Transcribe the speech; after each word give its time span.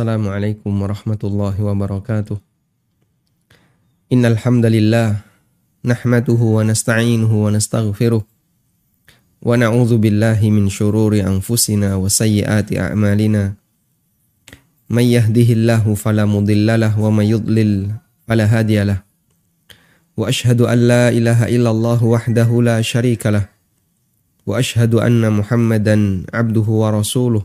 Assalamualaikum 0.00 0.72
warahmatullahi 0.80 1.60
wabarakatuh. 1.60 2.40
Innal 4.08 4.40
hamdalillah 4.40 5.28
nahmaduhu 5.84 6.56
wa 6.56 6.64
nasta'inuhu 6.64 7.44
wa 7.44 7.52
nastaghfiruh 7.52 8.24
wa 8.24 9.60
na'udzu 9.60 10.00
billahi 10.00 10.48
min 10.48 10.72
shururi 10.72 11.20
anfusina 11.20 12.00
wa 12.00 12.08
sayyiati 12.08 12.80
a'malina. 12.80 13.60
May 14.88 15.20
yahdihillahu 15.20 15.92
fala 16.00 16.24
mudhillalah 16.24 16.96
wa 16.96 17.12
may 17.12 17.36
yudlil 17.36 17.92
fala 18.24 18.48
hadiyalah. 18.48 19.04
Wa 20.16 20.32
ashhadu 20.32 20.64
an 20.64 20.80
la 20.80 21.04
ilaha 21.12 21.44
illallah 21.52 22.00
wahdahu 22.00 22.64
la 22.64 22.80
syarikalah. 22.80 23.52
Wa 24.48 24.64
ashhadu 24.64 25.04
anna 25.04 25.28
Muhammadan 25.28 26.24
abduhu 26.32 26.88
wa 26.88 26.88
rasuluh. 26.88 27.44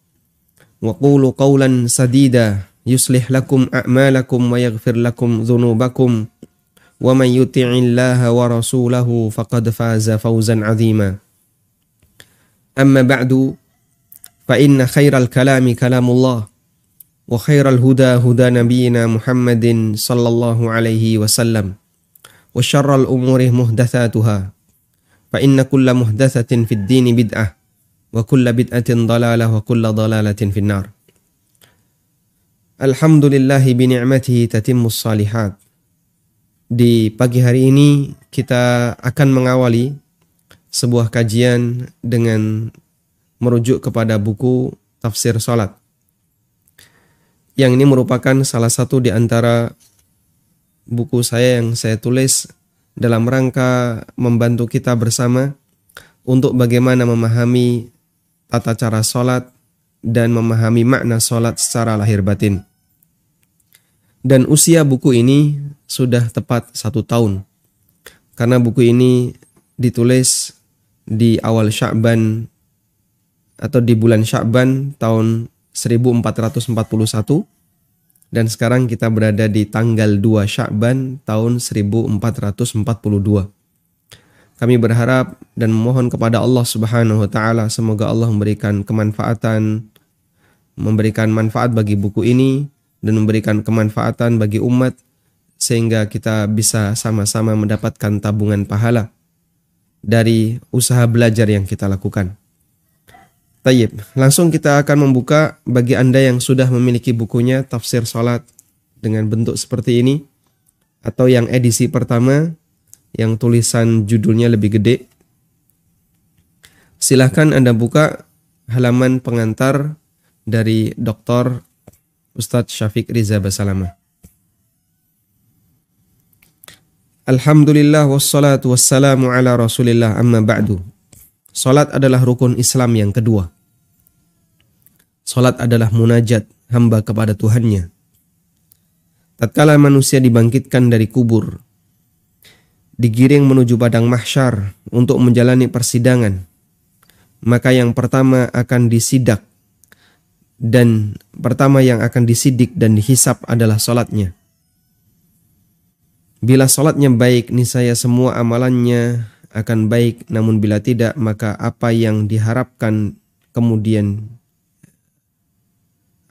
وقولوا 0.81 1.31
قولا 1.37 1.87
سديدا. 1.87 2.57
يصلح 2.85 3.31
لكم 3.31 3.67
أعمالكم 3.73 4.51
ويغفر 4.51 4.95
لكم 4.95 5.41
ذنوبكم. 5.41 6.25
ومن 7.01 7.29
يطع 7.29 7.69
الله 7.71 8.31
ورسوله 8.31 9.29
فقد 9.29 9.69
فاز 9.69 10.11
فوزا 10.11 10.55
عظيما. 10.65 11.15
أما 12.77 13.01
بعد 13.01 13.55
فإن 14.47 14.85
خير 14.85 15.17
الكلام 15.17 15.73
كلام 15.73 16.09
الله 16.09 16.47
وخير 17.27 17.69
الهدى 17.69 18.03
هدى 18.03 18.49
نبينا 18.49 19.07
محمد 19.07 19.93
صلى 19.95 20.27
الله 20.27 20.71
عليه 20.71 21.17
وسلم 21.17 21.73
وشر 22.55 22.95
الأمور 22.95 23.51
محدثاتها 23.51 24.37
فإن 25.31 25.61
كل 25.61 25.93
محدثة 25.93 26.51
في 26.65 26.73
الدين 26.75 27.15
بدعة. 27.15 27.60
Wa 28.11 28.21
kulla 28.27 28.51
bid'atin 28.51 29.07
dalalah 29.07 29.47
wa 29.47 29.63
kulla 29.63 29.95
dalalatin 29.95 30.51
finnar. 30.51 30.91
Alhamdulillahi 32.81 33.71
bi 33.77 33.85
ni'matihi 33.87 34.51
tatimmus 34.51 34.99
salihat. 34.99 35.55
Di 36.71 37.11
pagi 37.11 37.43
hari 37.43 37.67
ini 37.67 38.15
kita 38.31 38.95
akan 38.95 39.27
mengawali 39.35 39.91
sebuah 40.71 41.11
kajian 41.11 41.91
dengan 41.99 42.71
merujuk 43.43 43.83
kepada 43.83 44.15
buku 44.15 44.71
tafsir 45.03 45.35
salat. 45.43 45.75
Yang 47.59 47.71
ini 47.75 47.85
merupakan 47.85 48.37
salah 48.47 48.71
satu 48.71 49.03
di 49.03 49.11
antara 49.11 49.75
buku 50.87 51.21
saya 51.21 51.59
yang 51.59 51.75
saya 51.75 51.99
tulis 51.99 52.47
dalam 52.95 53.27
rangka 53.27 54.01
membantu 54.15 54.65
kita 54.71 54.95
bersama 54.95 55.53
untuk 56.23 56.55
bagaimana 56.55 57.03
memahami 57.03 57.91
tata 58.51 58.75
cara 58.75 58.99
sholat, 58.99 59.47
dan 60.03 60.35
memahami 60.35 60.83
makna 60.83 61.23
sholat 61.23 61.55
secara 61.55 61.95
lahir 61.95 62.19
batin. 62.19 62.67
Dan 64.21 64.45
usia 64.45 64.83
buku 64.83 65.17
ini 65.17 65.57
sudah 65.87 66.29
tepat 66.29 66.69
satu 66.75 67.01
tahun. 67.01 67.41
Karena 68.37 68.61
buku 68.61 68.91
ini 68.91 69.33
ditulis 69.79 70.53
di 71.05 71.41
awal 71.41 71.73
Sya'ban 71.73 72.45
atau 73.57 73.81
di 73.81 73.93
bulan 73.97 74.21
Sya'ban 74.21 74.93
tahun 74.97 75.49
1441 75.73 77.45
dan 78.31 78.47
sekarang 78.47 78.87
kita 78.87 79.11
berada 79.11 79.51
di 79.51 79.67
tanggal 79.67 80.15
2 80.17 80.47
Sya'ban 80.47 81.19
tahun 81.27 81.59
1442. 81.59 83.51
Kami 84.61 84.77
berharap 84.77 85.41
dan 85.57 85.73
memohon 85.73 86.05
kepada 86.05 86.37
Allah 86.37 86.61
Subhanahu 86.61 87.25
wa 87.25 87.29
taala 87.29 87.65
semoga 87.73 88.05
Allah 88.05 88.29
memberikan 88.29 88.85
kemanfaatan 88.85 89.89
memberikan 90.77 91.33
manfaat 91.33 91.73
bagi 91.73 91.97
buku 91.97 92.21
ini 92.21 92.69
dan 93.01 93.17
memberikan 93.17 93.65
kemanfaatan 93.65 94.37
bagi 94.37 94.61
umat 94.61 94.93
sehingga 95.57 96.05
kita 96.05 96.45
bisa 96.45 96.93
sama-sama 96.93 97.57
mendapatkan 97.57 98.21
tabungan 98.21 98.65
pahala 98.69 99.09
dari 100.01 100.57
usaha 100.73 101.05
belajar 101.05 101.49
yang 101.49 101.65
kita 101.65 101.89
lakukan. 101.89 102.33
Tayyib, 103.61 103.93
langsung 104.17 104.49
kita 104.49 104.81
akan 104.81 105.09
membuka 105.09 105.61
bagi 105.69 105.93
Anda 105.93 106.17
yang 106.17 106.41
sudah 106.41 106.65
memiliki 106.69 107.13
bukunya 107.13 107.61
Tafsir 107.61 108.09
Salat 108.09 108.41
dengan 108.97 109.29
bentuk 109.29 109.53
seperti 109.53 110.01
ini 110.01 110.25
atau 111.05 111.29
yang 111.29 111.45
edisi 111.45 111.85
pertama 111.85 112.57
yang 113.15 113.35
tulisan 113.35 114.07
judulnya 114.07 114.51
lebih 114.51 114.79
gede. 114.79 115.07
Silahkan 117.01 117.51
Anda 117.51 117.73
buka 117.73 118.23
halaman 118.71 119.19
pengantar 119.19 119.99
dari 120.47 120.95
Dr. 120.95 121.63
Ustadz 122.37 122.71
Syafiq 122.71 123.11
Riza 123.11 123.41
Basalama. 123.43 124.01
Alhamdulillah 127.27 128.09
wassalatu 128.09 128.73
wassalamu 128.73 129.29
ala 129.29 129.53
rasulillah 129.53 130.17
amma 130.17 130.41
ba'du. 130.41 130.81
Salat 131.51 131.91
adalah 131.91 132.23
rukun 132.23 132.57
Islam 132.57 132.95
yang 132.97 133.11
kedua. 133.11 133.51
Salat 135.21 135.59
adalah 135.59 135.91
munajat 135.93 136.47
hamba 136.71 137.03
kepada 137.05 137.35
Tuhannya. 137.37 137.91
Tatkala 139.37 139.77
manusia 139.77 140.17
dibangkitkan 140.17 140.89
dari 140.89 141.11
kubur, 141.11 141.59
digiring 143.01 143.41
menuju 143.49 143.81
padang 143.81 144.05
mahsyar 144.05 144.77
untuk 144.93 145.17
menjalani 145.17 145.65
persidangan, 145.65 146.45
maka 147.41 147.73
yang 147.73 147.97
pertama 147.97 148.45
akan 148.53 148.93
disidak 148.93 149.41
dan 150.61 151.17
pertama 151.33 151.81
yang 151.81 152.05
akan 152.05 152.29
disidik 152.29 152.77
dan 152.77 152.93
dihisap 152.93 153.41
adalah 153.49 153.81
solatnya. 153.81 154.37
Bila 156.41 156.69
solatnya 156.69 157.09
baik, 157.09 157.49
niscaya 157.49 157.97
semua 157.97 158.37
amalannya 158.37 159.25
akan 159.53 159.89
baik. 159.89 160.29
Namun 160.29 160.61
bila 160.61 160.81
tidak, 160.81 161.17
maka 161.17 161.53
apa 161.57 161.93
yang 161.93 162.25
diharapkan 162.25 163.17
kemudian 163.53 164.25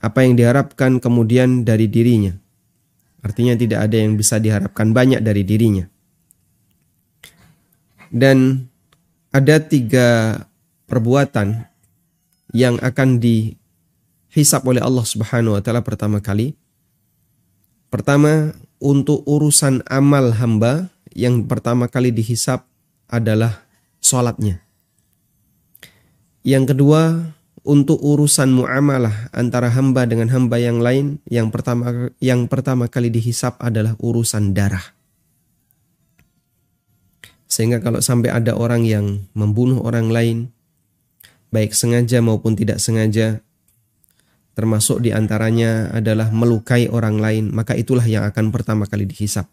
apa 0.01 0.25
yang 0.25 0.33
diharapkan 0.33 0.97
kemudian 0.97 1.63
dari 1.67 1.85
dirinya. 1.85 2.33
Artinya 3.21 3.53
tidak 3.53 3.85
ada 3.85 4.01
yang 4.01 4.17
bisa 4.17 4.41
diharapkan 4.41 4.91
banyak 4.91 5.21
dari 5.21 5.45
dirinya. 5.45 5.85
Dan 8.11 8.67
ada 9.31 9.63
tiga 9.63 10.35
perbuatan 10.91 11.71
yang 12.51 12.75
akan 12.83 13.23
dihisap 13.23 14.67
oleh 14.67 14.83
Allah 14.83 15.07
Subhanahu 15.07 15.55
wa 15.55 15.61
taala 15.63 15.79
pertama 15.79 16.19
kali. 16.19 16.59
Pertama, 17.87 18.51
untuk 18.83 19.23
urusan 19.23 19.83
amal 19.87 20.35
hamba 20.35 20.91
yang 21.15 21.47
pertama 21.47 21.87
kali 21.87 22.11
dihisap 22.11 22.67
adalah 23.07 23.63
sholatnya. 24.03 24.63
Yang 26.41 26.75
kedua, 26.75 27.31
untuk 27.61 28.01
urusan 28.01 28.49
muamalah 28.49 29.29
antara 29.29 29.69
hamba 29.69 30.09
dengan 30.09 30.33
hamba 30.33 30.57
yang 30.57 30.81
lain, 30.81 31.21
yang 31.29 31.53
pertama 31.53 32.09
yang 32.17 32.49
pertama 32.49 32.89
kali 32.89 33.13
dihisap 33.13 33.61
adalah 33.61 33.93
urusan 34.01 34.57
darah. 34.57 35.00
Sehingga 37.51 37.83
kalau 37.83 37.99
sampai 37.99 38.31
ada 38.31 38.55
orang 38.55 38.87
yang 38.87 39.27
membunuh 39.35 39.83
orang 39.83 40.07
lain, 40.07 40.37
baik 41.51 41.75
sengaja 41.75 42.23
maupun 42.23 42.55
tidak 42.55 42.79
sengaja, 42.79 43.43
termasuk 44.55 45.03
di 45.03 45.11
antaranya 45.11 45.91
adalah 45.91 46.31
melukai 46.31 46.87
orang 46.87 47.19
lain, 47.19 47.51
maka 47.51 47.75
itulah 47.75 48.07
yang 48.07 48.23
akan 48.23 48.55
pertama 48.55 48.87
kali 48.87 49.03
dihisap. 49.03 49.51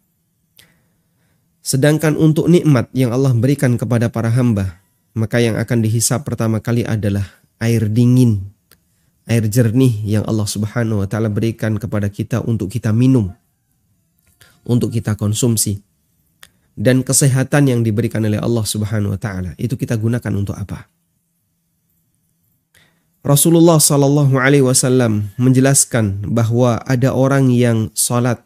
Sedangkan 1.58 2.14
untuk 2.14 2.46
nikmat 2.46 2.86
yang 2.94 3.10
Allah 3.10 3.34
berikan 3.34 3.74
kepada 3.74 4.06
para 4.06 4.30
hamba, 4.30 4.78
maka 5.18 5.42
yang 5.42 5.58
akan 5.58 5.82
dihisap 5.82 6.22
pertama 6.22 6.62
kali 6.62 6.86
adalah 6.86 7.26
air 7.58 7.90
dingin, 7.90 8.46
air 9.26 9.42
jernih 9.50 10.06
yang 10.06 10.22
Allah 10.22 10.46
Subhanahu 10.46 11.02
wa 11.02 11.08
taala 11.10 11.26
berikan 11.26 11.74
kepada 11.82 12.06
kita 12.06 12.46
untuk 12.46 12.70
kita 12.70 12.94
minum, 12.94 13.34
untuk 14.62 14.94
kita 14.94 15.18
konsumsi 15.18 15.82
dan 16.78 17.02
kesehatan 17.02 17.66
yang 17.66 17.80
diberikan 17.82 18.22
oleh 18.22 18.38
Allah 18.38 18.62
Subhanahu 18.62 19.18
wa 19.18 19.20
taala 19.20 19.58
itu 19.58 19.74
kita 19.74 19.98
gunakan 19.98 20.30
untuk 20.30 20.54
apa? 20.54 20.86
Rasulullah 23.26 23.82
Shallallahu 23.82 24.38
Alaihi 24.38 24.62
Wasallam 24.62 25.34
menjelaskan 25.36 26.22
bahwa 26.30 26.78
ada 26.86 27.10
orang 27.10 27.50
yang 27.50 27.90
sholat, 27.92 28.40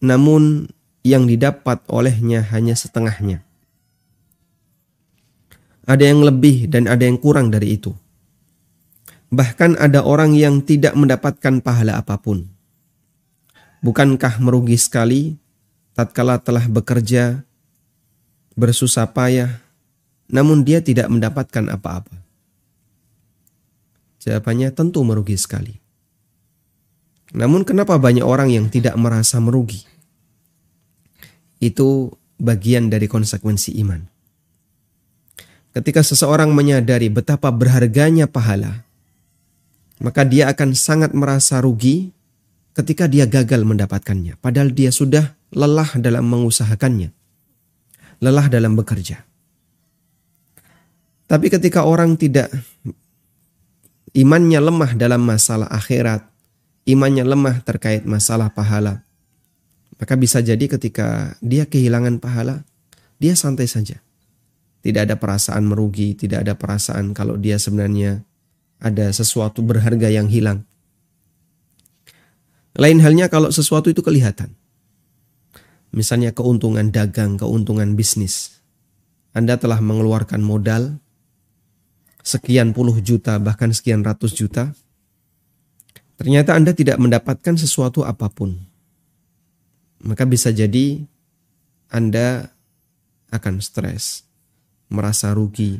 namun 0.00 0.72
yang 1.04 1.28
didapat 1.28 1.84
olehnya 1.92 2.40
hanya 2.48 2.72
setengahnya. 2.72 3.44
Ada 5.84 6.08
yang 6.08 6.24
lebih 6.24 6.72
dan 6.72 6.88
ada 6.88 7.04
yang 7.04 7.20
kurang 7.20 7.52
dari 7.52 7.76
itu. 7.76 7.92
Bahkan 9.28 9.76
ada 9.76 10.00
orang 10.00 10.32
yang 10.32 10.64
tidak 10.64 10.96
mendapatkan 10.96 11.60
pahala 11.60 12.00
apa 12.00 12.16
pun. 12.16 12.48
Bukankah 13.84 14.40
merugi 14.40 14.80
sekali 14.80 15.36
tatkala 15.92 16.40
telah 16.40 16.64
bekerja, 16.64 17.44
bersusah 18.54 19.10
payah, 19.10 19.62
namun 20.30 20.66
dia 20.66 20.80
tidak 20.80 21.10
mendapatkan 21.10 21.68
apa-apa? 21.70 22.14
Jawabannya 24.24 24.72
tentu 24.72 25.04
merugi 25.04 25.36
sekali. 25.36 25.76
Namun 27.34 27.66
kenapa 27.66 27.98
banyak 27.98 28.24
orang 28.24 28.48
yang 28.48 28.66
tidak 28.70 28.94
merasa 28.96 29.42
merugi? 29.42 29.84
Itu 31.58 32.14
bagian 32.38 32.88
dari 32.88 33.10
konsekuensi 33.10 33.74
iman. 33.84 34.00
Ketika 35.74 36.06
seseorang 36.06 36.54
menyadari 36.54 37.10
betapa 37.10 37.50
berharganya 37.50 38.30
pahala, 38.30 38.86
maka 39.98 40.22
dia 40.22 40.46
akan 40.46 40.70
sangat 40.72 41.10
merasa 41.10 41.58
rugi 41.58 42.14
ketika 42.78 43.10
dia 43.10 43.26
gagal 43.26 43.66
mendapatkannya. 43.66 44.38
Padahal 44.38 44.70
dia 44.70 44.94
sudah 44.94 45.34
lelah 45.50 45.90
dalam 45.98 46.30
mengusahakannya, 46.30 47.10
lelah 48.24 48.48
dalam 48.48 48.72
bekerja. 48.72 49.20
Tapi 51.28 51.52
ketika 51.52 51.84
orang 51.84 52.16
tidak 52.16 52.48
imannya 54.16 54.60
lemah 54.64 54.96
dalam 54.96 55.20
masalah 55.20 55.68
akhirat, 55.68 56.24
imannya 56.88 57.24
lemah 57.28 57.60
terkait 57.60 58.08
masalah 58.08 58.48
pahala, 58.48 59.04
maka 60.00 60.14
bisa 60.16 60.40
jadi 60.40 60.64
ketika 60.64 61.36
dia 61.44 61.68
kehilangan 61.68 62.16
pahala, 62.16 62.64
dia 63.20 63.36
santai 63.36 63.68
saja. 63.68 64.00
Tidak 64.84 65.08
ada 65.08 65.16
perasaan 65.16 65.64
merugi, 65.64 66.12
tidak 66.12 66.44
ada 66.44 66.52
perasaan 66.56 67.16
kalau 67.16 67.40
dia 67.40 67.56
sebenarnya 67.56 68.20
ada 68.76 69.08
sesuatu 69.16 69.64
berharga 69.64 70.12
yang 70.12 70.28
hilang. 70.28 70.60
Lain 72.76 73.00
halnya 73.00 73.32
kalau 73.32 73.48
sesuatu 73.48 73.88
itu 73.88 74.04
kelihatan. 74.04 74.52
Misalnya 75.94 76.34
keuntungan 76.34 76.90
dagang, 76.90 77.38
keuntungan 77.38 77.94
bisnis. 77.94 78.58
Anda 79.30 79.54
telah 79.54 79.78
mengeluarkan 79.78 80.42
modal, 80.42 80.98
sekian 82.26 82.74
puluh 82.74 82.98
juta 82.98 83.38
bahkan 83.38 83.70
sekian 83.70 84.02
ratus 84.02 84.34
juta, 84.34 84.74
ternyata 86.18 86.58
Anda 86.58 86.74
tidak 86.74 86.98
mendapatkan 86.98 87.54
sesuatu 87.54 88.02
apa 88.02 88.26
pun. 88.26 88.58
Maka 90.02 90.26
bisa 90.26 90.50
jadi 90.50 91.06
Anda 91.90 92.50
akan 93.30 93.62
stres, 93.62 94.26
merasa 94.90 95.30
rugi. 95.30 95.78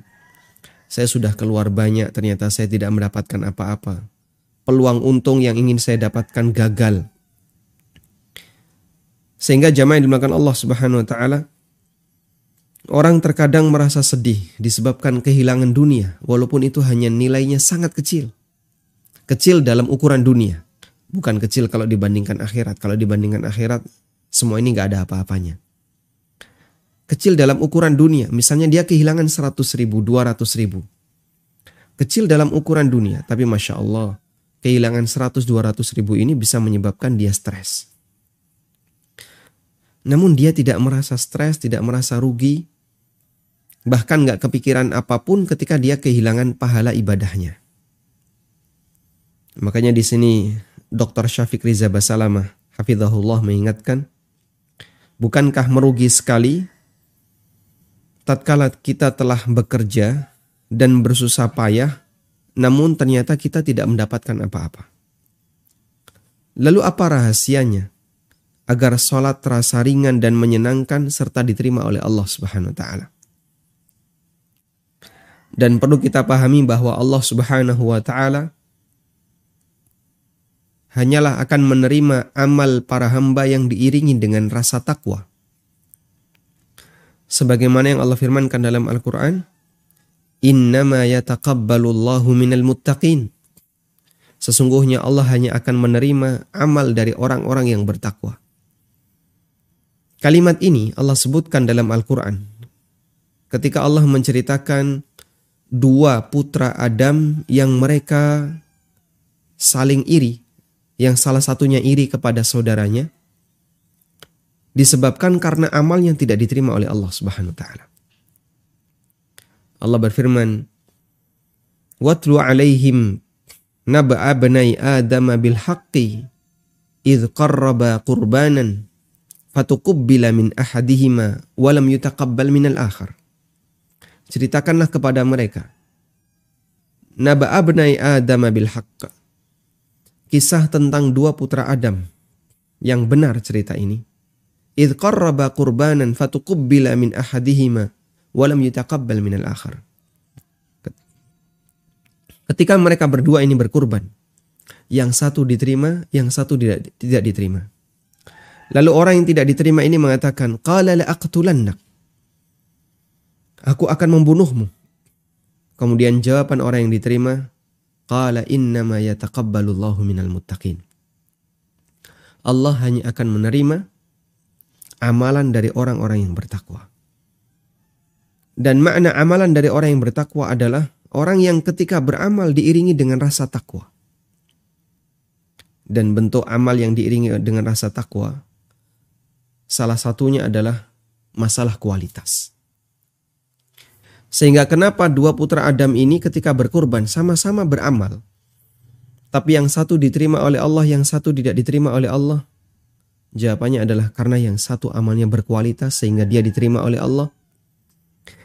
Saya 0.86 1.10
sudah 1.10 1.34
keluar 1.34 1.74
banyak, 1.74 2.14
ternyata 2.14 2.54
saya 2.54 2.70
tidak 2.70 2.94
mendapatkan 2.94 3.50
apa-apa. 3.50 4.06
Peluang 4.62 5.02
untung 5.02 5.42
yang 5.42 5.58
ingin 5.58 5.82
saya 5.82 6.06
dapatkan 6.06 6.54
gagal. 6.54 7.06
Sehingga 9.36 9.74
jamaah 9.74 10.00
yang 10.00 10.06
dimakan 10.08 10.32
Allah 10.36 10.54
Subhanahu 10.56 11.02
wa 11.02 11.08
taala 11.08 11.38
Orang 12.84 13.24
terkadang 13.24 13.72
merasa 13.72 14.04
sedih 14.04 14.36
disebabkan 14.60 15.24
kehilangan 15.24 15.72
dunia, 15.72 16.20
walaupun 16.20 16.68
itu 16.68 16.84
hanya 16.84 17.08
nilainya 17.08 17.56
sangat 17.56 17.96
kecil. 17.96 18.28
Kecil 19.24 19.64
dalam 19.64 19.88
ukuran 19.88 20.20
dunia, 20.20 20.68
bukan 21.08 21.40
kecil 21.40 21.72
kalau 21.72 21.88
dibandingkan 21.88 22.44
akhirat. 22.44 22.76
Kalau 22.76 22.92
dibandingkan 22.92 23.40
akhirat, 23.48 23.80
semua 24.28 24.60
ini 24.60 24.76
nggak 24.76 24.92
ada 24.92 25.08
apa-apanya. 25.08 25.56
Kecil 27.08 27.40
dalam 27.40 27.56
ukuran 27.64 27.96
dunia, 27.96 28.28
misalnya 28.28 28.68
dia 28.68 28.84
kehilangan 28.84 29.32
100 29.32 29.80
ribu, 29.80 30.04
200 30.04 30.44
ribu. 30.60 30.84
Kecil 31.96 32.28
dalam 32.28 32.52
ukuran 32.52 32.92
dunia, 32.92 33.24
tapi 33.24 33.48
Masya 33.48 33.80
Allah, 33.80 34.20
kehilangan 34.60 35.08
100-200 35.08 35.96
ribu 35.96 36.20
ini 36.20 36.36
bisa 36.36 36.60
menyebabkan 36.60 37.16
dia 37.16 37.32
stres. 37.32 37.93
Namun 40.04 40.36
dia 40.36 40.52
tidak 40.52 40.76
merasa 40.84 41.16
stres, 41.16 41.56
tidak 41.56 41.80
merasa 41.80 42.20
rugi, 42.20 42.68
bahkan 43.88 44.24
nggak 44.24 44.40
kepikiran 44.44 44.92
apa 44.92 45.24
pun 45.24 45.48
ketika 45.48 45.80
dia 45.80 45.96
kehilangan 45.96 46.60
pahala 46.60 46.92
ibadahnya. 46.92 47.56
Makanya 49.60 49.96
di 49.96 50.04
sini 50.04 50.32
Dr. 50.92 51.24
Syafiq 51.24 51.64
Riza 51.64 51.88
Basalamah 51.88 52.52
hafizahullah 52.76 53.40
mengingatkan, 53.40 54.04
bukankah 55.16 55.72
merugi 55.72 56.12
sekali 56.12 56.68
tatkala 58.28 58.72
kita 58.72 59.14
telah 59.16 59.40
bekerja 59.48 60.32
dan 60.68 61.00
bersusah 61.00 61.52
payah 61.52 62.04
namun 62.54 62.94
ternyata 62.94 63.34
kita 63.34 63.62
tidak 63.62 63.86
mendapatkan 63.86 64.36
apa-apa. 64.46 64.90
Lalu 66.54 66.86
apa 66.86 67.04
rahasianya 67.10 67.93
agar 68.64 68.96
sholat 68.96 69.44
terasa 69.44 69.84
ringan 69.84 70.20
dan 70.20 70.36
menyenangkan 70.36 71.12
serta 71.12 71.44
diterima 71.44 71.84
oleh 71.84 72.00
Allah 72.00 72.24
Subhanahu 72.24 72.72
wa 72.72 72.76
taala? 72.76 73.06
Dan 75.54 75.78
perlu 75.78 76.02
kita 76.02 76.26
pahami 76.26 76.66
bahwa 76.66 76.98
Allah 76.98 77.22
Subhanahu 77.22 77.82
wa 77.94 78.02
taala 78.02 78.50
hanyalah 80.94 81.42
akan 81.42 81.60
menerima 81.62 82.34
amal 82.34 82.82
para 82.86 83.10
hamba 83.10 83.46
yang 83.46 83.70
diiringi 83.70 84.18
dengan 84.18 84.50
rasa 84.50 84.82
takwa. 84.82 85.26
Sebagaimana 87.26 87.94
yang 87.94 88.00
Allah 88.02 88.18
firmankan 88.18 88.62
dalam 88.62 88.86
Al-Qur'an, 88.86 89.42
"Innama 90.42 91.02
minal 92.30 92.62
muttaqin." 92.62 93.34
Sesungguhnya 94.38 95.02
Allah 95.02 95.26
hanya 95.32 95.50
akan 95.58 95.74
menerima 95.82 96.52
amal 96.54 96.94
dari 96.94 97.16
orang-orang 97.16 97.74
yang 97.74 97.82
bertakwa. 97.88 98.43
Kalimat 100.24 100.56
ini 100.64 100.88
Allah 100.96 101.12
sebutkan 101.12 101.68
dalam 101.68 101.92
Al-Quran. 101.92 102.48
Ketika 103.52 103.84
Allah 103.84 104.08
menceritakan 104.08 105.04
dua 105.68 106.24
putra 106.32 106.72
Adam 106.80 107.44
yang 107.44 107.76
mereka 107.76 108.48
saling 109.60 110.00
iri, 110.08 110.40
yang 110.96 111.20
salah 111.20 111.44
satunya 111.44 111.76
iri 111.76 112.08
kepada 112.08 112.40
saudaranya, 112.40 113.12
disebabkan 114.72 115.36
karena 115.36 115.68
amal 115.76 116.00
yang 116.00 116.16
tidak 116.16 116.40
diterima 116.40 116.72
oleh 116.72 116.88
Allah 116.88 117.12
Subhanahu 117.12 117.52
wa 117.52 117.58
taala. 117.60 117.84
Allah 119.76 120.00
berfirman, 120.00 120.64
"Watlu 122.00 122.40
'alaihim 122.40 123.20
nab'a 123.84 124.32
bani 124.32 124.72
Adam 124.80 125.36
bil 125.36 125.60
haqqi 125.60 126.24
idh 127.04 127.28
qarraba 127.36 128.00
qurbanan 128.00 128.88
fatuqabbala 129.54 130.34
min 130.34 130.50
ahadihima 130.58 131.40
wa 131.54 131.70
lam 131.70 131.86
yutaqabbal 131.86 132.50
min 132.50 132.74
al-akhar." 132.74 133.14
ceritakanlah 134.28 134.90
kepada 134.90 135.22
mereka 135.22 135.74
Naba 137.14 137.54
abnai 137.54 137.94
Adam 137.94 138.42
bil 138.50 138.66
haqq. 138.66 139.06
Kisah 140.34 140.66
tentang 140.66 141.14
dua 141.14 141.38
putra 141.38 141.70
Adam. 141.70 142.02
Yang 142.82 143.00
benar 143.06 143.38
cerita 143.38 143.78
ini. 143.78 144.02
Idh 144.74 144.98
qarraba 144.98 145.54
qurbanan 145.54 146.18
fatuqubbila 146.18 146.90
min 146.98 147.14
ahadihima 147.14 147.94
walam 148.34 148.58
min 148.58 149.34
al-akhar. 149.38 149.78
Ketika 152.50 152.74
mereka 152.76 153.06
berdua 153.06 153.46
ini 153.46 153.54
berkurban, 153.54 154.10
yang 154.90 155.14
satu 155.14 155.46
diterima, 155.46 156.02
yang 156.10 156.34
satu 156.34 156.58
tidak, 156.58 156.90
tidak 156.98 157.22
diterima. 157.24 157.70
Lalu 158.72 158.90
orang 158.94 159.14
yang 159.20 159.26
tidak 159.28 159.44
diterima 159.52 159.84
ini 159.84 160.00
mengatakan, 160.00 160.56
"Qala 160.62 160.96
la 160.96 161.04
aqtulannak." 161.04 161.76
Aku 163.64 163.88
akan 163.88 164.08
membunuhmu. 164.20 164.66
Kemudian 165.76 166.24
jawaban 166.24 166.64
orang 166.64 166.88
yang 166.88 166.92
diterima, 166.92 167.52
Qala 168.04 168.44
innama 168.44 169.00
yataqabbalullahu 169.00 170.04
minal 170.04 170.28
muttaqin. 170.28 170.76
Allah 172.44 172.76
hanya 172.84 173.08
akan 173.08 173.26
menerima 173.40 173.76
amalan 175.00 175.48
dari 175.56 175.72
orang-orang 175.72 176.28
yang 176.28 176.36
bertakwa. 176.36 176.92
Dan 178.54 178.84
makna 178.84 179.16
amalan 179.16 179.56
dari 179.56 179.72
orang 179.72 179.96
yang 179.96 180.02
bertakwa 180.04 180.52
adalah 180.52 180.92
orang 181.16 181.40
yang 181.40 181.64
ketika 181.64 181.98
beramal 182.04 182.52
diiringi 182.52 182.92
dengan 182.92 183.18
rasa 183.18 183.48
takwa. 183.48 183.88
Dan 185.84 186.12
bentuk 186.12 186.44
amal 186.44 186.76
yang 186.76 186.92
diiringi 186.92 187.40
dengan 187.40 187.64
rasa 187.64 187.88
takwa, 187.88 188.44
salah 189.68 189.98
satunya 189.98 190.46
adalah 190.46 190.88
masalah 191.34 191.76
kualitas. 191.80 192.54
Sehingga 194.30 194.66
kenapa 194.66 195.06
dua 195.06 195.34
putra 195.38 195.66
Adam 195.70 195.94
ini 195.94 196.18
ketika 196.18 196.50
berkorban 196.50 197.06
sama-sama 197.06 197.62
beramal. 197.62 198.22
tapi 199.34 199.58
yang 199.58 199.66
satu 199.66 199.98
diterima 199.98 200.38
oleh 200.46 200.62
Allah, 200.62 200.86
yang 200.86 201.02
satu 201.02 201.34
tidak 201.34 201.58
diterima 201.58 201.90
oleh 201.90 202.06
Allah? 202.06 202.46
Jawabannya 203.34 203.82
adalah 203.82 204.14
karena 204.14 204.38
yang 204.38 204.62
satu 204.62 204.94
amalnya 204.94 205.26
berkualitas 205.26 205.98
sehingga 205.98 206.22
dia 206.22 206.38
diterima 206.38 206.86
oleh 206.86 207.02
Allah 207.02 207.34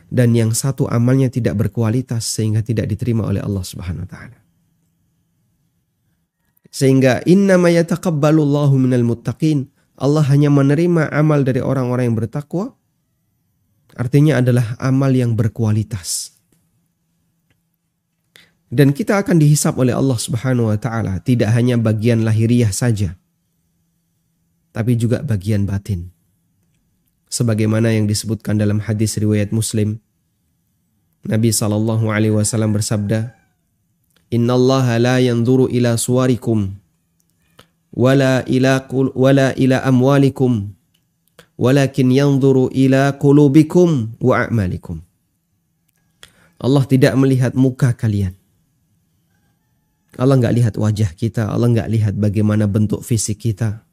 dan 0.10 0.34
yang 0.34 0.50
satu 0.52 0.90
amalnya 0.90 1.30
tidak 1.30 1.54
berkualitas 1.56 2.26
sehingga 2.26 2.66
tidak 2.66 2.90
diterima 2.90 3.30
oleh 3.30 3.40
Allah 3.46 3.62
Subhanahu 3.62 4.04
wa 4.06 4.10
taala. 4.10 4.38
Sehingga 6.70 7.22
inna 7.26 7.58
ma 7.62 7.70
yataqabbalullahu 7.70 8.74
minal 8.78 9.06
muttaqin. 9.06 9.70
Allah 10.00 10.24
hanya 10.32 10.48
menerima 10.48 11.12
amal 11.12 11.44
dari 11.44 11.60
orang-orang 11.60 12.08
yang 12.08 12.18
bertakwa. 12.18 12.72
Artinya 14.00 14.40
adalah 14.40 14.80
amal 14.80 15.12
yang 15.12 15.36
berkualitas. 15.36 16.40
Dan 18.72 18.96
kita 18.96 19.20
akan 19.20 19.42
dihisap 19.42 19.76
oleh 19.76 19.92
Allah 19.92 20.16
Subhanahu 20.16 20.72
wa 20.72 20.78
taala 20.80 21.20
tidak 21.20 21.52
hanya 21.52 21.76
bagian 21.76 22.24
lahiriah 22.24 22.72
saja 22.72 23.20
tapi 24.70 24.96
juga 24.96 25.26
bagian 25.26 25.66
batin. 25.66 26.14
Sebagaimana 27.28 27.94
yang 27.94 28.08
disebutkan 28.08 28.58
dalam 28.58 28.82
hadis 28.82 29.20
riwayat 29.20 29.54
Muslim 29.54 30.02
Nabi 31.28 31.52
sallallahu 31.52 32.10
alaihi 32.10 32.34
wasallam 32.34 32.74
bersabda 32.74 33.36
Inna 34.32 34.56
Allah 34.56 34.98
la 34.98 35.16
yanzuru 35.20 35.68
ila 35.68 35.94
suwarikum 36.00 36.79
ila 37.94 38.74
wala 39.16 39.48
ila 39.58 39.78
amwalikum 39.84 40.74
walakin 41.58 42.10
yanzuru 42.14 42.70
ila 42.72 43.18
qulubikum 43.18 44.16
wa 44.22 44.46
a'malikum 44.46 45.02
Allah 46.60 46.84
tidak 46.86 47.16
melihat 47.16 47.56
muka 47.56 47.96
kalian 47.96 48.40
Allah 50.20 50.36
nggak 50.36 50.56
lihat 50.60 50.74
wajah 50.76 51.16
kita, 51.16 51.48
Allah 51.48 51.72
nggak 51.72 51.90
lihat 51.96 52.14
bagaimana 52.20 52.68
bentuk 52.68 53.00
fisik 53.08 53.40
kita. 53.40 53.88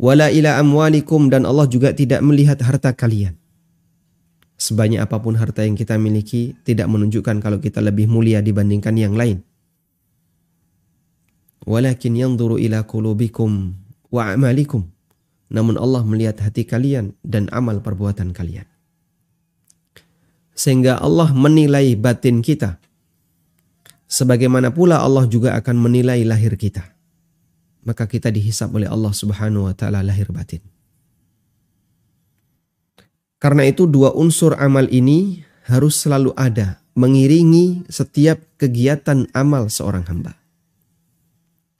Wala 0.00 0.34
ila 0.34 0.58
amwalikum 0.58 1.30
dan 1.30 1.46
Allah 1.46 1.70
juga 1.70 1.94
tidak 1.94 2.18
melihat 2.24 2.58
harta 2.58 2.90
kalian. 2.90 3.38
Sebanyak 4.58 5.06
apa 5.06 5.22
pun 5.22 5.38
harta 5.38 5.62
yang 5.62 5.78
kita 5.78 5.94
miliki 6.00 6.58
tidak 6.66 6.90
menunjukkan 6.90 7.38
kalau 7.38 7.62
kita 7.62 7.78
lebih 7.78 8.10
mulia 8.10 8.42
dibandingkan 8.42 8.98
yang 8.98 9.14
lain. 9.14 9.46
Walakin 11.68 12.16
yanzuru 12.16 12.56
ila 12.56 12.84
qulubikum 12.84 13.76
wa 14.08 14.32
amalikum. 14.32 14.88
Namun 15.50 15.76
Allah 15.76 16.06
melihat 16.06 16.40
hati 16.40 16.64
kalian 16.64 17.12
dan 17.26 17.50
amal 17.50 17.82
perbuatan 17.82 18.30
kalian. 18.30 18.68
Sehingga 20.54 21.00
Allah 21.00 21.32
menilai 21.32 21.96
batin 21.96 22.44
kita 22.44 22.80
Sebagaimana 24.10 24.74
pula 24.74 24.98
Allah 24.98 25.22
juga 25.30 25.54
akan 25.54 25.86
menilai 25.86 26.26
lahir 26.26 26.58
kita. 26.58 26.82
Maka 27.86 28.10
kita 28.10 28.34
dihisap 28.34 28.74
oleh 28.74 28.90
Allah 28.90 29.14
Subhanahu 29.14 29.70
wa 29.70 29.74
taala 29.78 30.02
lahir 30.02 30.26
batin. 30.34 30.58
Karena 33.38 33.70
itu 33.70 33.86
dua 33.86 34.10
unsur 34.10 34.58
amal 34.58 34.90
ini 34.90 35.46
harus 35.70 35.94
selalu 35.94 36.34
ada 36.34 36.82
mengiringi 36.98 37.86
setiap 37.86 38.42
kegiatan 38.58 39.30
amal 39.30 39.70
seorang 39.70 40.02
hamba. 40.10 40.34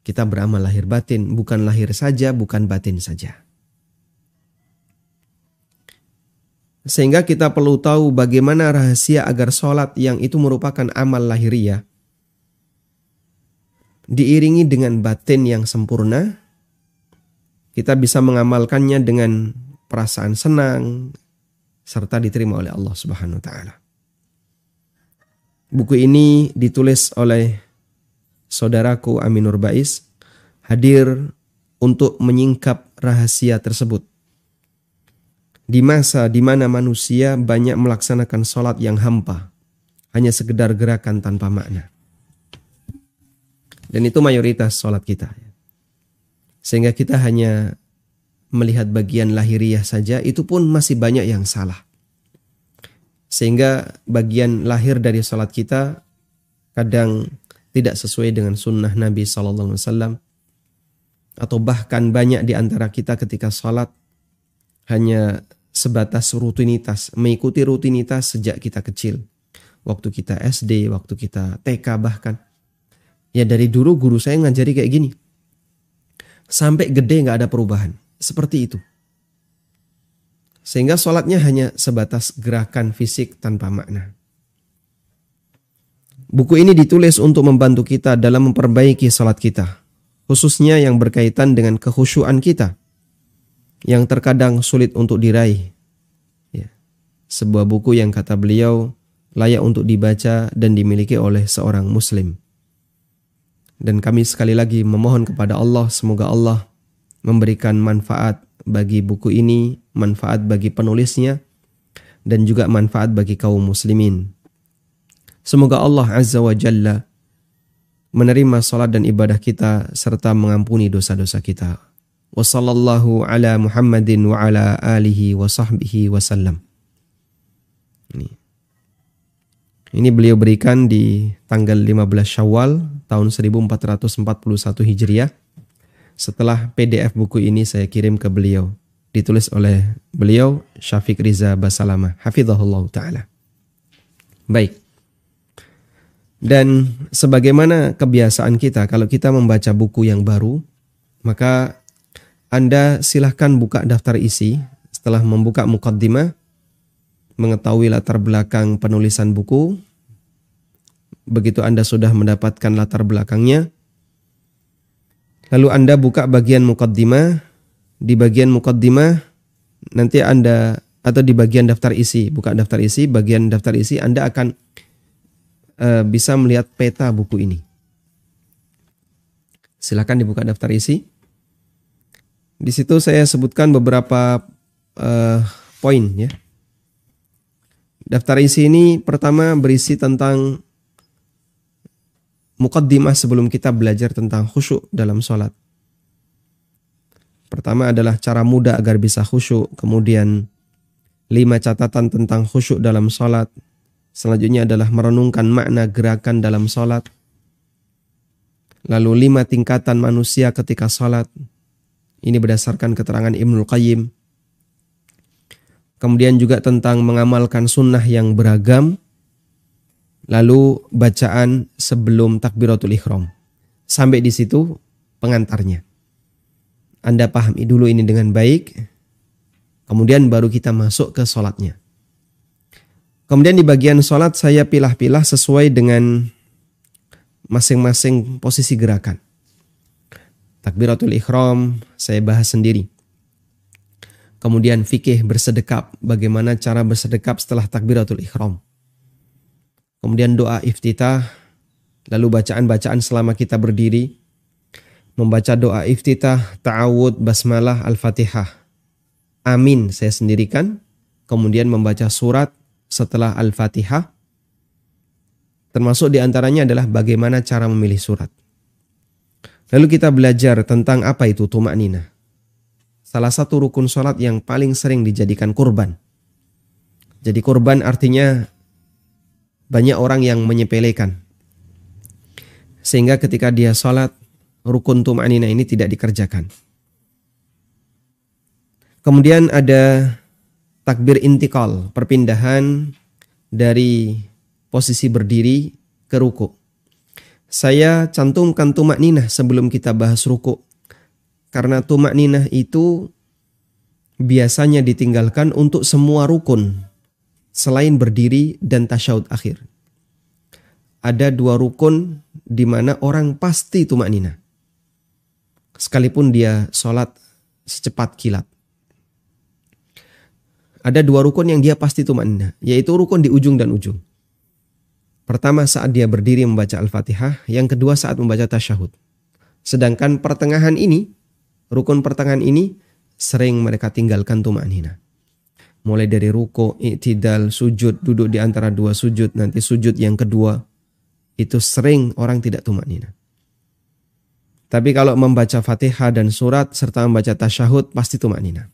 Kita 0.01 0.25
beramal 0.25 0.65
lahir 0.65 0.89
batin, 0.89 1.37
bukan 1.37 1.69
lahir 1.69 1.93
saja, 1.93 2.33
bukan 2.33 2.65
batin 2.65 2.97
saja. 2.99 3.45
Sehingga 6.89 7.29
kita 7.29 7.53
perlu 7.53 7.77
tahu 7.77 8.09
bagaimana 8.09 8.73
rahasia 8.73 9.29
agar 9.29 9.53
sholat 9.53 9.93
yang 10.01 10.17
itu 10.19 10.41
merupakan 10.41 10.89
amal 10.97 11.21
lahiriah 11.21 11.85
diiringi 14.11 14.67
dengan 14.67 14.99
batin 15.01 15.47
yang 15.47 15.63
sempurna, 15.65 16.35
kita 17.73 17.95
bisa 17.95 18.19
mengamalkannya 18.19 18.99
dengan 19.07 19.55
perasaan 19.87 20.35
senang 20.35 21.15
serta 21.87 22.19
diterima 22.19 22.59
oleh 22.59 22.75
Allah 22.75 22.95
Subhanahu 22.99 23.39
wa 23.39 23.45
taala. 23.47 23.75
Buku 25.71 25.95
ini 25.95 26.51
ditulis 26.59 27.15
oleh 27.15 27.70
saudaraku 28.51 29.23
Aminur 29.23 29.57
Bais 29.57 30.11
hadir 30.67 31.33
untuk 31.81 32.19
menyingkap 32.21 32.93
rahasia 33.01 33.63
tersebut. 33.63 34.05
Di 35.71 35.81
masa 35.81 36.27
di 36.27 36.43
mana 36.43 36.67
manusia 36.67 37.39
banyak 37.39 37.79
melaksanakan 37.79 38.43
sholat 38.43 38.77
yang 38.83 38.99
hampa, 38.99 39.55
hanya 40.11 40.35
sekedar 40.35 40.75
gerakan 40.75 41.23
tanpa 41.23 41.47
makna. 41.47 41.89
Dan 43.91 44.07
itu 44.07 44.19
mayoritas 44.19 44.79
sholat 44.79 45.03
kita. 45.07 45.31
Sehingga 46.61 46.91
kita 46.91 47.19
hanya 47.23 47.79
melihat 48.51 48.91
bagian 48.91 49.35
lahiriah 49.35 49.87
saja, 49.87 50.19
itu 50.19 50.43
pun 50.43 50.67
masih 50.67 50.99
banyak 50.99 51.27
yang 51.27 51.47
salah. 51.47 51.87
Sehingga 53.31 54.03
bagian 54.11 54.67
lahir 54.67 54.99
dari 54.99 55.23
sholat 55.23 55.55
kita 55.55 56.03
kadang 56.75 57.31
tidak 57.71 57.95
sesuai 57.99 58.35
dengan 58.35 58.55
sunnah 58.59 58.93
Nabi 58.95 59.27
SAW. 59.27 60.19
Atau 61.41 61.59
bahkan 61.63 62.11
banyak 62.11 62.45
di 62.45 62.53
antara 62.53 62.91
kita 62.91 63.17
ketika 63.17 63.49
sholat 63.49 63.89
hanya 64.91 65.47
sebatas 65.71 66.35
rutinitas, 66.35 67.15
mengikuti 67.15 67.63
rutinitas 67.63 68.35
sejak 68.37 68.59
kita 68.59 68.83
kecil. 68.83 69.23
Waktu 69.87 70.13
kita 70.13 70.37
SD, 70.37 70.93
waktu 70.93 71.17
kita 71.17 71.63
TK 71.65 71.87
bahkan 71.97 72.37
Ya 73.31 73.47
dari 73.47 73.71
dulu 73.71 73.95
guru 73.95 74.19
saya 74.19 74.39
ngajari 74.43 74.75
kayak 74.75 74.91
gini. 74.91 75.09
Sampai 76.51 76.91
gede 76.91 77.23
nggak 77.23 77.39
ada 77.43 77.49
perubahan. 77.49 77.95
Seperti 78.19 78.57
itu. 78.67 78.79
Sehingga 80.67 80.99
sholatnya 80.99 81.39
hanya 81.41 81.67
sebatas 81.79 82.35
gerakan 82.37 82.91
fisik 82.91 83.39
tanpa 83.39 83.71
makna. 83.71 84.19
Buku 86.31 86.63
ini 86.63 86.79
ditulis 86.79 87.19
untuk 87.19 87.43
membantu 87.43 87.83
kita 87.83 88.15
dalam 88.15 88.55
memperbaiki 88.55 89.11
sholat 89.11 89.35
kita. 89.35 89.83
Khususnya 90.31 90.79
yang 90.79 91.03
berkaitan 91.03 91.59
dengan 91.59 91.75
kehusuan 91.75 92.39
kita. 92.39 92.79
Yang 93.83 94.07
terkadang 94.07 94.63
sulit 94.63 94.95
untuk 94.95 95.19
diraih. 95.19 95.75
Ya. 96.55 96.71
Sebuah 97.27 97.67
buku 97.67 97.99
yang 97.99 98.15
kata 98.15 98.39
beliau 98.39 98.95
layak 99.35 99.59
untuk 99.59 99.83
dibaca 99.83 100.47
dan 100.55 100.79
dimiliki 100.79 101.19
oleh 101.19 101.51
seorang 101.51 101.91
muslim. 101.91 102.39
Dan 103.83 103.99
kami 103.99 104.23
sekali 104.23 104.55
lagi 104.55 104.87
memohon 104.87 105.27
kepada 105.27 105.59
Allah 105.59 105.91
semoga 105.91 106.31
Allah 106.31 106.71
memberikan 107.27 107.75
manfaat 107.75 108.39
bagi 108.63 109.03
buku 109.03 109.35
ini, 109.35 109.83
manfaat 109.99 110.47
bagi 110.47 110.71
penulisnya, 110.71 111.43
dan 112.23 112.47
juga 112.47 112.71
manfaat 112.71 113.11
bagi 113.11 113.35
kaum 113.35 113.67
muslimin. 113.67 114.40
Semoga 115.41 115.81
Allah 115.81 116.07
Azza 116.21 116.39
wa 116.39 116.53
Jalla 116.53 117.09
menerima 118.11 118.59
salat 118.61 118.91
dan 118.91 119.07
ibadah 119.07 119.39
kita 119.39 119.91
serta 119.95 120.35
mengampuni 120.35 120.91
dosa-dosa 120.91 121.39
kita. 121.39 121.79
Wassallallahu 122.31 123.27
ala 123.27 123.59
Muhammadin 123.59 124.23
wa 124.31 124.39
ala 124.39 124.79
alihi 124.79 125.35
wa 125.35 125.51
sahbihi 125.51 126.11
wasallam. 126.11 126.63
Ini. 128.15 128.31
Ini 129.91 130.09
beliau 130.15 130.39
berikan 130.39 130.87
di 130.87 131.35
tanggal 131.51 131.75
15 131.75 132.07
Syawal 132.23 132.79
tahun 133.11 133.35
1441 133.35 134.87
Hijriah. 134.87 135.31
Setelah 136.15 136.71
PDF 136.79 137.11
buku 137.19 137.43
ini 137.43 137.67
saya 137.67 137.91
kirim 137.91 138.15
ke 138.15 138.31
beliau. 138.31 138.71
Ditulis 139.11 139.51
oleh 139.51 139.99
beliau 140.15 140.63
Syafiq 140.79 141.19
Riza 141.19 141.59
Basalama. 141.59 142.15
Hafizahullah 142.23 142.87
Ta'ala. 142.95 143.23
Baik. 144.47 144.79
Dan 146.41 146.89
sebagaimana 147.13 147.93
kebiasaan 148.01 148.57
kita 148.57 148.89
kalau 148.89 149.05
kita 149.05 149.29
membaca 149.29 149.77
buku 149.77 150.09
yang 150.09 150.25
baru, 150.25 150.65
maka 151.21 151.77
Anda 152.49 153.05
silahkan 153.05 153.61
buka 153.61 153.85
daftar 153.85 154.17
isi 154.17 154.57
setelah 154.89 155.21
membuka 155.21 155.69
mukaddimah, 155.69 156.33
mengetahui 157.37 157.93
latar 157.93 158.17
belakang 158.17 158.81
penulisan 158.81 159.37
buku, 159.37 159.77
begitu 161.29 161.61
Anda 161.61 161.85
sudah 161.85 162.11
mendapatkan 162.11 162.73
latar 162.73 163.05
belakangnya. 163.05 163.69
Lalu 165.53 165.69
Anda 165.69 165.95
buka 166.01 166.25
bagian 166.25 166.65
mukaddimah. 166.65 167.53
Di 168.01 168.17
bagian 168.17 168.49
mukaddimah 168.49 169.13
nanti 169.93 170.25
Anda 170.25 170.81
atau 171.05 171.21
di 171.21 171.37
bagian 171.37 171.69
daftar 171.69 171.93
isi, 171.93 172.33
buka 172.33 172.57
daftar 172.57 172.81
isi, 172.81 173.05
bagian 173.05 173.53
daftar 173.53 173.77
isi 173.77 174.01
Anda 174.01 174.25
akan 174.25 174.57
uh, 175.81 176.05
bisa 176.05 176.37
melihat 176.37 176.69
peta 176.77 177.09
buku 177.11 177.43
ini. 177.43 177.59
Silakan 179.81 180.21
dibuka 180.21 180.45
daftar 180.45 180.69
isi. 180.71 181.09
Di 182.61 182.69
situ 182.69 183.01
saya 183.01 183.25
sebutkan 183.25 183.73
beberapa 183.73 184.45
uh, 185.01 185.41
poin 185.81 186.05
ya. 186.13 186.29
Daftar 188.05 188.45
isi 188.45 188.69
ini 188.69 189.01
pertama 189.01 189.57
berisi 189.57 189.97
tentang 189.97 190.61
mukaddimah 192.61 193.17
sebelum 193.17 193.49
kita 193.49 193.73
belajar 193.73 194.13
tentang 194.13 194.45
khusyuk 194.45 194.85
dalam 194.93 195.25
sholat. 195.25 195.55
Pertama 197.49 197.91
adalah 197.91 198.21
cara 198.21 198.45
mudah 198.45 198.77
agar 198.77 199.01
bisa 199.01 199.25
khusyuk, 199.25 199.73
kemudian 199.75 200.47
lima 201.33 201.57
catatan 201.59 202.13
tentang 202.13 202.45
khusyuk 202.45 202.79
dalam 202.79 203.09
sholat. 203.09 203.49
Selanjutnya 204.11 204.67
adalah 204.67 204.91
merenungkan 204.91 205.47
makna 205.49 205.87
gerakan 205.87 206.43
dalam 206.43 206.67
sholat. 206.67 207.07
Lalu 208.85 209.27
lima 209.29 209.47
tingkatan 209.47 210.01
manusia 210.03 210.51
ketika 210.51 210.91
sholat. 210.91 211.31
Ini 212.21 212.37
berdasarkan 212.37 212.93
keterangan 212.93 213.33
Ibnu 213.33 213.65
Qayyim. 213.65 214.13
Kemudian 216.01 216.37
juga 216.41 216.61
tentang 216.61 217.01
mengamalkan 217.01 217.69
sunnah 217.69 218.03
yang 218.05 218.37
beragam. 218.37 219.01
Lalu 220.29 220.85
bacaan 220.93 221.67
sebelum 221.81 222.39
takbiratul 222.39 222.95
ikhram. 222.95 223.27
Sampai 223.89 224.23
di 224.23 224.31
situ 224.31 224.79
pengantarnya. 225.19 225.83
Anda 227.01 227.33
pahami 227.33 227.65
dulu 227.65 227.89
ini 227.89 228.05
dengan 228.05 228.29
baik, 228.29 228.77
kemudian 229.89 230.29
baru 230.29 230.53
kita 230.53 230.69
masuk 230.69 231.17
ke 231.17 231.25
sholatnya. 231.25 231.80
Kemudian 233.31 233.55
di 233.55 233.63
bagian 233.63 234.03
sholat 234.03 234.35
saya 234.35 234.67
pilah-pilah 234.67 235.23
sesuai 235.23 235.71
dengan 235.71 236.27
masing-masing 237.47 238.43
posisi 238.43 238.75
gerakan. 238.75 239.23
Takbiratul 240.67 241.15
ikhram 241.15 241.79
saya 241.95 242.19
bahas 242.27 242.51
sendiri. 242.51 242.91
Kemudian 244.43 244.83
fikih 244.83 245.23
bersedekap, 245.23 245.95
bagaimana 246.03 246.59
cara 246.59 246.83
bersedekap 246.83 247.39
setelah 247.39 247.71
takbiratul 247.71 248.19
ikhram. 248.19 248.59
Kemudian 250.03 250.35
doa 250.35 250.59
iftitah, 250.67 251.31
lalu 252.11 252.35
bacaan-bacaan 252.35 252.99
selama 252.99 253.39
kita 253.39 253.63
berdiri, 253.63 254.19
membaca 255.15 255.55
doa 255.55 255.87
iftitah, 255.87 256.59
ta'awud, 256.67 257.23
basmalah, 257.23 257.87
al-fatihah. 257.87 258.59
Amin 259.47 259.95
saya 259.95 260.11
sendirikan. 260.11 260.83
Kemudian 261.31 261.71
membaca 261.71 262.11
surat 262.11 262.51
setelah 262.91 263.39
al-fatihah. 263.39 264.11
Termasuk 265.71 266.11
di 266.11 266.19
antaranya 266.19 266.67
adalah 266.67 266.91
bagaimana 266.91 267.47
cara 267.47 267.71
memilih 267.71 268.03
surat. 268.03 268.29
Lalu 269.71 269.87
kita 269.87 270.11
belajar 270.11 270.59
tentang 270.67 271.07
apa 271.07 271.31
itu 271.31 271.47
tumak 271.47 271.79
nina. 271.79 272.11
Salah 273.07 273.31
satu 273.31 273.63
rukun 273.63 273.87
sholat 273.87 274.19
yang 274.19 274.43
paling 274.43 274.75
sering 274.75 275.07
dijadikan 275.07 275.55
kurban. 275.55 275.95
Jadi 277.23 277.39
kurban 277.39 277.87
artinya 277.87 278.51
banyak 279.71 279.95
orang 279.95 280.27
yang 280.27 280.43
menyepelekan. 280.43 281.23
Sehingga 282.83 283.23
ketika 283.23 283.55
dia 283.55 283.71
sholat, 283.71 284.11
rukun 284.67 285.07
tum'anina 285.07 285.47
ini 285.47 285.63
tidak 285.63 285.95
dikerjakan. 285.95 286.51
Kemudian 289.01 289.49
ada 289.55 290.15
takbir 290.91 291.23
intikal, 291.23 291.95
perpindahan 291.95 292.91
dari 293.47 294.19
posisi 294.75 295.07
berdiri 295.07 295.71
ke 296.11 296.19
ruku. 296.19 296.51
Saya 297.47 298.11
cantumkan 298.11 298.75
tumak 298.75 298.99
ninah 298.99 299.31
sebelum 299.31 299.71
kita 299.71 299.95
bahas 299.95 300.27
ruku. 300.27 300.59
Karena 301.55 301.79
tumak 301.87 302.19
ninah 302.19 302.51
itu 302.51 303.07
biasanya 304.19 304.83
ditinggalkan 304.83 305.55
untuk 305.55 305.87
semua 305.87 306.27
rukun 306.27 306.83
selain 307.55 307.95
berdiri 307.95 308.59
dan 308.59 308.91
tasyahud 308.91 309.31
akhir. 309.31 309.63
Ada 311.07 311.31
dua 311.31 311.55
rukun 311.55 312.19
di 312.35 312.67
mana 312.67 312.99
orang 312.99 313.39
pasti 313.39 313.87
tumak 313.87 314.11
ninah 314.11 314.35
sekalipun 315.79 316.35
dia 316.35 316.67
sholat 316.75 317.15
secepat 317.63 318.19
kilat. 318.19 318.50
Ada 320.81 321.05
dua 321.05 321.21
rukun 321.21 321.53
yang 321.53 321.61
dia 321.61 321.77
pasti 321.77 322.05
tumanna, 322.05 322.57
yaitu 322.65 322.97
rukun 322.97 323.21
di 323.21 323.29
ujung 323.29 323.61
dan 323.61 323.69
ujung. 323.69 324.01
Pertama 325.29 325.69
saat 325.69 325.93
dia 325.93 326.09
berdiri 326.09 326.43
membaca 326.43 326.81
Al-Fatihah, 326.81 327.45
yang 327.47 327.69
kedua 327.69 327.95
saat 327.95 328.17
membaca 328.17 328.49
tasyahud. 328.49 328.91
Sedangkan 329.61 330.19
pertengahan 330.19 330.75
ini, 330.75 331.13
rukun 331.69 332.01
pertengahan 332.01 332.41
ini 332.41 332.75
sering 333.21 333.61
mereka 333.61 333.93
tinggalkan 333.93 334.41
tumanina. 334.41 334.97
Mulai 335.85 336.09
dari 336.09 336.33
ruko, 336.33 336.81
i'tidal, 336.81 337.53
sujud, 337.53 338.01
duduk 338.01 338.33
di 338.33 338.41
antara 338.41 338.73
dua 338.73 338.97
sujud, 338.97 339.37
nanti 339.37 339.61
sujud 339.61 339.97
yang 340.01 340.17
kedua, 340.17 340.57
itu 341.37 341.61
sering 341.61 342.17
orang 342.17 342.41
tidak 342.41 342.65
tumanina. 342.65 343.13
Tapi 344.71 344.95
kalau 344.97 345.13
membaca 345.15 345.61
Fatihah 345.61 346.15
dan 346.15 346.31
surat 346.31 346.73
serta 346.73 347.05
membaca 347.05 347.35
tasyahud 347.37 347.91
pasti 347.91 348.17
tumak 348.17 348.39
nina. 348.39 348.71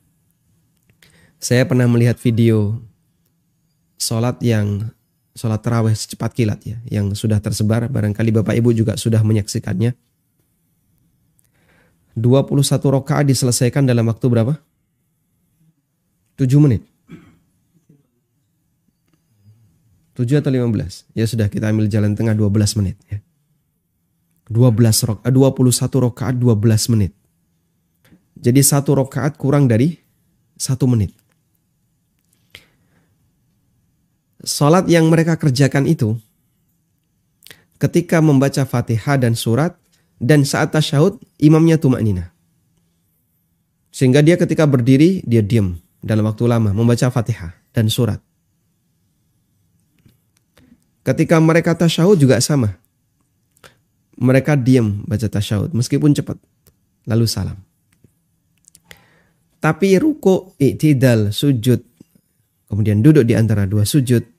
Saya 1.47 1.63
pernah 1.63 1.87
melihat 1.87 2.19
video 2.19 2.83
sholat 4.03 4.35
yang 4.43 4.91
sholat 5.39 5.63
terawih 5.63 5.95
secepat 5.95 6.35
kilat 6.35 6.59
ya, 6.67 6.75
yang 6.91 7.15
sudah 7.15 7.39
tersebar. 7.39 7.87
Barangkali 7.87 8.35
Bapak 8.35 8.59
Ibu 8.59 8.75
juga 8.75 8.99
sudah 8.99 9.23
menyaksikannya. 9.23 9.95
21 12.19 12.67
rakaat 12.99 13.31
diselesaikan 13.31 13.87
dalam 13.87 14.11
waktu 14.11 14.27
berapa? 14.27 14.59
7 16.35 16.51
menit. 16.59 16.83
7 20.19 20.43
atau 20.43 20.51
15? 20.51 21.07
Ya 21.15 21.31
sudah 21.31 21.47
kita 21.47 21.71
ambil 21.71 21.87
jalan 21.87 22.19
tengah 22.19 22.35
12 22.35 22.75
menit 22.83 22.99
ya. 23.07 23.23
12 24.51 25.07
rok, 25.07 25.23
21 25.23 26.11
rakaat 26.11 26.35
12 26.43 26.91
menit. 26.91 27.15
Jadi 28.35 28.67
satu 28.67 28.99
rakaat 28.99 29.39
kurang 29.39 29.71
dari 29.71 29.95
satu 30.59 30.91
menit. 30.91 31.15
Salat 34.47 34.87
yang 34.87 35.11
mereka 35.11 35.35
kerjakan 35.35 35.91
itu 35.91 36.15
ketika 37.83 38.23
membaca 38.23 38.63
Fatihah 38.63 39.19
dan 39.19 39.35
surat 39.35 39.75
dan 40.23 40.47
saat 40.47 40.71
tasyahud 40.71 41.19
imamnya 41.43 41.77
tumak 41.83 41.99
nina. 42.01 42.31
Sehingga 43.91 44.23
dia 44.23 44.39
ketika 44.39 44.63
berdiri 44.71 45.27
dia 45.27 45.43
diam 45.43 45.75
dalam 45.99 46.31
waktu 46.31 46.47
lama 46.47 46.71
membaca 46.71 47.11
Fatihah 47.11 47.59
dan 47.75 47.91
surat. 47.91 48.23
Ketika 51.03 51.43
mereka 51.43 51.75
tasyahud 51.75 52.15
juga 52.15 52.39
sama 52.39 52.79
mereka 54.17 54.55
diam 54.57 55.05
baca 55.05 55.27
tasyahud 55.29 55.75
meskipun 55.75 56.15
cepat 56.15 56.39
lalu 57.05 57.27
salam. 57.27 57.59
Tapi 59.59 59.99
ruku, 59.99 60.55
i'tidal, 60.63 61.35
sujud, 61.35 61.83
kemudian 62.71 63.03
duduk 63.03 63.27
di 63.27 63.35
antara 63.35 63.67
dua 63.67 63.83
sujud. 63.83 64.36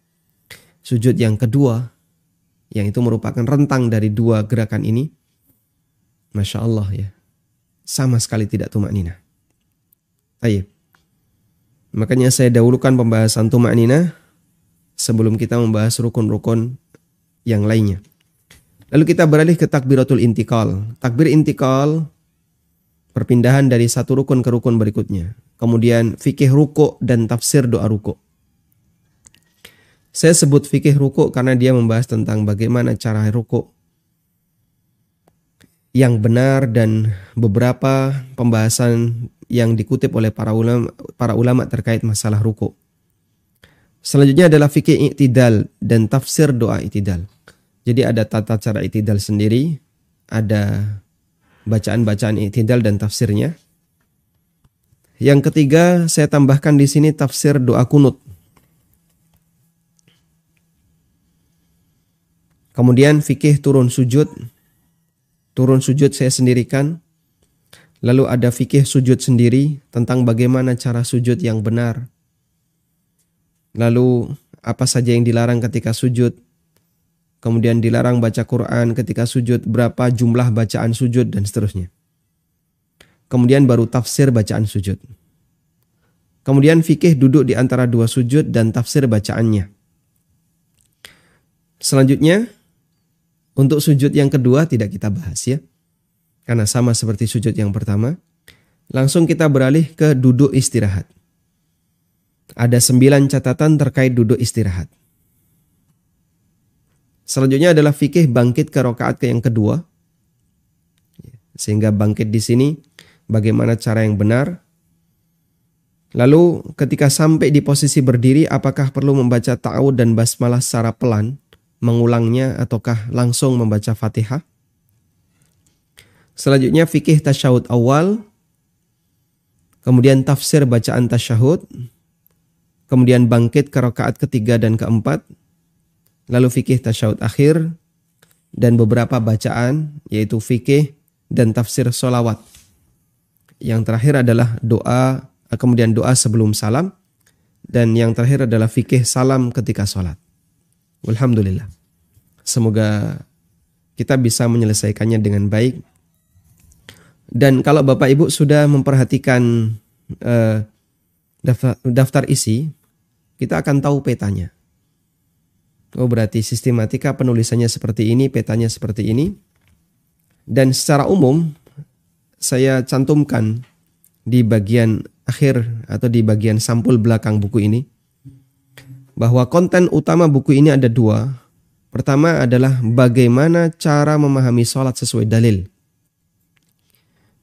Sujud 0.87 1.19
yang 1.19 1.35
kedua, 1.35 1.83
yang 2.71 2.87
itu 2.87 3.03
merupakan 3.03 3.43
rentang 3.43 3.91
dari 3.91 4.07
dua 4.07 4.47
gerakan 4.47 4.87
ini. 4.87 5.11
Masya 6.31 6.63
Allah 6.63 6.87
ya. 6.95 7.09
Sama 7.83 8.15
sekali 8.23 8.47
tidak 8.47 8.71
tumak 8.71 8.95
nina. 8.95 9.19
Ayo. 10.39 10.63
Makanya 11.91 12.31
saya 12.31 12.47
dahulukan 12.55 12.95
pembahasan 12.95 13.51
tumak 13.51 13.75
nina 13.75 14.15
sebelum 14.95 15.35
kita 15.35 15.59
membahas 15.59 15.99
rukun-rukun 15.99 16.79
yang 17.43 17.67
lainnya. 17.67 17.99
Lalu 18.87 19.11
kita 19.11 19.27
beralih 19.27 19.59
ke 19.59 19.67
takbiratul 19.67 20.23
intikal. 20.23 20.87
Takbir 21.03 21.27
intikal 21.27 22.07
perpindahan 23.11 23.67
dari 23.67 23.91
satu 23.91 24.23
rukun 24.23 24.39
ke 24.39 24.55
rukun 24.55 24.79
berikutnya. 24.79 25.35
Kemudian 25.59 26.15
fikih 26.15 26.47
ruku 26.47 26.95
dan 27.03 27.27
tafsir 27.27 27.67
doa 27.67 27.91
ruku. 27.91 28.15
Saya 30.17 30.33
sebut 30.33 30.65
fikih 30.65 30.97
ruku 30.97 31.29
karena 31.29 31.53
dia 31.53 31.77
membahas 31.77 32.09
tentang 32.09 32.41
bagaimana 32.41 32.97
cara 32.97 33.29
ruku 33.29 33.69
yang 35.93 36.17
benar 36.17 36.65
dan 36.73 37.13
beberapa 37.37 38.25
pembahasan 38.33 39.29
yang 39.45 39.77
dikutip 39.77 40.09
oleh 40.17 40.33
para 40.33 40.57
ulama 40.57 40.89
para 41.21 41.37
ulama 41.37 41.69
terkait 41.69 42.01
masalah 42.01 42.41
ruku. 42.41 42.73
Selanjutnya 44.01 44.49
adalah 44.49 44.73
fikih 44.73 45.13
i'tidal 45.13 45.69
dan 45.77 46.09
tafsir 46.09 46.49
doa 46.49 46.81
i'tidal. 46.81 47.29
Jadi 47.85 48.01
ada 48.01 48.25
tata 48.25 48.57
cara 48.57 48.81
itidal 48.81 49.21
sendiri, 49.21 49.77
ada 50.33 50.97
bacaan-bacaan 51.69 52.41
itidal 52.41 52.81
dan 52.81 52.97
tafsirnya. 52.97 53.53
Yang 55.21 55.53
ketiga, 55.53 56.09
saya 56.09 56.25
tambahkan 56.25 56.73
di 56.73 56.89
sini 56.89 57.13
tafsir 57.13 57.61
doa 57.61 57.85
kunut. 57.85 58.26
Kemudian 62.77 63.25
fikih 63.25 63.57
turun 63.57 63.89
sujud. 63.89 64.29
Turun 65.57 65.81
sujud 65.81 66.13
saya 66.13 66.29
sendirikan. 66.29 67.01
Lalu 68.05 68.29
ada 68.29 68.53
fikih 68.53 68.85
sujud 68.85 69.17
sendiri 69.17 69.81
tentang 69.89 70.21
bagaimana 70.21 70.77
cara 70.77 71.01
sujud 71.01 71.41
yang 71.41 71.65
benar. 71.65 72.05
Lalu 73.73 74.29
apa 74.61 74.85
saja 74.85 75.17
yang 75.17 75.25
dilarang 75.25 75.57
ketika 75.57 75.97
sujud 75.97 76.37
kemudian 77.47 77.79
dilarang 77.79 78.19
baca 78.19 78.43
Quran 78.43 78.91
ketika 78.97 79.23
sujud, 79.23 79.63
berapa 79.65 80.09
jumlah 80.11 80.51
bacaan 80.53 80.91
sujud 80.93 81.29
dan 81.29 81.45
seterusnya. 81.45 81.87
Kemudian 83.27 83.67
baru 83.67 83.87
tafsir 83.87 84.31
bacaan 84.31 84.67
sujud. 84.67 84.99
Kemudian 86.47 86.79
fikih 86.79 87.19
duduk 87.19 87.43
di 87.43 87.59
antara 87.59 87.83
dua 87.83 88.07
sujud 88.07 88.47
dan 88.51 88.71
tafsir 88.71 89.03
bacaannya. 89.03 89.67
Selanjutnya, 91.77 92.47
untuk 93.57 93.81
sujud 93.81 94.13
yang 94.13 94.29
kedua 94.29 94.69
tidak 94.69 94.93
kita 94.93 95.09
bahas 95.09 95.41
ya. 95.49 95.57
Karena 96.45 96.69
sama 96.69 96.93
seperti 96.93 97.25
sujud 97.25 97.51
yang 97.57 97.73
pertama. 97.73 98.13
Langsung 98.93 99.25
kita 99.25 99.49
beralih 99.49 99.91
ke 99.97 100.13
duduk 100.15 100.53
istirahat. 100.53 101.09
Ada 102.55 102.79
sembilan 102.79 103.27
catatan 103.27 103.75
terkait 103.75 104.15
duduk 104.15 104.39
istirahat. 104.39 104.87
Selanjutnya 107.27 107.75
adalah 107.75 107.91
fikih 107.91 108.31
bangkit 108.31 108.71
ke 108.71 108.79
rokaat 108.79 109.19
ke 109.19 109.27
yang 109.27 109.43
kedua. 109.43 109.83
Sehingga 111.57 111.91
bangkit 111.91 112.31
di 112.31 112.39
sini 112.39 112.67
bagaimana 113.27 113.75
cara 113.75 114.07
yang 114.07 114.15
benar. 114.15 114.63
Lalu 116.15 116.63
ketika 116.79 117.11
sampai 117.11 117.51
di 117.51 117.59
posisi 117.59 117.99
berdiri 117.99 118.47
apakah 118.47 118.95
perlu 118.95 119.19
membaca 119.19 119.59
ta'awud 119.59 119.99
dan 119.99 120.15
basmalah 120.15 120.63
secara 120.63 120.95
pelan, 120.95 121.35
mengulangnya 121.79 122.57
ataukah 122.57 123.09
langsung 123.13 123.57
membaca 123.57 123.93
Fatihah? 123.93 124.41
Selanjutnya 126.37 126.85
fikih 126.85 127.17
tasyahud 127.17 127.65
awal, 127.73 128.21
kemudian 129.81 130.21
tafsir 130.21 130.69
bacaan 130.69 131.09
tasyahud, 131.09 131.65
kemudian 132.85 133.25
bangkit 133.25 133.73
ke 133.73 133.79
rakaat 133.81 134.21
ketiga 134.21 134.61
dan 134.61 134.77
keempat, 134.77 135.25
lalu 136.29 136.53
fikih 136.53 136.77
tasyahud 136.77 137.17
akhir, 137.25 137.73
dan 138.53 138.77
beberapa 138.77 139.17
bacaan 139.17 139.97
yaitu 140.13 140.37
fikih 140.37 140.93
dan 141.29 141.57
tafsir 141.57 141.89
solawat. 141.89 142.37
Yang 143.57 143.89
terakhir 143.89 144.13
adalah 144.21 144.61
doa, 144.61 145.25
kemudian 145.57 145.89
doa 145.97 146.13
sebelum 146.13 146.53
salam, 146.53 146.93
dan 147.65 147.97
yang 147.97 148.13
terakhir 148.13 148.45
adalah 148.45 148.69
fikih 148.69 149.03
salam 149.03 149.49
ketika 149.49 149.83
sholat. 149.83 150.15
Alhamdulillah. 151.05 151.67
Semoga 152.41 153.21
kita 153.99 154.15
bisa 154.15 154.45
menyelesaikannya 154.49 155.19
dengan 155.21 155.49
baik. 155.51 155.81
Dan 157.27 157.59
kalau 157.59 157.83
Bapak 157.83 158.07
Ibu 158.07 158.25
sudah 158.31 158.63
memperhatikan 158.71 159.73
uh, 160.23 160.63
daftar, 161.43 161.75
daftar 161.83 162.23
isi, 162.31 162.71
kita 163.35 163.59
akan 163.59 163.83
tahu 163.83 163.99
petanya. 163.99 164.55
Oh 165.97 166.07
berarti 166.07 166.39
sistematika 166.39 167.17
penulisannya 167.17 167.67
seperti 167.67 168.13
ini, 168.13 168.31
petanya 168.31 168.71
seperti 168.71 169.11
ini. 169.11 169.33
Dan 170.47 170.71
secara 170.71 171.09
umum 171.09 171.51
saya 172.39 172.85
cantumkan 172.87 173.65
di 174.23 174.45
bagian 174.45 175.03
akhir 175.27 175.83
atau 175.91 176.07
di 176.07 176.23
bagian 176.23 176.61
sampul 176.63 176.95
belakang 176.95 177.43
buku 177.43 177.67
ini 177.67 177.83
bahwa 179.17 179.49
konten 179.49 179.89
utama 179.89 180.29
buku 180.29 180.61
ini 180.61 180.69
ada 180.69 180.85
dua. 180.85 181.33
Pertama 181.89 182.45
adalah 182.45 182.77
bagaimana 182.85 183.73
cara 183.73 184.21
memahami 184.21 184.61
sholat 184.61 184.93
sesuai 184.93 185.25
dalil. 185.25 185.65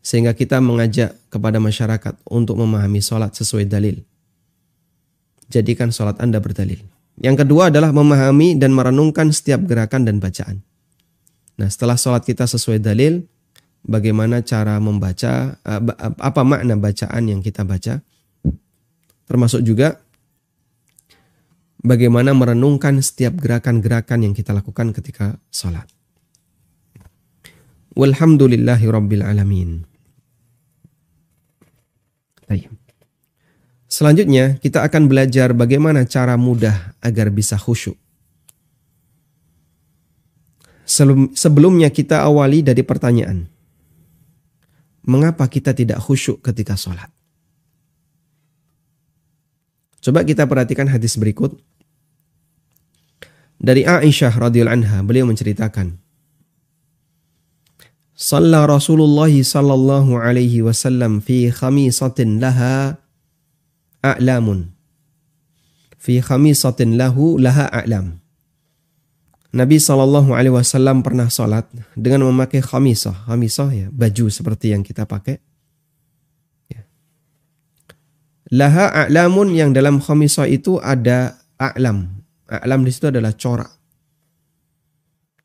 Sehingga 0.04 0.36
kita 0.36 0.62
mengajak 0.62 1.16
kepada 1.32 1.58
masyarakat 1.58 2.14
untuk 2.30 2.60
memahami 2.62 3.02
sholat 3.02 3.34
sesuai 3.34 3.66
dalil 3.66 3.98
jadikan 5.48 5.92
sholat 5.92 6.18
Anda 6.20 6.40
berdalil. 6.40 6.80
Yang 7.20 7.46
kedua 7.46 7.70
adalah 7.70 7.94
memahami 7.94 8.58
dan 8.58 8.74
merenungkan 8.74 9.30
setiap 9.30 9.62
gerakan 9.70 10.02
dan 10.08 10.18
bacaan. 10.18 10.66
Nah 11.54 11.70
setelah 11.70 11.94
sholat 11.94 12.26
kita 12.26 12.50
sesuai 12.50 12.82
dalil, 12.82 13.22
bagaimana 13.86 14.42
cara 14.42 14.82
membaca, 14.82 15.54
eh, 15.54 15.80
apa 16.18 16.42
makna 16.42 16.74
bacaan 16.74 17.30
yang 17.30 17.38
kita 17.38 17.62
baca. 17.62 18.02
Termasuk 19.24 19.62
juga 19.62 20.03
bagaimana 21.84 22.32
merenungkan 22.32 22.98
setiap 23.04 23.36
gerakan-gerakan 23.38 24.24
yang 24.24 24.32
kita 24.32 24.56
lakukan 24.56 24.96
ketika 24.96 25.36
sholat. 25.52 25.86
Walhamdulillahi 27.94 28.90
Alamin. 29.22 29.86
Selanjutnya, 33.94 34.58
kita 34.58 34.82
akan 34.82 35.06
belajar 35.06 35.54
bagaimana 35.54 36.02
cara 36.02 36.34
mudah 36.34 36.98
agar 36.98 37.30
bisa 37.30 37.54
khusyuk. 37.54 37.94
Sebelumnya 41.38 41.94
kita 41.94 42.26
awali 42.26 42.66
dari 42.66 42.82
pertanyaan. 42.82 43.46
Mengapa 45.06 45.46
kita 45.46 45.70
tidak 45.70 46.02
khusyuk 46.02 46.42
ketika 46.42 46.74
sholat? 46.74 47.06
Coba 50.02 50.26
kita 50.26 50.42
perhatikan 50.50 50.90
hadis 50.90 51.14
berikut. 51.14 51.54
Dari 53.64 53.88
Aisyah 53.88 54.36
radhiyallahu 54.36 54.84
anha, 54.84 55.00
beliau 55.00 55.24
menceritakan, 55.24 55.96
Salla 58.12 58.68
Rasulullah 58.68 59.32
sallallahu 59.32 60.20
alaihi 60.20 60.60
wasallam 60.60 61.24
fi 61.24 61.48
khamisatin 61.50 62.38
laha 62.38 63.00
a'lamun 64.04 64.74
fi 66.04 66.20
khamisatin 66.20 67.00
lahu 67.00 67.40
laha 67.40 67.64
a'lam. 67.72 68.20
Nabi 69.54 69.78
Shallallahu 69.78 70.34
Alaihi 70.34 70.52
Wasallam 70.52 71.00
pernah 71.00 71.30
sholat 71.30 71.70
dengan 71.94 72.26
memakai 72.26 72.58
khamisah. 72.58 73.30
Khamisah 73.30 73.70
ya 73.70 73.86
baju 73.88 74.26
seperti 74.26 74.74
yang 74.74 74.82
kita 74.82 75.06
pakai. 75.06 75.38
Ya. 76.68 76.82
Laha 78.50 78.90
a'lamun 79.06 79.54
yang 79.54 79.70
dalam 79.70 80.02
khamisah 80.02 80.50
itu 80.50 80.82
ada 80.82 81.38
a'lam. 81.56 82.23
A'lam 82.50 82.84
di 82.84 82.92
situ 82.92 83.08
adalah 83.08 83.32
corak. 83.32 83.70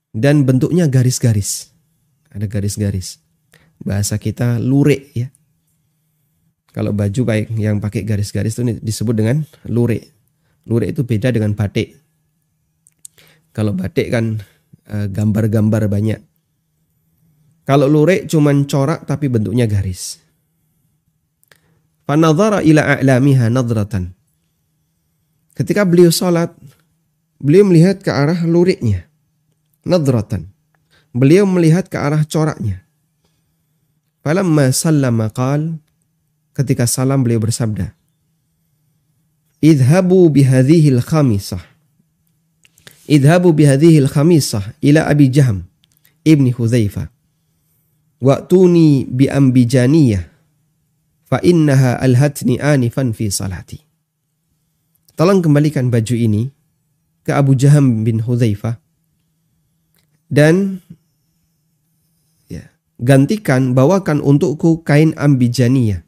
Dan 0.10 0.44
bentuknya 0.44 0.90
garis-garis. 0.90 1.72
Ada 2.34 2.50
garis-garis. 2.50 3.22
Bahasa 3.80 4.20
kita 4.20 4.60
lurik 4.60 5.16
ya. 5.16 5.32
Kalau 6.70 6.94
baju 6.94 7.22
baik 7.26 7.56
yang 7.58 7.82
pakai 7.82 8.06
garis-garis 8.06 8.58
itu 8.58 8.78
disebut 8.84 9.16
dengan 9.16 9.42
lurik. 9.66 10.06
Lurik 10.70 10.94
itu 10.94 11.02
beda 11.08 11.34
dengan 11.34 11.56
batik. 11.58 11.98
Kalau 13.56 13.74
batik 13.74 14.14
kan 14.14 14.38
eh, 14.86 15.08
gambar-gambar 15.10 15.90
banyak. 15.90 16.20
Kalau 17.66 17.86
lurik 17.86 18.26
cuman 18.30 18.66
corak 18.66 19.06
tapi 19.06 19.30
bentuknya 19.30 19.70
garis. 19.70 20.22
Fanadhara 22.10 22.66
ila 22.66 22.98
a'lamiha 22.98 23.54
nadratan. 23.54 24.18
Ketika 25.54 25.86
beliau 25.86 26.10
sholat, 26.10 26.50
beliau 27.40 27.66
melihat 27.66 28.04
ke 28.04 28.12
arah 28.12 28.44
luriknya. 28.44 29.08
Nadratan. 29.88 30.52
Beliau 31.16 31.48
melihat 31.50 31.90
ke 31.90 31.98
arah 31.98 32.22
coraknya. 32.28 32.86
Falamma 34.22 34.70
sallama 34.70 35.32
qal 35.32 35.80
ketika 36.54 36.86
salam 36.86 37.24
beliau 37.24 37.42
bersabda, 37.42 37.96
Idhabu 39.60 40.28
bihadhihil 40.32 41.04
khamisah. 41.04 41.64
Idhabu 43.10 43.56
bihadhihil 43.56 44.08
khamisah 44.08 44.76
ila 44.84 45.08
Abi 45.08 45.28
Jaham 45.32 45.68
ibni 46.24 46.54
Hudzaifah. 46.54 47.12
Wa'tuni 48.20 49.08
bi 49.08 49.32
ambijaniyah 49.32 50.28
fa 51.28 51.40
innaha 51.40 51.96
alhatni 52.04 52.60
anifan 52.60 53.16
fi 53.16 53.32
salati. 53.32 53.80
Tolong 55.16 55.40
kembalikan 55.40 55.88
baju 55.88 56.16
ini 56.16 56.52
ke 57.24 57.32
Abu 57.36 57.56
Jaham 57.56 58.04
bin 58.08 58.24
Hudzaifah 58.24 58.80
dan 60.30 60.84
ya, 62.48 62.70
gantikan 63.02 63.74
bawakan 63.74 64.22
untukku 64.22 64.86
kain 64.86 65.14
ambijaniyah 65.18 66.06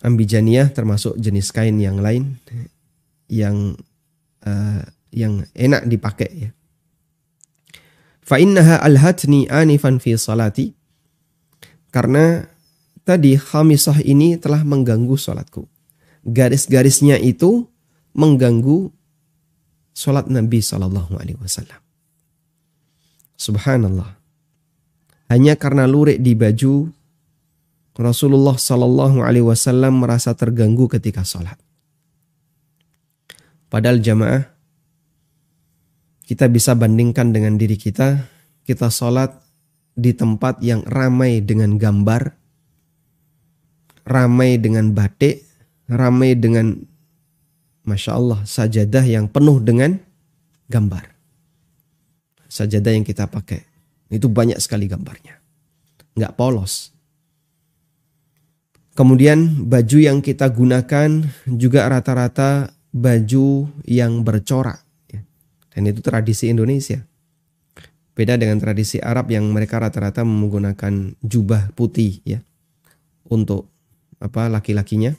ambijaniyah 0.00 0.72
termasuk 0.72 1.16
jenis 1.20 1.52
kain 1.52 1.76
yang 1.76 2.00
lain 2.00 2.40
yang 3.28 3.76
uh, 4.44 4.82
yang 5.12 5.44
enak 5.52 5.86
dipakai 5.86 6.30
ya. 6.48 6.50
Fa 8.24 8.38
innaha 8.38 8.78
alhatni 8.80 9.50
anifan 9.50 9.98
fi 9.98 10.14
salati 10.14 10.72
karena 11.90 12.46
tadi 13.02 13.34
khamisah 13.34 14.00
ini 14.06 14.38
telah 14.38 14.62
mengganggu 14.62 15.18
salatku. 15.18 15.66
Garis-garisnya 16.22 17.18
itu 17.18 17.66
mengganggu 18.14 18.92
salat 20.00 20.32
Nabi 20.32 20.64
Shallallahu 20.64 21.20
alaihi 21.20 21.36
wasallam. 21.36 21.76
Subhanallah. 23.36 24.16
Hanya 25.28 25.60
karena 25.60 25.84
lurik 25.84 26.24
di 26.24 26.32
baju 26.32 26.88
Rasulullah 28.00 28.56
Shallallahu 28.56 29.20
Alaihi 29.20 29.44
Wasallam 29.44 30.00
merasa 30.00 30.32
terganggu 30.32 30.88
ketika 30.88 31.20
sholat. 31.20 31.60
Padahal 33.70 34.02
jamaah 34.02 34.50
kita 36.26 36.50
bisa 36.50 36.74
bandingkan 36.74 37.30
dengan 37.30 37.60
diri 37.60 37.78
kita, 37.78 38.24
kita 38.66 38.90
sholat 38.90 39.36
di 39.94 40.16
tempat 40.16 40.64
yang 40.64 40.82
ramai 40.88 41.44
dengan 41.44 41.78
gambar, 41.78 42.34
ramai 44.08 44.58
dengan 44.58 44.90
batik, 44.96 45.46
ramai 45.86 46.34
dengan 46.34 46.89
Masya 47.90 48.14
Allah 48.14 48.40
sajadah 48.46 49.02
yang 49.02 49.26
penuh 49.26 49.58
dengan 49.58 49.98
gambar. 50.70 51.10
Sajadah 52.46 52.94
yang 52.94 53.02
kita 53.02 53.26
pakai. 53.26 53.66
Itu 54.06 54.30
banyak 54.30 54.62
sekali 54.62 54.86
gambarnya. 54.86 55.42
Nggak 56.14 56.38
polos. 56.38 56.94
Kemudian 58.94 59.66
baju 59.66 59.98
yang 59.98 60.22
kita 60.22 60.46
gunakan 60.50 61.26
juga 61.46 61.90
rata-rata 61.90 62.70
baju 62.94 63.70
yang 63.86 64.22
bercorak. 64.22 64.82
Dan 65.70 65.86
itu 65.86 66.02
tradisi 66.02 66.50
Indonesia. 66.50 67.06
Beda 68.14 68.34
dengan 68.34 68.58
tradisi 68.58 68.98
Arab 68.98 69.30
yang 69.30 69.46
mereka 69.48 69.78
rata-rata 69.78 70.26
menggunakan 70.26 71.14
jubah 71.22 71.70
putih 71.72 72.20
ya 72.26 72.42
untuk 73.30 73.70
apa 74.20 74.50
laki-lakinya 74.50 75.14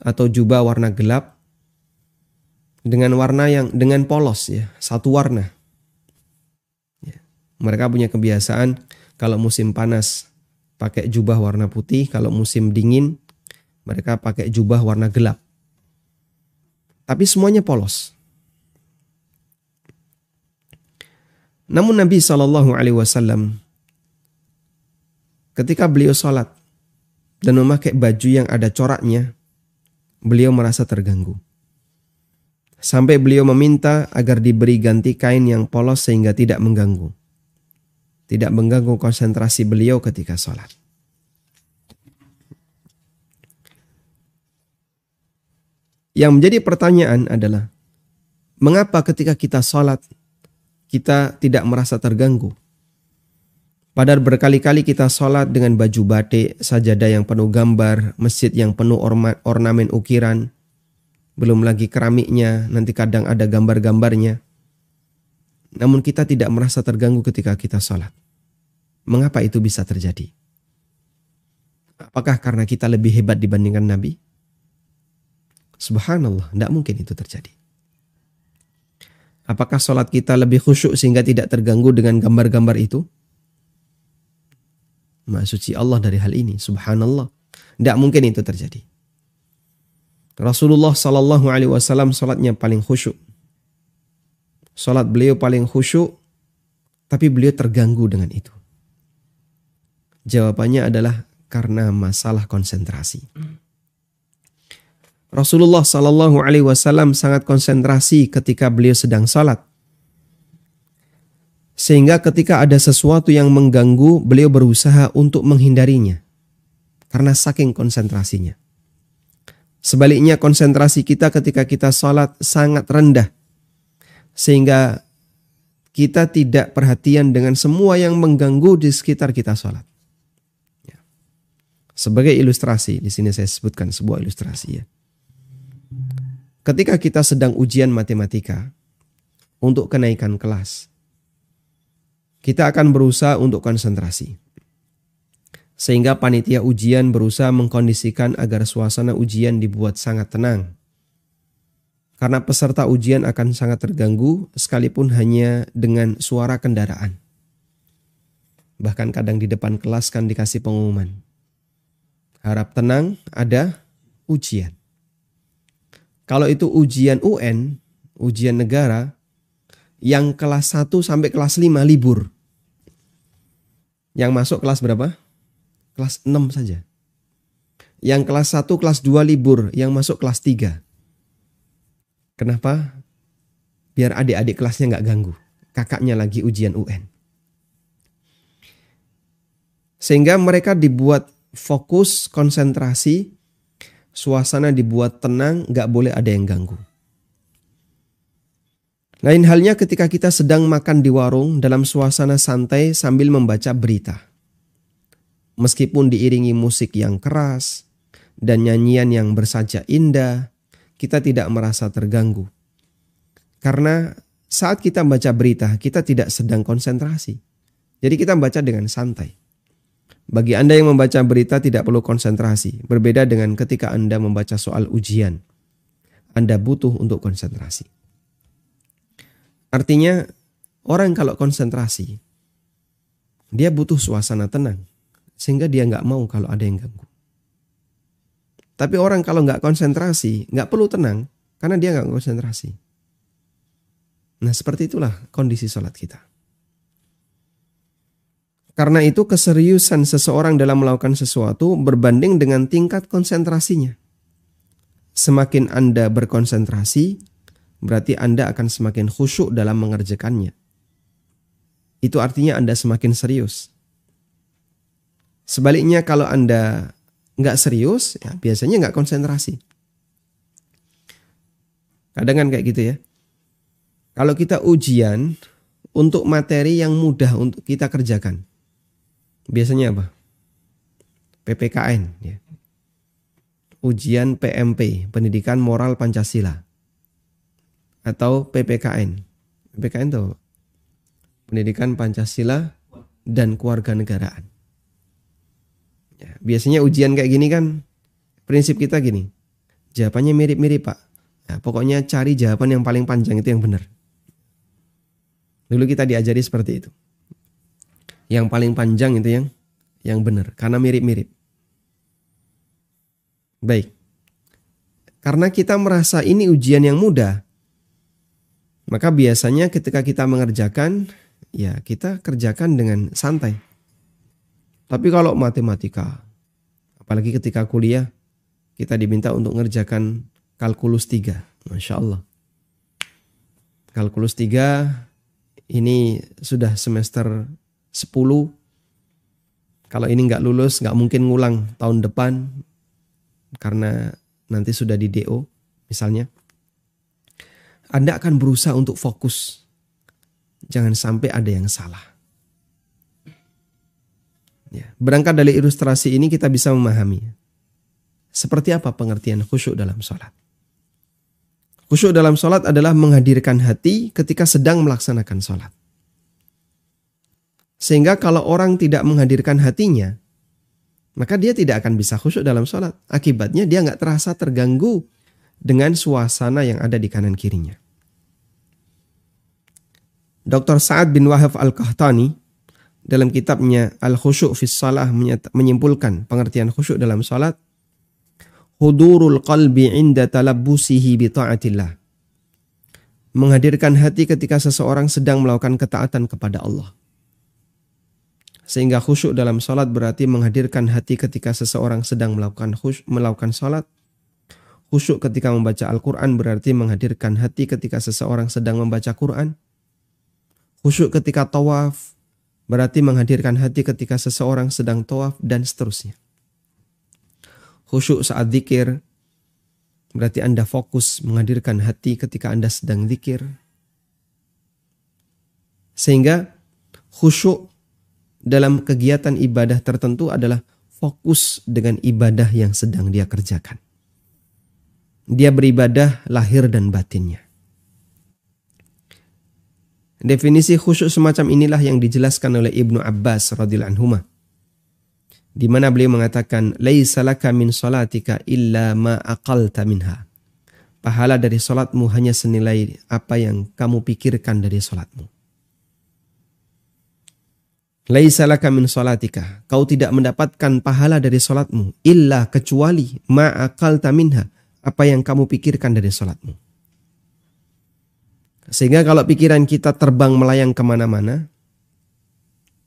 atau 0.00 0.28
jubah 0.28 0.60
warna 0.64 0.92
gelap 0.92 1.36
dengan 2.86 3.14
warna 3.18 3.50
yang 3.50 3.72
dengan 3.74 4.06
polos 4.06 4.48
ya 4.52 4.70
satu 4.78 5.16
warna. 5.16 5.50
Ya. 7.02 7.18
Mereka 7.58 7.90
punya 7.90 8.06
kebiasaan 8.06 8.78
kalau 9.16 9.40
musim 9.40 9.72
panas 9.72 10.28
pakai 10.76 11.08
jubah 11.08 11.40
warna 11.40 11.72
putih, 11.72 12.06
kalau 12.08 12.28
musim 12.28 12.70
dingin 12.72 13.16
mereka 13.86 14.20
pakai 14.20 14.52
jubah 14.52 14.82
warna 14.84 15.08
gelap. 15.08 15.40
Tapi 17.06 17.22
semuanya 17.22 17.62
polos. 17.62 18.16
Namun 21.66 21.98
Nabi 21.98 22.18
Shallallahu 22.22 22.74
Alaihi 22.74 22.94
Wasallam 22.94 23.58
ketika 25.54 25.86
beliau 25.86 26.14
sholat 26.14 26.50
dan 27.42 27.58
memakai 27.58 27.94
baju 27.94 28.28
yang 28.28 28.46
ada 28.50 28.70
coraknya, 28.70 29.35
beliau 30.20 30.52
merasa 30.52 30.84
terganggu. 30.88 31.36
Sampai 32.76 33.16
beliau 33.16 33.42
meminta 33.48 34.06
agar 34.12 34.38
diberi 34.38 34.78
ganti 34.78 35.16
kain 35.16 35.48
yang 35.48 35.64
polos 35.66 36.04
sehingga 36.06 36.36
tidak 36.36 36.60
mengganggu. 36.60 37.10
Tidak 38.26 38.50
mengganggu 38.52 38.98
konsentrasi 39.00 39.64
beliau 39.64 39.98
ketika 40.02 40.36
sholat. 40.36 40.68
Yang 46.16 46.32
menjadi 46.32 46.58
pertanyaan 46.64 47.28
adalah, 47.28 47.68
mengapa 48.56 49.04
ketika 49.04 49.36
kita 49.36 49.60
sholat 49.60 50.00
kita 50.88 51.36
tidak 51.36 51.64
merasa 51.68 52.00
terganggu. 52.00 52.56
Padahal 53.96 54.20
berkali-kali 54.20 54.84
kita 54.84 55.08
sholat 55.08 55.48
dengan 55.48 55.72
baju 55.80 56.04
batik, 56.04 56.60
sajadah 56.60 57.16
yang 57.16 57.24
penuh 57.24 57.48
gambar, 57.48 58.12
masjid 58.20 58.52
yang 58.52 58.76
penuh 58.76 59.00
ornamen 59.40 59.88
ukiran, 59.88 60.52
belum 61.32 61.64
lagi 61.64 61.88
keramiknya, 61.88 62.68
nanti 62.68 62.92
kadang 62.92 63.24
ada 63.24 63.48
gambar-gambarnya. 63.48 64.44
Namun 65.80 66.04
kita 66.04 66.28
tidak 66.28 66.52
merasa 66.52 66.84
terganggu 66.84 67.24
ketika 67.24 67.56
kita 67.56 67.80
sholat. 67.80 68.12
Mengapa 69.08 69.40
itu 69.40 69.64
bisa 69.64 69.80
terjadi? 69.80 70.28
Apakah 71.96 72.36
karena 72.36 72.68
kita 72.68 72.92
lebih 72.92 73.16
hebat 73.16 73.40
dibandingkan 73.40 73.88
Nabi? 73.88 74.20
Subhanallah, 75.80 76.52
tidak 76.52 76.68
mungkin 76.68 77.00
itu 77.00 77.16
terjadi. 77.16 77.52
Apakah 79.48 79.80
sholat 79.80 80.12
kita 80.12 80.36
lebih 80.36 80.60
khusyuk 80.60 81.00
sehingga 81.00 81.24
tidak 81.24 81.48
terganggu 81.48 81.96
dengan 81.96 82.20
gambar-gambar 82.20 82.76
itu? 82.76 83.08
Suci 85.26 85.74
Allah 85.74 85.98
dari 85.98 86.22
hal 86.22 86.30
ini. 86.32 86.54
Subhanallah. 86.56 87.26
Tidak 87.76 87.96
mungkin 87.98 88.22
itu 88.30 88.40
terjadi. 88.40 88.80
Rasulullah 90.36 90.92
Sallallahu 90.92 91.48
Alaihi 91.48 91.70
Wasallam 91.70 92.12
sholatnya 92.14 92.52
paling 92.54 92.84
khusyuk. 92.84 93.16
Sholat 94.76 95.08
beliau 95.08 95.40
paling 95.40 95.64
khusyuk, 95.64 96.12
tapi 97.08 97.32
beliau 97.32 97.56
terganggu 97.56 98.04
dengan 98.06 98.28
itu. 98.28 98.52
Jawabannya 100.28 100.92
adalah 100.92 101.24
karena 101.48 101.88
masalah 101.94 102.44
konsentrasi. 102.44 103.24
Rasulullah 105.32 105.84
Shallallahu 105.86 106.42
Alaihi 106.42 106.66
Wasallam 106.66 107.14
sangat 107.14 107.46
konsentrasi 107.46 108.28
ketika 108.28 108.68
beliau 108.68 108.94
sedang 108.94 109.24
sholat. 109.24 109.62
Sehingga 111.76 112.24
ketika 112.24 112.64
ada 112.64 112.80
sesuatu 112.80 113.28
yang 113.28 113.52
mengganggu, 113.52 114.24
beliau 114.24 114.48
berusaha 114.48 115.12
untuk 115.12 115.44
menghindarinya. 115.44 116.24
Karena 117.12 117.36
saking 117.36 117.76
konsentrasinya. 117.76 118.56
Sebaliknya 119.84 120.40
konsentrasi 120.40 121.04
kita 121.04 121.28
ketika 121.28 121.68
kita 121.68 121.92
sholat 121.92 122.32
sangat 122.40 122.88
rendah. 122.88 123.28
Sehingga 124.32 125.04
kita 125.92 126.32
tidak 126.32 126.72
perhatian 126.72 127.36
dengan 127.36 127.52
semua 127.52 128.00
yang 128.00 128.16
mengganggu 128.16 128.80
di 128.80 128.88
sekitar 128.88 129.36
kita 129.36 129.52
sholat. 129.52 129.84
Ya. 130.88 130.98
Sebagai 131.92 132.32
ilustrasi, 132.32 133.04
di 133.04 133.12
sini 133.12 133.36
saya 133.36 133.46
sebutkan 133.46 133.92
sebuah 133.92 134.24
ilustrasi 134.24 134.68
ya. 134.80 134.84
Ketika 136.66 136.98
kita 136.98 137.22
sedang 137.22 137.54
ujian 137.54 137.92
matematika 137.92 138.74
untuk 139.62 139.86
kenaikan 139.86 140.34
kelas, 140.34 140.90
kita 142.46 142.70
akan 142.70 142.94
berusaha 142.94 143.34
untuk 143.42 143.58
konsentrasi. 143.58 144.38
Sehingga 145.74 146.22
panitia 146.22 146.62
ujian 146.62 147.10
berusaha 147.10 147.50
mengkondisikan 147.50 148.38
agar 148.38 148.62
suasana 148.62 149.18
ujian 149.18 149.58
dibuat 149.58 149.98
sangat 149.98 150.30
tenang. 150.30 150.78
Karena 152.22 152.46
peserta 152.46 152.86
ujian 152.86 153.26
akan 153.26 153.50
sangat 153.50 153.82
terganggu 153.82 154.46
sekalipun 154.54 155.10
hanya 155.18 155.66
dengan 155.74 156.22
suara 156.22 156.62
kendaraan. 156.62 157.18
Bahkan 158.78 159.10
kadang 159.10 159.42
di 159.42 159.50
depan 159.50 159.82
kelas 159.82 160.14
kan 160.14 160.30
dikasih 160.30 160.62
pengumuman. 160.62 161.18
Harap 162.46 162.78
tenang, 162.78 163.18
ada 163.34 163.82
ujian. 164.30 164.70
Kalau 166.30 166.46
itu 166.46 166.70
ujian 166.70 167.18
UN, 167.26 167.82
ujian 168.14 168.54
negara, 168.54 169.18
yang 169.98 170.30
kelas 170.30 170.78
1 170.78 171.02
sampai 171.02 171.34
kelas 171.34 171.58
5 171.58 171.82
libur. 171.82 172.35
Yang 174.16 174.32
masuk 174.32 174.58
kelas 174.64 174.80
berapa? 174.80 175.12
Kelas 175.92 176.24
6 176.24 176.48
saja. 176.48 176.80
Yang 178.00 178.22
kelas 178.24 178.48
1, 178.56 178.80
kelas 178.80 178.98
2 179.04 179.20
libur, 179.28 179.68
yang 179.76 179.92
masuk 179.92 180.16
kelas 180.16 180.40
3. 180.40 180.80
Kenapa? 182.40 182.96
Biar 183.92 184.16
adik-adik 184.16 184.56
kelasnya 184.56 184.96
nggak 184.96 185.04
ganggu. 185.04 185.32
Kakaknya 185.76 186.16
lagi 186.16 186.40
ujian 186.40 186.72
UN. 186.72 187.04
Sehingga 190.00 190.40
mereka 190.40 190.72
dibuat 190.72 191.28
fokus, 191.52 192.28
konsentrasi 192.32 193.36
suasana 194.16 194.72
dibuat 194.72 195.20
tenang, 195.20 195.68
gak 195.68 195.92
boleh 195.92 196.12
ada 196.16 196.32
yang 196.32 196.48
ganggu. 196.48 196.80
Lain 199.26 199.42
halnya 199.42 199.74
ketika 199.74 200.06
kita 200.06 200.30
sedang 200.30 200.70
makan 200.70 201.02
di 201.02 201.10
warung 201.10 201.58
dalam 201.58 201.82
suasana 201.82 202.38
santai 202.38 202.94
sambil 202.94 203.26
membaca 203.26 203.74
berita. 203.74 204.22
Meskipun 205.58 206.06
diiringi 206.06 206.54
musik 206.54 206.94
yang 206.94 207.18
keras 207.18 207.90
dan 208.38 208.62
nyanyian 208.62 209.10
yang 209.10 209.34
bersaja 209.34 209.82
indah, 209.90 210.54
kita 210.94 211.18
tidak 211.18 211.50
merasa 211.50 211.90
terganggu. 211.90 212.46
Karena 213.58 214.14
saat 214.46 214.78
kita 214.78 215.02
baca 215.02 215.34
berita, 215.34 215.74
kita 215.74 216.06
tidak 216.06 216.30
sedang 216.30 216.62
konsentrasi. 216.62 217.34
Jadi 217.98 218.14
kita 218.14 218.38
baca 218.38 218.62
dengan 218.62 218.86
santai. 218.86 219.34
Bagi 220.30 220.54
Anda 220.54 220.78
yang 220.78 220.94
membaca 220.94 221.18
berita 221.26 221.58
tidak 221.58 221.82
perlu 221.82 221.98
konsentrasi, 221.98 222.86
berbeda 222.86 223.26
dengan 223.26 223.58
ketika 223.58 223.90
Anda 223.90 224.22
membaca 224.22 224.54
soal 224.54 224.86
ujian. 224.86 225.42
Anda 226.30 226.62
butuh 226.62 226.94
untuk 226.94 227.18
konsentrasi. 227.26 227.95
Artinya, 229.76 230.24
orang 230.88 231.12
kalau 231.12 231.36
konsentrasi, 231.36 232.16
dia 233.52 233.68
butuh 233.68 234.00
suasana 234.00 234.48
tenang, 234.48 234.88
sehingga 235.36 235.68
dia 235.68 235.84
nggak 235.84 236.00
mau 236.08 236.24
kalau 236.24 236.48
ada 236.48 236.64
yang 236.64 236.80
ganggu. 236.80 237.04
Tapi 238.80 238.96
orang 238.96 239.20
kalau 239.20 239.44
nggak 239.44 239.60
konsentrasi, 239.60 240.48
nggak 240.48 240.72
perlu 240.72 240.88
tenang, 240.88 241.28
karena 241.60 241.76
dia 241.76 241.92
nggak 241.92 242.08
konsentrasi. 242.08 242.72
Nah 244.40 244.52
seperti 244.56 244.88
itulah 244.88 245.12
kondisi 245.28 245.68
sholat 245.68 245.92
kita. 245.92 246.24
Karena 248.76 249.00
itu 249.00 249.24
keseriusan 249.28 250.08
seseorang 250.08 250.56
dalam 250.60 250.80
melakukan 250.80 251.16
sesuatu 251.16 251.76
berbanding 251.76 252.40
dengan 252.40 252.68
tingkat 252.68 253.08
konsentrasinya. 253.08 253.92
Semakin 255.16 255.72
Anda 255.72 256.12
berkonsentrasi, 256.12 257.35
berarti 257.80 258.16
Anda 258.16 258.48
akan 258.50 258.66
semakin 258.68 259.06
khusyuk 259.12 259.52
dalam 259.52 259.76
mengerjakannya. 259.80 260.52
Itu 262.00 262.20
artinya 262.20 262.56
Anda 262.60 262.76
semakin 262.76 263.12
serius. 263.16 263.72
Sebaliknya 265.46 266.02
kalau 266.02 266.26
Anda 266.26 266.92
nggak 267.38 267.56
serius, 267.60 268.18
ya 268.18 268.34
biasanya 268.36 268.82
nggak 268.82 268.96
konsentrasi. 268.96 269.62
Kadang 272.16 272.36
kan 272.36 272.48
kayak 272.48 272.64
gitu 272.66 272.80
ya. 272.82 272.96
Kalau 274.16 274.32
kita 274.32 274.64
ujian 274.64 275.36
untuk 275.92 276.24
materi 276.24 276.80
yang 276.80 276.96
mudah 276.96 277.36
untuk 277.36 277.60
kita 277.62 277.92
kerjakan, 277.92 278.42
biasanya 279.46 279.92
apa? 279.92 280.04
PPKN 281.46 282.02
ya. 282.24 282.36
Ujian 283.84 284.34
PMP, 284.34 285.06
Pendidikan 285.14 285.62
Moral 285.62 285.94
Pancasila. 285.94 286.65
Atau 288.06 288.46
PPKN. 288.54 289.26
PPKN 289.74 290.08
itu 290.14 290.24
Pendidikan 291.46 291.98
Pancasila 291.98 292.74
dan 293.26 293.58
Kewarganegaraan. 293.58 294.46
Ya, 296.16 296.32
biasanya 296.42 296.82
ujian 296.82 297.14
kayak 297.14 297.30
gini 297.30 297.46
kan 297.50 297.64
prinsip 298.46 298.78
kita 298.78 298.98
gini. 299.02 299.30
Jawabannya 299.94 300.32
mirip-mirip, 300.34 300.86
Pak. 300.86 300.98
Ya, 301.46 301.54
pokoknya 301.62 302.02
cari 302.06 302.34
jawaban 302.34 302.74
yang 302.74 302.82
paling 302.82 303.06
panjang 303.06 303.38
itu 303.38 303.48
yang 303.54 303.62
benar. 303.62 303.82
Dulu 305.70 305.86
kita 305.86 306.02
diajari 306.02 306.42
seperti 306.42 306.72
itu. 306.82 306.90
Yang 308.26 308.50
paling 308.50 308.74
panjang 308.74 309.18
itu 309.22 309.28
yang 309.30 309.44
yang 310.02 310.20
benar 310.26 310.50
karena 310.58 310.82
mirip-mirip. 310.82 311.30
Baik. 313.62 313.94
Karena 315.22 315.50
kita 315.50 315.74
merasa 315.78 316.22
ini 316.22 316.46
ujian 316.46 316.86
yang 316.86 316.98
mudah, 316.98 317.45
maka 318.86 319.10
biasanya 319.10 319.66
ketika 319.66 320.06
kita 320.06 320.30
mengerjakan, 320.30 321.10
ya 321.50 321.78
kita 321.82 322.22
kerjakan 322.22 322.78
dengan 322.78 322.98
santai. 323.12 323.58
Tapi 324.86 325.10
kalau 325.10 325.34
matematika, 325.34 326.22
apalagi 327.02 327.34
ketika 327.34 327.66
kuliah, 327.66 328.06
kita 328.78 328.94
diminta 328.94 329.34
untuk 329.34 329.58
mengerjakan 329.58 330.30
kalkulus 330.54 331.10
3. 331.10 331.42
Masya 331.66 331.98
Allah. 331.98 332.20
Kalkulus 333.90 334.38
3 334.38 334.86
ini 335.66 336.22
sudah 336.38 336.78
semester 336.78 337.50
10. 337.90 338.54
Kalau 339.90 340.06
ini 340.06 340.20
nggak 340.30 340.42
lulus, 340.44 340.78
nggak 340.78 340.94
mungkin 340.94 341.26
ngulang 341.26 341.74
tahun 341.80 342.06
depan 342.06 342.46
karena 343.58 344.14
nanti 344.46 344.70
sudah 344.70 344.94
di 344.94 345.10
DO 345.10 345.42
misalnya, 345.90 346.30
Anda 347.90 348.18
akan 348.18 348.38
berusaha 348.40 348.74
untuk 348.74 348.98
fokus. 348.98 349.66
Jangan 350.66 350.98
sampai 350.98 351.30
ada 351.30 351.50
yang 351.50 351.70
salah. 351.70 352.02
Ya, 354.74 354.90
berangkat 354.98 355.38
dari 355.38 355.54
ilustrasi 355.54 356.18
ini 356.18 356.26
kita 356.26 356.50
bisa 356.50 356.74
memahami 356.74 357.22
seperti 358.36 358.74
apa 358.76 358.92
pengertian 358.92 359.40
khusyuk 359.46 359.72
dalam 359.72 359.96
sholat. 360.04 360.28
Khusyuk 361.88 362.12
dalam 362.12 362.34
sholat 362.36 362.66
adalah 362.66 362.92
menghadirkan 362.92 363.62
hati 363.62 364.10
ketika 364.10 364.44
sedang 364.44 364.82
melaksanakan 364.82 365.38
sholat. 365.38 365.72
Sehingga 367.80 368.18
kalau 368.20 368.44
orang 368.44 368.76
tidak 368.76 369.06
menghadirkan 369.06 369.62
hatinya, 369.62 370.18
maka 371.16 371.40
dia 371.40 371.56
tidak 371.56 371.80
akan 371.80 371.96
bisa 371.96 372.20
khusyuk 372.20 372.44
dalam 372.44 372.68
sholat. 372.68 372.92
Akibatnya 373.08 373.64
dia 373.64 373.80
nggak 373.80 373.96
terasa 373.96 374.36
terganggu 374.36 375.08
dengan 375.60 375.96
suasana 375.96 376.62
yang 376.62 376.78
ada 376.78 377.00
di 377.00 377.08
kanan 377.10 377.34
kirinya. 377.34 377.74
Dr. 380.46 380.78
Sa'ad 380.78 381.10
bin 381.10 381.26
Wahab 381.26 381.58
Al-Qahtani 381.58 382.30
dalam 383.02 383.34
kitabnya 383.34 383.94
Al-Khusyuk 383.98 384.54
fi 384.54 384.66
Salah 384.70 385.10
menyimpulkan 385.54 386.26
pengertian 386.30 386.70
khusyuk 386.70 386.98
dalam 386.98 387.22
sholat. 387.22 387.58
Hudurul 388.76 389.40
qalbi 389.40 389.88
inda 389.90 390.30
talabbusihi 390.30 391.18
bi 391.18 391.26
ta'atillah. 391.32 391.96
Menghadirkan 393.32 393.96
hati 393.96 394.28
ketika 394.28 394.60
seseorang 394.60 395.08
sedang 395.08 395.42
melakukan 395.42 395.80
ketaatan 395.80 396.28
kepada 396.30 396.60
Allah. 396.60 396.92
Sehingga 398.66 398.98
khusyuk 398.98 399.32
dalam 399.32 399.62
sholat 399.62 399.90
berarti 399.90 400.26
menghadirkan 400.26 400.90
hati 400.90 401.14
ketika 401.14 401.54
seseorang 401.54 402.02
sedang 402.02 402.34
melakukan 402.34 402.74
khusyuk, 402.74 403.06
melakukan 403.06 403.54
sholat. 403.54 403.86
Khusyuk 404.86 405.18
ketika 405.18 405.50
membaca 405.50 405.90
Al-Quran 405.90 406.38
berarti 406.38 406.70
menghadirkan 406.70 407.42
hati 407.42 407.66
ketika 407.66 407.98
seseorang 407.98 408.46
sedang 408.46 408.78
membaca 408.78 409.10
Quran. 409.18 409.58
Khusyuk 410.86 411.10
ketika 411.10 411.50
tawaf 411.50 412.14
berarti 412.70 413.02
menghadirkan 413.02 413.58
hati 413.58 413.82
ketika 413.82 414.14
seseorang 414.14 414.70
sedang 414.70 415.02
tawaf 415.02 415.34
dan 415.42 415.66
seterusnya. 415.66 416.14
Khusyuk 417.90 418.22
saat 418.22 418.50
zikir 418.50 419.02
berarti 420.14 420.42
Anda 420.42 420.62
fokus 420.62 421.22
menghadirkan 421.22 421.82
hati 421.82 422.14
ketika 422.14 422.54
Anda 422.54 422.70
sedang 422.70 423.10
zikir. 423.10 423.42
Sehingga 425.96 426.54
khusyuk 427.10 427.70
dalam 428.42 428.86
kegiatan 428.86 429.34
ibadah 429.34 429.82
tertentu 429.82 430.30
adalah 430.30 430.62
fokus 430.86 431.62
dengan 431.66 431.98
ibadah 432.02 432.50
yang 432.54 432.70
sedang 432.70 433.10
dia 433.10 433.26
kerjakan. 433.26 433.82
Dia 435.26 435.50
beribadah 435.50 436.22
lahir 436.30 436.70
dan 436.70 436.94
batinnya. 436.94 437.42
Definisi 440.22 440.78
khusyuk 440.78 441.10
semacam 441.10 441.50
inilah 441.52 441.82
yang 441.82 441.98
dijelaskan 441.98 442.62
oleh 442.62 442.72
Ibnu 442.72 443.02
Abbas 443.02 443.54
radhiyallahu 443.54 443.92
anhu 443.94 444.06
di 445.56 445.72
mana 445.72 445.88
beliau 445.88 446.12
mengatakan 446.12 446.76
laisa 446.76 447.24
min 447.56 447.72
salatika 447.72 448.36
illa 448.44 448.92
ma 448.92 449.16
aqalta 449.16 449.88
minha. 449.88 450.28
Pahala 451.00 451.40
dari 451.40 451.56
salatmu 451.56 452.12
hanya 452.12 452.36
senilai 452.36 452.92
apa 453.08 453.40
yang 453.40 453.72
kamu 453.72 454.04
pikirkan 454.04 454.60
dari 454.60 454.84
salatmu. 454.84 455.24
Laisa 458.12 458.44
min 458.68 458.86
salatika. 458.86 459.64
Kau 459.66 459.88
tidak 459.88 460.12
mendapatkan 460.12 460.78
pahala 460.84 461.18
dari 461.18 461.40
salatmu 461.40 462.04
illa 462.04 462.46
kecuali 462.52 463.16
ma'aqalta 463.32 464.12
minha. 464.12 464.44
Apa 464.86 465.02
yang 465.10 465.26
kamu 465.26 465.50
pikirkan 465.50 465.98
dari 465.98 466.14
salatmu. 466.14 466.54
Sehingga 468.70 469.02
kalau 469.02 469.26
pikiran 469.26 469.66
kita 469.66 469.94
terbang 469.98 470.30
melayang 470.34 470.70
ke 470.70 470.82
mana-mana, 470.86 471.50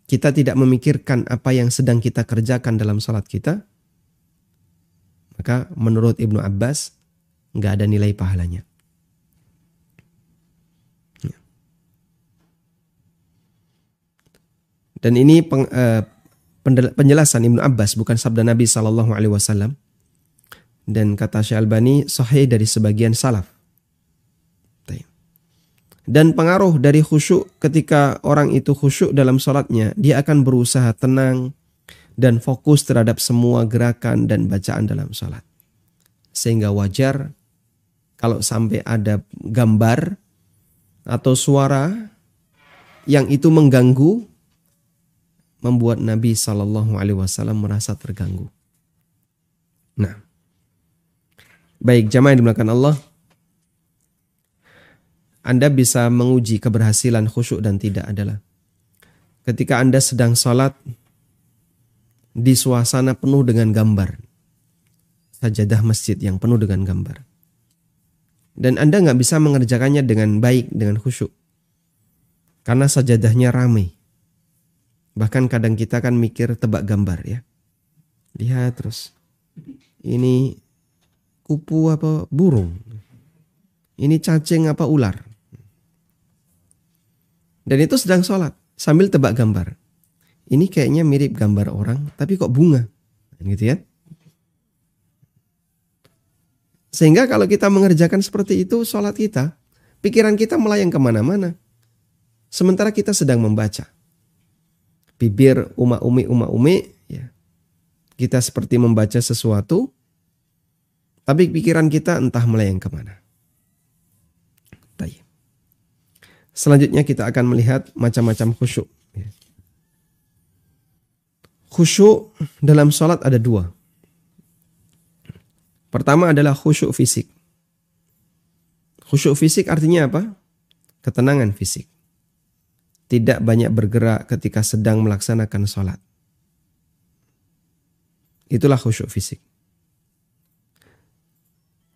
kita 0.08 0.32
tidak 0.32 0.56
memikirkan 0.56 1.28
apa 1.28 1.52
yang 1.52 1.68
sedang 1.68 2.00
kita 2.00 2.24
kerjakan 2.24 2.80
dalam 2.80 3.04
salat 3.04 3.28
kita, 3.28 3.68
maka 5.36 5.68
menurut 5.76 6.16
Ibnu 6.20 6.40
Abbas 6.40 6.96
nggak 7.56 7.80
ada 7.80 7.86
nilai 7.88 8.16
pahalanya. 8.16 8.64
Dan 15.00 15.16
ini 15.16 15.40
peng, 15.40 15.64
uh, 15.64 16.04
penjelasan 16.68 17.48
Ibnu 17.48 17.64
Abbas 17.64 17.96
bukan 17.96 18.20
sabda 18.20 18.44
Nabi 18.44 18.68
Wasallam. 18.68 19.80
Dan 20.90 21.14
kata 21.14 21.46
Syalbani 21.46 22.10
sahih 22.10 22.50
dari 22.50 22.66
sebagian 22.66 23.14
salaf. 23.14 23.60
Dan 26.10 26.34
pengaruh 26.34 26.82
dari 26.82 27.06
khusyuk 27.06 27.62
ketika 27.62 28.18
orang 28.26 28.50
itu 28.50 28.74
khusyuk 28.74 29.14
dalam 29.14 29.38
sholatnya, 29.38 29.94
dia 29.94 30.18
akan 30.18 30.42
berusaha 30.42 30.90
tenang 30.98 31.54
dan 32.18 32.42
fokus 32.42 32.82
terhadap 32.82 33.22
semua 33.22 33.70
gerakan 33.70 34.26
dan 34.26 34.50
bacaan 34.50 34.90
dalam 34.90 35.14
sholat. 35.14 35.46
Sehingga 36.34 36.74
wajar 36.74 37.30
kalau 38.18 38.42
sampai 38.42 38.82
ada 38.90 39.22
gambar 39.38 40.18
atau 41.06 41.38
suara 41.38 41.94
yang 43.06 43.30
itu 43.30 43.54
mengganggu 43.54 44.26
membuat 45.62 46.02
Nabi 46.02 46.34
Shallallahu 46.34 46.98
Alaihi 46.98 47.22
Wasallam 47.22 47.62
merasa 47.62 47.94
terganggu. 47.94 48.50
Nah, 49.94 50.26
baik 51.80 52.12
jamaah 52.12 52.36
yang 52.36 52.40
dimulakan 52.44 52.70
Allah, 52.76 52.96
Anda 55.42 55.72
bisa 55.72 56.06
menguji 56.12 56.60
keberhasilan 56.60 57.32
khusyuk 57.32 57.64
dan 57.64 57.80
tidak 57.80 58.06
adalah. 58.06 58.44
Ketika 59.48 59.80
Anda 59.82 60.04
sedang 60.04 60.38
sholat 60.38 60.76
di 62.36 62.54
suasana 62.54 63.18
penuh 63.18 63.42
dengan 63.48 63.74
gambar, 63.74 64.20
sajadah 65.40 65.82
masjid 65.82 66.20
yang 66.20 66.38
penuh 66.38 66.60
dengan 66.60 66.86
gambar, 66.86 67.24
dan 68.60 68.76
Anda 68.76 69.00
nggak 69.00 69.18
bisa 69.18 69.40
mengerjakannya 69.40 70.04
dengan 70.04 70.44
baik 70.44 70.70
dengan 70.70 71.00
khusyuk. 71.00 71.32
Karena 72.68 72.86
sajadahnya 72.86 73.50
ramai. 73.50 73.96
Bahkan 75.16 75.50
kadang 75.50 75.74
kita 75.74 76.04
kan 76.04 76.14
mikir 76.14 76.54
tebak 76.60 76.86
gambar 76.86 77.24
ya. 77.26 77.40
Lihat 78.38 78.78
terus. 78.78 79.16
Ini 80.06 80.54
kupu 81.50 81.90
apa 81.90 82.30
burung. 82.30 82.78
ini 84.00 84.22
cacing 84.22 84.70
apa 84.70 84.86
ular. 84.86 85.18
Dan 87.66 87.78
itu 87.82 87.98
sedang 87.98 88.22
sholat 88.22 88.54
sambil 88.78 89.10
tebak 89.10 89.36
gambar. 89.36 89.76
Ini 90.50 90.66
kayaknya 90.72 91.04
mirip 91.04 91.36
gambar 91.36 91.68
orang, 91.70 92.10
tapi 92.18 92.40
kok 92.40 92.50
bunga, 92.50 92.88
gitu 93.44 93.76
ya. 93.76 93.78
Sehingga 96.90 97.30
kalau 97.30 97.46
kita 97.46 97.70
mengerjakan 97.70 98.24
seperti 98.24 98.66
itu 98.66 98.82
sholat 98.82 99.14
kita, 99.14 99.54
pikiran 100.02 100.34
kita 100.34 100.58
melayang 100.58 100.90
ke 100.90 100.98
mana-mana. 100.98 101.54
Sementara 102.50 102.90
kita 102.90 103.14
sedang 103.14 103.46
membaca. 103.46 103.86
Bibir 105.22 105.70
uma-umi 105.78 106.26
uma-umi, 106.26 106.90
ya. 107.06 107.30
kita 108.18 108.42
seperti 108.42 108.82
membaca 108.82 109.22
sesuatu, 109.22 109.94
tapi 111.30 111.46
pikiran 111.54 111.94
kita 111.94 112.18
entah 112.18 112.42
melayang 112.50 112.82
ke 112.82 112.90
mana. 112.90 113.22
Selanjutnya 116.60 117.08
kita 117.08 117.24
akan 117.24 117.56
melihat 117.56 117.88
macam-macam 117.96 118.52
khusyuk. 118.52 118.92
Ya. 119.16 119.32
Khusyuk 121.72 122.36
dalam 122.60 122.92
sholat 122.92 123.24
ada 123.24 123.40
dua. 123.40 123.72
Pertama 125.88 126.36
adalah 126.36 126.52
khusyuk 126.52 126.92
fisik. 126.92 127.32
Khusyuk 129.08 129.40
fisik 129.40 129.72
artinya 129.72 130.12
apa? 130.12 130.36
Ketenangan 131.00 131.56
fisik. 131.56 131.88
Tidak 133.08 133.40
banyak 133.40 133.72
bergerak 133.72 134.28
ketika 134.28 134.60
sedang 134.60 135.00
melaksanakan 135.08 135.64
sholat. 135.64 136.00
Itulah 138.52 138.76
khusyuk 138.76 139.08
fisik 139.08 139.40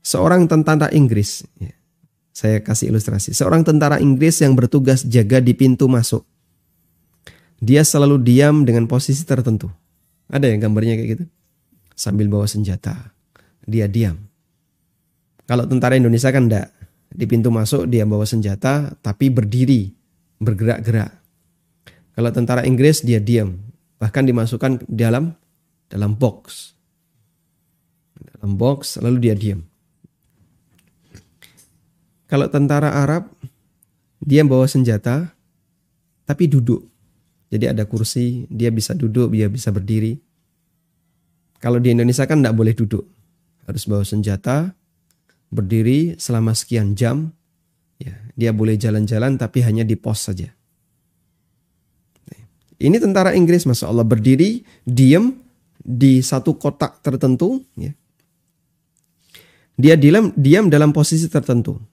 seorang 0.04 0.46
tentara 0.46 0.92
Inggris, 0.92 1.48
ya, 1.58 1.72
saya 2.36 2.60
kasih 2.60 2.92
ilustrasi, 2.92 3.32
seorang 3.32 3.64
tentara 3.64 3.98
Inggris 3.98 4.44
yang 4.44 4.54
bertugas 4.54 5.08
jaga 5.08 5.40
di 5.40 5.56
pintu 5.56 5.88
masuk. 5.88 6.28
Dia 7.64 7.88
selalu 7.88 8.20
diam 8.20 8.68
dengan 8.68 8.86
posisi 8.92 9.24
tertentu. 9.24 9.72
Ada 10.28 10.52
yang 10.52 10.68
gambarnya 10.68 11.00
kayak 11.00 11.10
gitu? 11.16 11.26
Sambil 11.96 12.28
bawa 12.28 12.44
senjata. 12.44 13.16
Dia 13.64 13.88
diam. 13.88 14.20
Kalau 15.48 15.64
tentara 15.64 15.96
Indonesia 15.96 16.28
kan 16.28 16.52
enggak. 16.52 16.68
Di 17.14 17.30
pintu 17.30 17.54
masuk 17.54 17.88
dia 17.88 18.04
bawa 18.10 18.26
senjata 18.26 18.98
tapi 19.00 19.30
berdiri, 19.30 19.94
bergerak-gerak. 20.42 21.14
Kalau 22.18 22.30
tentara 22.34 22.66
Inggris 22.66 23.06
dia 23.06 23.22
diam, 23.22 23.62
bahkan 24.02 24.26
dimasukkan 24.26 24.84
dalam 24.90 25.38
dalam 25.88 26.18
box. 26.18 26.74
Dalam 28.18 28.58
box 28.58 28.98
lalu 29.00 29.30
dia 29.30 29.38
diam. 29.38 29.62
Kalau 32.34 32.50
tentara 32.50 32.90
Arab 32.90 33.30
dia 34.18 34.42
bawa 34.42 34.66
senjata 34.66 35.38
tapi 36.26 36.50
duduk. 36.50 36.82
Jadi 37.54 37.70
ada 37.70 37.86
kursi, 37.86 38.50
dia 38.50 38.74
bisa 38.74 38.98
duduk, 38.98 39.30
dia 39.30 39.46
bisa 39.46 39.70
berdiri. 39.70 40.18
Kalau 41.62 41.78
di 41.78 41.94
Indonesia 41.94 42.26
kan 42.26 42.42
tidak 42.42 42.58
boleh 42.58 42.74
duduk. 42.74 43.06
Harus 43.70 43.86
bawa 43.86 44.02
senjata, 44.02 44.74
berdiri 45.54 46.18
selama 46.18 46.58
sekian 46.58 46.98
jam. 46.98 47.30
Ya, 48.02 48.18
dia 48.34 48.50
boleh 48.50 48.82
jalan-jalan 48.82 49.38
tapi 49.38 49.62
hanya 49.62 49.86
di 49.86 49.94
pos 49.94 50.26
saja. 50.26 50.50
Ini 52.82 52.98
tentara 52.98 53.38
Inggris, 53.38 53.70
Masya 53.70 53.94
Allah, 53.94 54.04
berdiri, 54.10 54.66
diam 54.82 55.38
di 55.78 56.26
satu 56.26 56.58
kotak 56.58 57.06
tertentu. 57.06 57.62
Ya. 57.78 57.94
Dia 59.78 59.94
diam, 60.02 60.34
diam 60.34 60.74
dalam 60.74 60.90
posisi 60.90 61.30
tertentu 61.30 61.93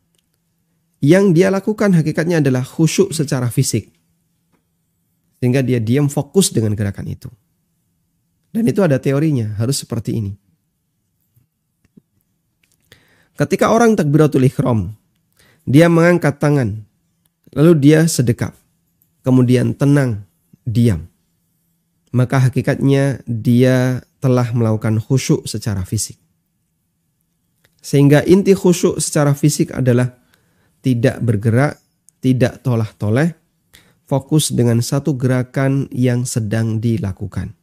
yang 1.00 1.32
dia 1.32 1.48
lakukan 1.48 1.96
hakikatnya 1.96 2.44
adalah 2.44 2.60
khusyuk 2.60 3.16
secara 3.16 3.48
fisik. 3.48 3.88
Sehingga 5.40 5.64
dia 5.64 5.80
diam 5.80 6.12
fokus 6.12 6.52
dengan 6.52 6.76
gerakan 6.76 7.08
itu. 7.08 7.32
Dan 8.52 8.68
itu 8.68 8.84
ada 8.84 9.00
teorinya, 9.00 9.56
harus 9.56 9.80
seperti 9.80 10.20
ini. 10.20 10.32
Ketika 13.40 13.72
orang 13.72 13.96
takbiratul 13.96 14.44
ikhram, 14.44 14.92
dia 15.64 15.88
mengangkat 15.88 16.36
tangan, 16.36 16.84
lalu 17.56 17.72
dia 17.80 18.04
sedekap, 18.04 18.52
kemudian 19.24 19.72
tenang, 19.72 20.28
diam. 20.68 21.08
Maka 22.12 22.50
hakikatnya 22.50 23.24
dia 23.24 24.04
telah 24.20 24.52
melakukan 24.52 25.00
khusyuk 25.00 25.48
secara 25.48 25.88
fisik. 25.88 26.20
Sehingga 27.80 28.20
inti 28.28 28.52
khusyuk 28.52 29.00
secara 29.00 29.32
fisik 29.32 29.72
adalah 29.72 30.19
tidak 30.80 31.20
bergerak, 31.20 31.80
tidak 32.20 32.60
tolah-toleh, 32.64 33.36
fokus 34.08 34.50
dengan 34.50 34.82
satu 34.82 35.14
gerakan 35.14 35.86
yang 35.94 36.26
sedang 36.26 36.82
dilakukan. 36.82 37.54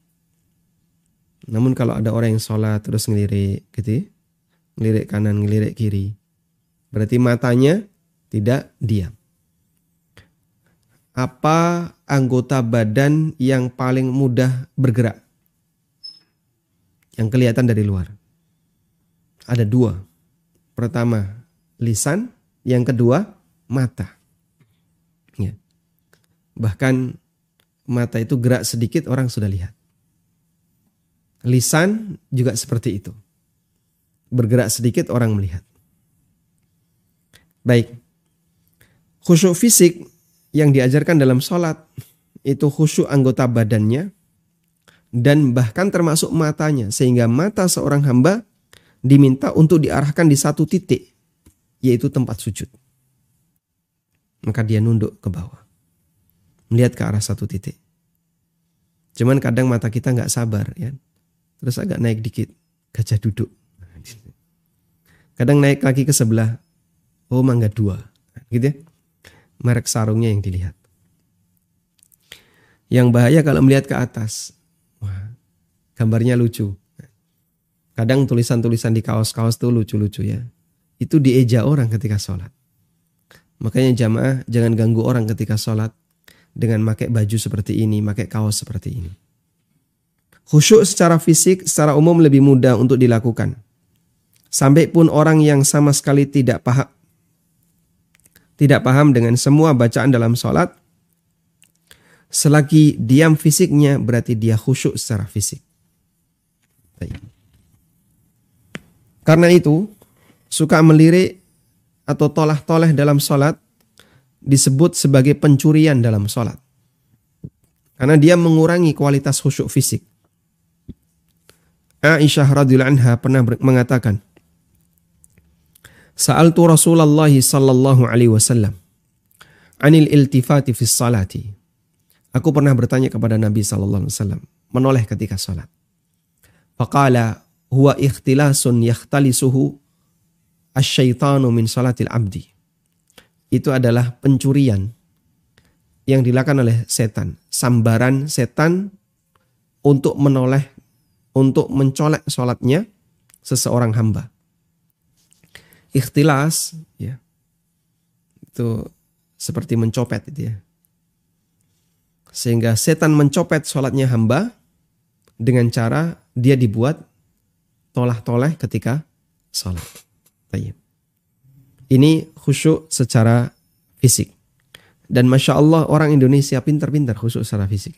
Namun 1.48 1.76
kalau 1.76 1.96
ada 1.96 2.12
orang 2.12 2.36
yang 2.36 2.44
sholat 2.44 2.84
terus 2.84 3.08
ngelirik 3.08 3.68
gitu 3.72 3.90
ya, 3.90 4.04
ngelirik 4.78 5.06
kanan, 5.08 5.44
ngelirik 5.44 5.74
kiri, 5.76 6.14
berarti 6.92 7.18
matanya 7.18 7.84
tidak 8.28 8.72
diam. 8.84 9.16
Apa 11.18 11.92
anggota 12.06 12.62
badan 12.62 13.34
yang 13.42 13.74
paling 13.74 14.06
mudah 14.06 14.70
bergerak? 14.78 15.18
Yang 17.18 17.28
kelihatan 17.34 17.66
dari 17.66 17.82
luar. 17.82 18.14
Ada 19.50 19.66
dua. 19.66 19.98
Pertama, 20.78 21.42
lisan. 21.82 22.37
Yang 22.68 22.92
kedua, 22.92 23.24
mata. 23.72 24.12
Ya. 25.40 25.56
Bahkan 26.60 27.16
mata 27.88 28.20
itu 28.20 28.36
gerak 28.36 28.68
sedikit 28.68 29.08
orang 29.08 29.32
sudah 29.32 29.48
lihat. 29.48 29.72
Lisan 31.48 32.20
juga 32.28 32.52
seperti 32.60 33.00
itu. 33.00 33.16
Bergerak 34.28 34.68
sedikit 34.68 35.08
orang 35.16 35.32
melihat. 35.32 35.64
Baik. 37.64 37.96
Khusyuk 39.24 39.56
fisik 39.56 40.04
yang 40.52 40.76
diajarkan 40.76 41.24
dalam 41.24 41.40
sholat 41.40 41.80
itu 42.44 42.68
khusyuk 42.68 43.08
anggota 43.08 43.48
badannya 43.48 44.12
dan 45.12 45.56
bahkan 45.56 45.88
termasuk 45.88 46.32
matanya 46.36 46.92
sehingga 46.92 47.32
mata 47.32 47.68
seorang 47.72 48.04
hamba 48.04 48.44
diminta 49.00 49.56
untuk 49.56 49.84
diarahkan 49.84 50.28
di 50.28 50.36
satu 50.36 50.68
titik 50.68 51.17
yaitu 51.82 52.10
tempat 52.10 52.42
sujud. 52.42 52.70
Maka 54.46 54.62
dia 54.66 54.82
nunduk 54.82 55.18
ke 55.22 55.30
bawah. 55.30 55.66
Melihat 56.70 56.94
ke 56.98 57.04
arah 57.06 57.22
satu 57.22 57.48
titik. 57.48 57.78
Cuman 59.18 59.42
kadang 59.42 59.66
mata 59.66 59.90
kita 59.90 60.14
nggak 60.14 60.30
sabar 60.30 60.70
ya. 60.78 60.94
Terus 61.58 61.78
agak 61.82 61.98
naik 61.98 62.22
dikit. 62.22 62.54
Gajah 62.94 63.18
duduk. 63.18 63.50
Kadang 65.38 65.62
naik 65.62 65.82
lagi 65.86 66.06
ke 66.06 66.14
sebelah. 66.14 66.58
Oh 67.30 67.42
mangga 67.42 67.70
dua. 67.70 67.98
Gitu 68.50 68.74
ya. 68.74 68.76
Merek 69.62 69.90
sarungnya 69.90 70.30
yang 70.30 70.42
dilihat. 70.42 70.78
Yang 72.88 73.08
bahaya 73.10 73.42
kalau 73.42 73.62
melihat 73.66 73.90
ke 73.90 73.96
atas. 73.98 74.54
Wah, 75.02 75.34
gambarnya 75.98 76.38
lucu. 76.38 76.78
Kadang 77.98 78.30
tulisan-tulisan 78.30 78.94
di 78.94 79.02
kaos-kaos 79.02 79.58
tuh 79.58 79.74
lucu-lucu 79.74 80.22
ya 80.22 80.46
itu 80.98 81.22
dieja 81.22 81.66
orang 81.66 81.90
ketika 81.90 82.18
sholat. 82.18 82.50
Makanya 83.58 83.94
jamaah 83.98 84.36
jangan 84.46 84.78
ganggu 84.78 85.02
orang 85.02 85.26
ketika 85.30 85.58
sholat 85.58 85.90
dengan 86.54 86.86
pakai 86.86 87.10
baju 87.10 87.38
seperti 87.38 87.82
ini, 87.82 88.02
pakai 88.02 88.30
kaos 88.30 88.62
seperti 88.62 88.90
ini. 88.94 89.12
Khusyuk 90.48 90.86
secara 90.86 91.18
fisik 91.18 91.66
secara 91.66 91.98
umum 91.98 92.22
lebih 92.22 92.40
mudah 92.40 92.78
untuk 92.78 92.98
dilakukan. 92.98 93.58
Sampai 94.48 94.88
pun 94.88 95.12
orang 95.12 95.44
yang 95.44 95.62
sama 95.68 95.92
sekali 95.92 96.24
tidak 96.24 96.64
paham 96.64 96.88
tidak 98.58 98.82
paham 98.82 99.14
dengan 99.14 99.38
semua 99.38 99.72
bacaan 99.78 100.10
dalam 100.10 100.34
sholat, 100.34 100.74
selagi 102.28 102.98
diam 102.98 103.38
fisiknya 103.38 104.02
berarti 104.02 104.34
dia 104.34 104.58
khusyuk 104.58 104.98
secara 104.98 105.30
fisik. 105.30 105.62
Karena 109.22 109.54
itu, 109.54 109.86
suka 110.48 110.80
melirik 110.84 111.44
atau 112.08 112.32
tolah-toleh 112.32 112.96
dalam 112.96 113.20
sholat 113.20 113.60
disebut 114.40 114.96
sebagai 114.96 115.36
pencurian 115.36 116.00
dalam 116.00 116.26
sholat. 116.32 116.56
Karena 117.98 118.16
dia 118.16 118.38
mengurangi 118.38 118.94
kualitas 118.94 119.42
khusyuk 119.42 119.68
fisik. 119.68 120.06
Aisyah 122.00 122.48
radhiyallahu 122.48 122.94
anha 122.94 123.18
pernah 123.18 123.42
mengatakan, 123.60 124.22
Sa'altu 126.18 126.66
Rasulullah 126.66 127.30
sallallahu 127.30 128.10
alaihi 128.10 128.34
wasallam 128.34 128.74
anil 129.82 130.10
iltifati 130.10 130.74
fi 130.74 130.86
salati. 130.86 131.46
Aku 132.34 132.54
pernah 132.54 132.74
bertanya 132.74 133.10
kepada 133.10 133.38
Nabi 133.38 133.62
sallallahu 133.62 134.06
alaihi 134.06 134.14
wasallam 134.14 134.42
menoleh 134.74 135.04
ketika 135.06 135.38
salat. 135.38 135.70
Faqala 136.78 137.42
huwa 137.70 137.98
ikhtilasun 137.98 138.82
yakhtalisuhu 138.86 139.78
asyaitanu 140.78 141.50
min 141.50 141.66
salatil 141.66 142.10
abdi. 142.14 142.46
Itu 143.50 143.74
adalah 143.74 144.14
pencurian 144.22 144.94
yang 146.06 146.22
dilakukan 146.22 146.62
oleh 146.62 146.86
setan. 146.86 147.42
Sambaran 147.50 148.30
setan 148.30 148.94
untuk 149.82 150.14
menoleh, 150.22 150.70
untuk 151.34 151.74
mencolek 151.74 152.22
sholatnya 152.30 152.86
seseorang 153.42 153.98
hamba. 153.98 154.30
Ikhtilas, 155.96 156.78
ya, 157.02 157.18
itu 158.46 158.86
seperti 159.40 159.74
mencopet 159.80 160.28
itu 160.30 160.52
ya. 160.52 160.56
Sehingga 162.30 162.78
setan 162.78 163.18
mencopet 163.18 163.66
sholatnya 163.66 164.06
hamba 164.12 164.54
dengan 165.42 165.72
cara 165.74 166.22
dia 166.38 166.54
dibuat 166.54 167.02
tolah-toleh 167.98 168.54
ketika 168.62 169.02
sholat. 169.50 170.07
Ini 171.88 172.36
khusyuk 172.36 172.92
secara 172.92 173.48
fisik. 174.00 174.36
Dan 175.08 175.32
Masya 175.32 175.56
Allah 175.56 175.88
orang 175.88 176.12
Indonesia 176.12 176.60
pintar-pintar 176.60 177.16
khusyuk 177.16 177.48
secara 177.48 177.64
fisik. 177.64 177.96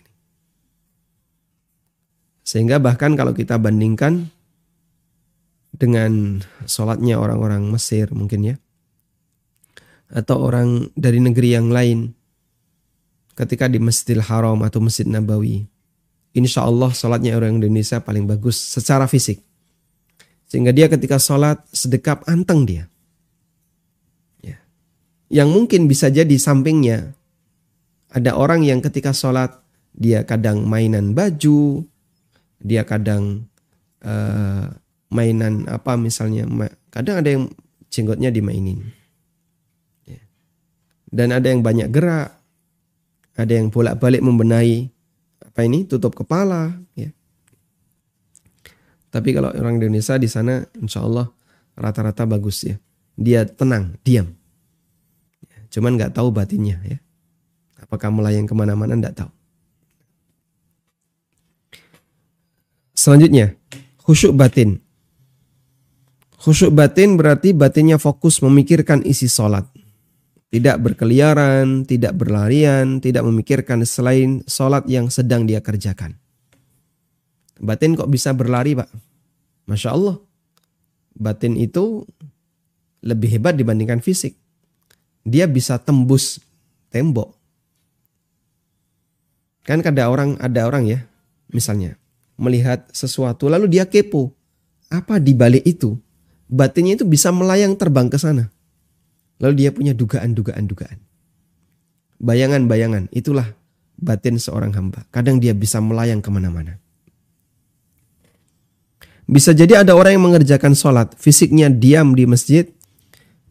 Sehingga 2.46 2.78
bahkan 2.78 3.18
kalau 3.18 3.34
kita 3.34 3.58
bandingkan 3.58 4.30
dengan 5.74 6.42
sholatnya 6.70 7.18
orang-orang 7.18 7.66
Mesir 7.70 8.10
mungkin 8.14 8.54
ya. 8.54 8.56
Atau 10.10 10.42
orang 10.42 10.94
dari 10.94 11.18
negeri 11.22 11.58
yang 11.58 11.74
lain. 11.74 12.14
Ketika 13.34 13.66
di 13.66 13.82
Masjidil 13.82 14.22
Haram 14.22 14.62
atau 14.62 14.82
Masjid 14.82 15.06
Nabawi. 15.10 15.66
Insya 16.38 16.62
Allah 16.62 16.94
sholatnya 16.94 17.34
orang 17.34 17.58
Indonesia 17.58 17.98
paling 17.98 18.30
bagus 18.30 18.58
secara 18.58 19.10
fisik. 19.10 19.49
Sehingga 20.50 20.74
dia 20.74 20.90
ketika 20.90 21.22
sholat 21.22 21.62
sedekap 21.70 22.26
anteng 22.26 22.66
dia 22.66 22.90
yang 25.30 25.54
mungkin 25.54 25.86
bisa 25.86 26.10
jadi 26.10 26.36
sampingnya 26.36 27.14
ada 28.10 28.34
orang 28.34 28.66
yang 28.66 28.82
ketika 28.82 29.14
sholat 29.14 29.54
dia 29.94 30.26
kadang 30.26 30.66
mainan 30.66 31.14
baju, 31.14 31.86
dia 32.58 32.82
kadang 32.82 33.46
uh, 34.02 34.66
mainan 35.14 35.70
apa 35.70 35.94
misalnya, 35.94 36.50
kadang 36.90 37.22
ada 37.22 37.30
yang 37.30 37.44
jenggotnya 37.94 38.34
dimainin. 38.34 38.90
Ya. 40.10 40.22
Dan 41.14 41.30
ada 41.30 41.54
yang 41.54 41.62
banyak 41.62 41.94
gerak, 41.94 42.34
ada 43.38 43.54
yang 43.54 43.70
bolak-balik 43.70 44.26
membenahi 44.26 44.90
apa 45.46 45.60
ini 45.62 45.86
tutup 45.86 46.18
kepala. 46.18 46.74
Ya. 46.98 47.14
Tapi 49.10 49.30
kalau 49.34 49.50
orang 49.50 49.82
Indonesia 49.82 50.16
di 50.22 50.30
sana, 50.30 50.62
insya 50.78 51.02
Allah 51.02 51.26
rata-rata 51.74 52.30
bagus 52.30 52.62
ya. 52.62 52.78
Dia 53.18 53.44
tenang, 53.44 53.98
diam. 54.06 54.30
Cuman 55.74 55.98
nggak 55.98 56.14
tahu 56.18 56.30
batinnya 56.30 56.78
ya. 56.86 56.98
Apakah 57.82 58.14
melayang 58.14 58.46
ke 58.46 58.54
mana-mana 58.54 58.94
nggak 58.94 59.18
tahu. 59.18 59.32
Selanjutnya, 62.94 63.56
khusyuk 64.04 64.36
batin. 64.36 64.84
Khusyuk 66.40 66.76
batin 66.76 67.16
berarti 67.16 67.56
batinnya 67.56 67.96
fokus 67.96 68.44
memikirkan 68.44 69.02
isi 69.08 69.26
sholat. 69.32 69.66
Tidak 70.50 70.78
berkeliaran, 70.82 71.86
tidak 71.86 72.18
berlarian, 72.18 72.98
tidak 73.00 73.22
memikirkan 73.26 73.86
selain 73.86 74.42
sholat 74.50 74.84
yang 74.90 75.08
sedang 75.14 75.46
dia 75.46 75.62
kerjakan. 75.62 76.18
Batin 77.60 78.00
kok 78.00 78.10
bisa 78.10 78.32
berlari 78.32 78.74
pak? 78.74 78.88
Masya 79.68 79.92
Allah. 79.92 80.16
Batin 81.20 81.60
itu 81.60 82.08
lebih 83.04 83.32
hebat 83.36 83.56
dibandingkan 83.60 84.00
fisik 84.00 84.40
dia 85.28 85.46
bisa 85.46 85.78
tembus 85.80 86.40
tembok. 86.90 87.36
Kan 89.68 89.86
ada 89.86 90.10
orang 90.10 90.40
ada 90.42 90.66
orang 90.66 90.90
ya, 90.90 91.00
misalnya 91.54 92.00
melihat 92.40 92.90
sesuatu 92.90 93.52
lalu 93.52 93.70
dia 93.70 93.86
kepo. 93.86 94.34
Apa 94.90 95.22
di 95.22 95.38
balik 95.38 95.70
itu? 95.70 96.02
Batinnya 96.50 96.98
itu 96.98 97.06
bisa 97.06 97.30
melayang 97.30 97.78
terbang 97.78 98.10
ke 98.10 98.18
sana. 98.18 98.50
Lalu 99.38 99.54
dia 99.62 99.70
punya 99.70 99.94
dugaan-dugaan-dugaan. 99.94 100.98
Bayangan-bayangan, 102.18 103.14
itulah 103.14 103.54
batin 104.02 104.42
seorang 104.42 104.74
hamba. 104.74 105.06
Kadang 105.14 105.38
dia 105.38 105.54
bisa 105.54 105.78
melayang 105.78 106.26
ke 106.26 106.34
mana-mana. 106.34 106.82
Bisa 109.30 109.54
jadi 109.54 109.86
ada 109.86 109.94
orang 109.94 110.18
yang 110.18 110.26
mengerjakan 110.26 110.74
sholat, 110.74 111.14
fisiknya 111.14 111.70
diam 111.70 112.18
di 112.18 112.26
masjid, 112.26 112.66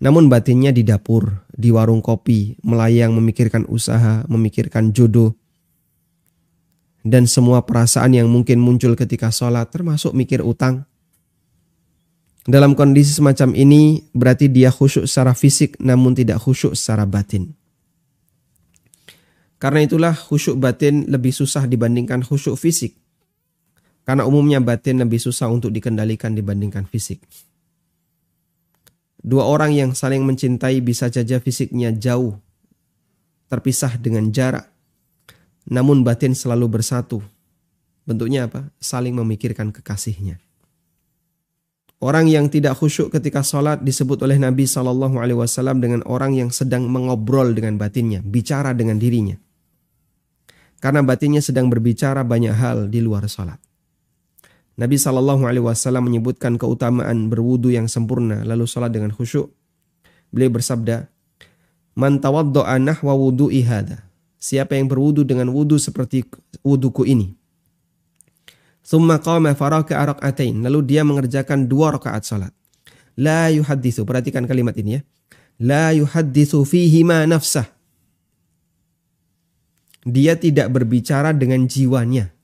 namun 0.03 0.27
batinnya 0.27 0.75
di 0.75 0.83
dapur, 0.83 1.47
di 1.55 1.71
warung 1.71 2.03
kopi, 2.03 2.59
melayang 2.67 3.15
memikirkan 3.15 3.63
usaha, 3.71 4.27
memikirkan 4.27 4.91
jodoh, 4.91 5.39
dan 7.07 7.31
semua 7.31 7.63
perasaan 7.63 8.11
yang 8.11 8.27
mungkin 8.27 8.59
muncul 8.59 8.99
ketika 8.99 9.31
sholat, 9.31 9.71
termasuk 9.71 10.11
mikir 10.19 10.43
utang. 10.43 10.83
Dalam 12.43 12.75
kondisi 12.75 13.15
semacam 13.15 13.55
ini, 13.55 14.03
berarti 14.11 14.51
dia 14.51 14.75
khusyuk 14.75 15.07
secara 15.07 15.31
fisik 15.31 15.79
namun 15.79 16.11
tidak 16.11 16.43
khusyuk 16.43 16.75
secara 16.75 17.07
batin. 17.07 17.55
Karena 19.63 19.87
itulah 19.87 20.15
khusyuk 20.15 20.59
batin 20.59 21.07
lebih 21.07 21.31
susah 21.31 21.71
dibandingkan 21.71 22.27
khusyuk 22.27 22.59
fisik. 22.59 22.99
Karena 24.09 24.25
umumnya 24.25 24.57
batin 24.57 25.05
lebih 25.05 25.21
susah 25.21 25.53
untuk 25.53 25.69
dikendalikan 25.69 26.33
dibandingkan 26.33 26.89
fisik. 26.89 27.21
Dua 29.21 29.45
orang 29.45 29.77
yang 29.77 29.93
saling 29.93 30.25
mencintai 30.25 30.81
bisa 30.81 31.13
saja 31.13 31.37
fisiknya 31.37 31.93
jauh, 31.93 32.41
terpisah 33.53 34.01
dengan 34.01 34.33
jarak, 34.33 34.65
namun 35.69 36.09
batin 36.09 36.33
selalu 36.33 36.81
bersatu. 36.81 37.21
Bentuknya 38.09 38.49
apa? 38.49 38.73
Saling 38.81 39.13
memikirkan 39.13 39.77
kekasihnya. 39.77 40.41
Orang 42.01 42.33
yang 42.33 42.49
tidak 42.49 42.81
khusyuk 42.81 43.13
ketika 43.13 43.45
sholat 43.45 43.85
disebut 43.85 44.25
oleh 44.25 44.41
Nabi 44.41 44.65
Shallallahu 44.65 45.21
Alaihi 45.21 45.37
Wasallam 45.37 45.85
dengan 45.85 46.01
orang 46.09 46.33
yang 46.33 46.49
sedang 46.49 46.89
mengobrol 46.89 47.53
dengan 47.53 47.77
batinnya, 47.77 48.25
bicara 48.25 48.73
dengan 48.73 48.97
dirinya. 48.97 49.37
Karena 50.81 51.05
batinnya 51.05 51.45
sedang 51.45 51.69
berbicara 51.69 52.25
banyak 52.25 52.57
hal 52.57 52.89
di 52.89 53.05
luar 53.05 53.29
sholat. 53.29 53.68
Nabi 54.79 54.95
Shallallahu 54.95 55.43
Alaihi 55.43 55.67
Wasallam 55.67 56.07
menyebutkan 56.07 56.55
keutamaan 56.55 57.27
berwudu 57.27 57.75
yang 57.75 57.91
sempurna 57.91 58.47
lalu 58.47 58.63
sholat 58.63 58.95
dengan 58.95 59.11
khusyuk. 59.11 59.51
Beliau 60.31 60.55
bersabda, 60.55 61.11
"Man 61.99 62.23
tawaddo'a 62.23 62.79
nahwa 62.79 63.19
wudu'i 63.19 63.67
ihada. 63.67 64.07
Siapa 64.39 64.79
yang 64.79 64.87
berwudu 64.87 65.27
dengan 65.27 65.51
wudu 65.51 65.83
seperti 65.83 66.23
wuduku 66.63 67.03
ini. 67.11 67.35
Thumma 68.87 69.19
qama 69.19 69.59
faraka 69.59 69.99
raka'atain. 69.99 70.63
Lalu 70.63 70.95
dia 70.95 71.03
mengerjakan 71.03 71.67
dua 71.67 71.99
rakaat 71.99 72.23
salat. 72.23 72.55
La 73.19 73.51
yuhadithu. 73.51 74.07
Perhatikan 74.07 74.47
kalimat 74.47 74.79
ini 74.79 74.95
ya. 74.95 75.01
La 75.59 75.91
yuhadithu 75.91 76.63
fihi 76.63 77.03
ma 77.03 77.27
nafsah. 77.27 77.67
Dia 80.07 80.39
tidak 80.39 80.71
berbicara 80.71 81.35
dengan 81.35 81.67
jiwanya 81.67 82.38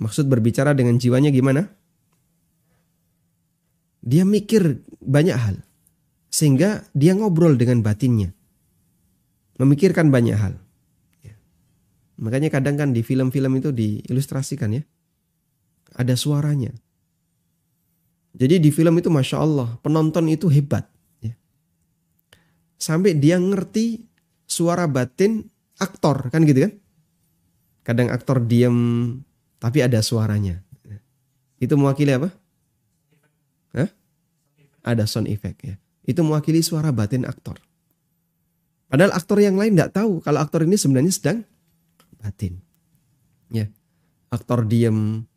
Maksud 0.00 0.32
berbicara 0.32 0.72
dengan 0.72 0.96
jiwanya 0.96 1.28
gimana? 1.28 1.68
Dia 4.00 4.24
mikir 4.24 4.80
banyak 5.04 5.36
hal. 5.36 5.60
Sehingga 6.32 6.88
dia 6.96 7.12
ngobrol 7.12 7.60
dengan 7.60 7.84
batinnya. 7.84 8.32
Memikirkan 9.60 10.08
banyak 10.08 10.36
hal. 10.40 10.56
Ya. 11.20 11.36
Makanya 12.16 12.48
kadang 12.48 12.80
kan 12.80 12.96
di 12.96 13.04
film-film 13.04 13.60
itu 13.60 13.76
diilustrasikan 13.76 14.80
ya. 14.80 14.82
Ada 15.92 16.16
suaranya. 16.16 16.72
Jadi 18.32 18.56
di 18.56 18.72
film 18.72 18.96
itu 18.96 19.12
Masya 19.12 19.36
Allah 19.36 19.76
penonton 19.84 20.32
itu 20.32 20.48
hebat. 20.48 20.88
Ya. 21.20 21.36
Sampai 22.80 23.20
dia 23.20 23.36
ngerti 23.36 24.00
suara 24.48 24.88
batin 24.88 25.44
aktor 25.76 26.32
kan 26.32 26.48
gitu 26.48 26.64
kan. 26.64 26.72
Kadang 27.84 28.08
aktor 28.08 28.40
diam 28.48 28.78
tapi 29.60 29.84
ada 29.84 30.00
suaranya. 30.00 30.64
Itu 31.60 31.76
mewakili 31.76 32.16
apa? 32.16 32.32
Hah? 33.76 33.88
Ada 34.80 35.04
sound 35.04 35.28
effect 35.28 35.60
ya. 35.60 35.76
Itu 36.08 36.24
mewakili 36.24 36.64
suara 36.64 36.88
batin 36.90 37.28
aktor. 37.28 37.60
Padahal 38.90 39.14
aktor 39.14 39.38
yang 39.38 39.54
lain 39.60 39.76
nggak 39.76 39.94
tahu 39.94 40.24
kalau 40.24 40.40
aktor 40.40 40.66
ini 40.66 40.74
sebenarnya 40.74 41.12
sedang 41.12 41.38
batin. 42.18 42.58
Ya. 43.52 43.68
Aktor 44.32 44.64
diem 44.64 45.28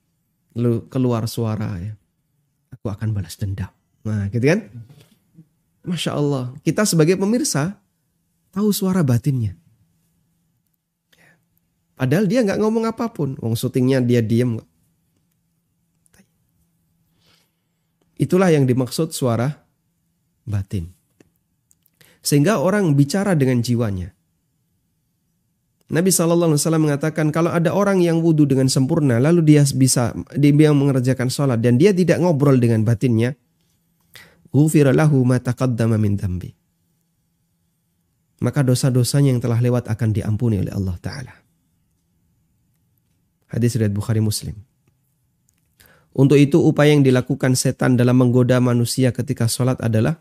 lalu 0.55 0.87
keluar 0.87 1.27
suara 1.27 1.77
ya. 1.83 1.93
Aku 2.79 2.89
akan 2.89 3.11
balas 3.13 3.37
dendam. 3.37 3.69
Nah, 4.07 4.31
gitu 4.31 4.43
kan? 4.47 4.71
Masya 5.83 6.15
Allah. 6.15 6.55
Kita 6.63 6.87
sebagai 6.87 7.19
pemirsa 7.19 7.77
tahu 8.55 8.71
suara 8.71 9.03
batinnya. 9.03 9.59
Padahal 11.93 12.25
dia 12.25 12.41
nggak 12.41 12.59
ngomong 12.59 12.89
apa 12.89 13.09
pun. 13.13 13.37
Wong 13.37 13.53
syutingnya 13.53 14.01
dia 14.01 14.19
diem. 14.19 14.57
Itulah 18.17 18.49
yang 18.49 18.65
dimaksud 18.65 19.13
suara 19.13 19.51
batin. 20.47 20.89
Sehingga 22.23 22.63
orang 22.63 22.95
bicara 22.95 23.35
dengan 23.35 23.59
jiwanya. 23.59 24.15
Nabi 25.93 26.09
Shallallahu 26.09 26.55
Alaihi 26.55 26.61
Wasallam 26.63 26.83
mengatakan 26.89 27.27
kalau 27.29 27.53
ada 27.53 27.69
orang 27.75 28.01
yang 28.01 28.23
wudhu 28.23 28.49
dengan 28.49 28.65
sempurna 28.65 29.21
lalu 29.21 29.45
dia 29.45 29.61
bisa 29.77 30.15
dia 30.33 30.73
mengerjakan 30.73 31.29
sholat 31.29 31.61
dan 31.61 31.77
dia 31.77 31.93
tidak 31.93 32.17
ngobrol 32.17 32.57
dengan 32.57 32.81
batinnya, 32.81 33.37
min 35.99 36.15
dhanbi. 36.17 36.49
Maka 38.41 38.59
dosa-dosanya 38.65 39.37
yang 39.37 39.41
telah 39.43 39.59
lewat 39.61 39.85
akan 39.91 40.09
diampuni 40.15 40.59
oleh 40.59 40.73
Allah 40.73 40.97
Ta'ala. 40.97 41.42
Hadis 43.53 43.77
riwayat 43.77 43.93
Bukhari 43.93 44.17
Muslim. 44.17 44.57
Untuk 46.13 46.41
itu 46.41 46.57
upaya 46.57 46.93
yang 46.93 47.05
dilakukan 47.05 47.53
setan 47.53 47.93
dalam 47.93 48.17
menggoda 48.17 48.57
manusia 48.57 49.13
ketika 49.13 49.45
sholat 49.45 49.77
adalah 49.81 50.17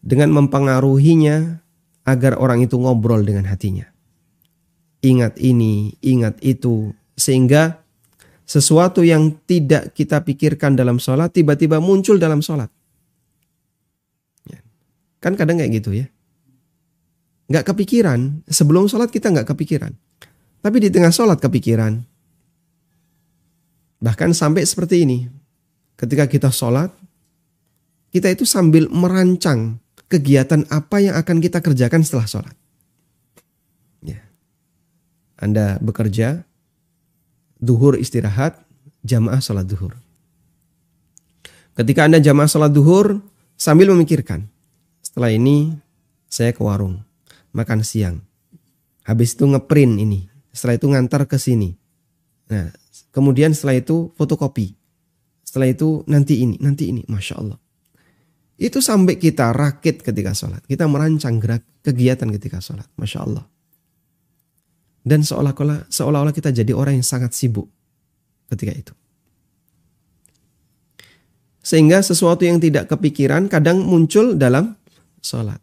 dengan 0.00 0.32
mempengaruhinya 0.32 1.60
agar 2.08 2.40
orang 2.40 2.64
itu 2.64 2.80
ngobrol 2.80 3.20
dengan 3.20 3.48
hatinya. 3.48 3.84
Ingat 5.04 5.36
ini, 5.40 5.96
ingat 6.00 6.40
itu, 6.40 6.92
sehingga 7.16 7.84
sesuatu 8.46 9.02
yang 9.04 9.36
tidak 9.44 9.92
kita 9.92 10.24
pikirkan 10.24 10.78
dalam 10.78 11.02
sholat 11.02 11.32
tiba-tiba 11.36 11.80
muncul 11.82 12.16
dalam 12.16 12.40
sholat. 12.40 12.70
Ya. 14.48 14.60
Kan 15.20 15.36
kadang 15.36 15.60
kayak 15.60 15.72
gitu 15.82 15.92
ya. 15.92 16.06
Nggak 17.48 17.74
kepikiran, 17.74 18.46
sebelum 18.48 18.86
sholat 18.86 19.08
kita 19.10 19.32
nggak 19.32 19.52
kepikiran. 19.52 19.92
Tapi 20.66 20.82
di 20.82 20.90
tengah 20.90 21.14
sholat 21.14 21.38
kepikiran. 21.38 22.02
Bahkan 24.02 24.34
sampai 24.34 24.66
seperti 24.66 25.06
ini. 25.06 25.22
Ketika 25.94 26.26
kita 26.26 26.50
sholat, 26.50 26.90
kita 28.10 28.34
itu 28.34 28.42
sambil 28.42 28.90
merancang 28.90 29.78
kegiatan 30.10 30.66
apa 30.66 30.98
yang 30.98 31.14
akan 31.14 31.38
kita 31.38 31.62
kerjakan 31.62 32.02
setelah 32.02 32.26
sholat. 32.26 32.54
Ya. 34.02 34.26
Anda 35.38 35.78
bekerja, 35.78 36.42
duhur 37.62 37.94
istirahat, 37.94 38.58
jamaah 39.06 39.38
sholat 39.38 39.70
duhur. 39.70 39.94
Ketika 41.78 42.10
Anda 42.10 42.18
jamaah 42.18 42.50
sholat 42.50 42.74
duhur, 42.74 43.22
sambil 43.54 43.94
memikirkan, 43.94 44.50
setelah 44.98 45.30
ini 45.30 45.78
saya 46.26 46.50
ke 46.50 46.58
warung, 46.58 47.06
makan 47.54 47.86
siang. 47.86 48.18
Habis 49.06 49.38
itu 49.38 49.46
ngeprint 49.46 50.02
ini, 50.02 50.26
setelah 50.56 50.80
itu 50.80 50.88
ngantar 50.88 51.28
ke 51.28 51.36
sini. 51.36 51.76
Nah, 52.48 52.72
kemudian 53.12 53.52
setelah 53.52 53.76
itu 53.76 54.16
fotokopi. 54.16 54.72
Setelah 55.44 55.68
itu 55.68 56.00
nanti 56.08 56.40
ini, 56.40 56.56
nanti 56.64 56.88
ini, 56.88 57.04
masya 57.04 57.36
Allah. 57.36 57.60
Itu 58.56 58.80
sampai 58.80 59.20
kita 59.20 59.52
rakit 59.52 60.00
ketika 60.00 60.32
sholat. 60.32 60.64
Kita 60.64 60.88
merancang 60.88 61.36
gerak 61.36 61.84
kegiatan 61.84 62.24
ketika 62.32 62.64
sholat. 62.64 62.88
Masya 62.96 63.20
Allah. 63.20 63.44
Dan 65.06 65.22
seolah-olah 65.22 65.92
seolah-olah 65.92 66.34
kita 66.34 66.50
jadi 66.50 66.72
orang 66.72 66.98
yang 66.98 67.06
sangat 67.06 67.36
sibuk 67.36 67.68
ketika 68.48 68.72
itu. 68.72 68.94
Sehingga 71.60 72.00
sesuatu 72.00 72.48
yang 72.48 72.56
tidak 72.58 72.88
kepikiran 72.88 73.52
kadang 73.52 73.84
muncul 73.84 74.34
dalam 74.40 74.72
sholat. 75.20 75.60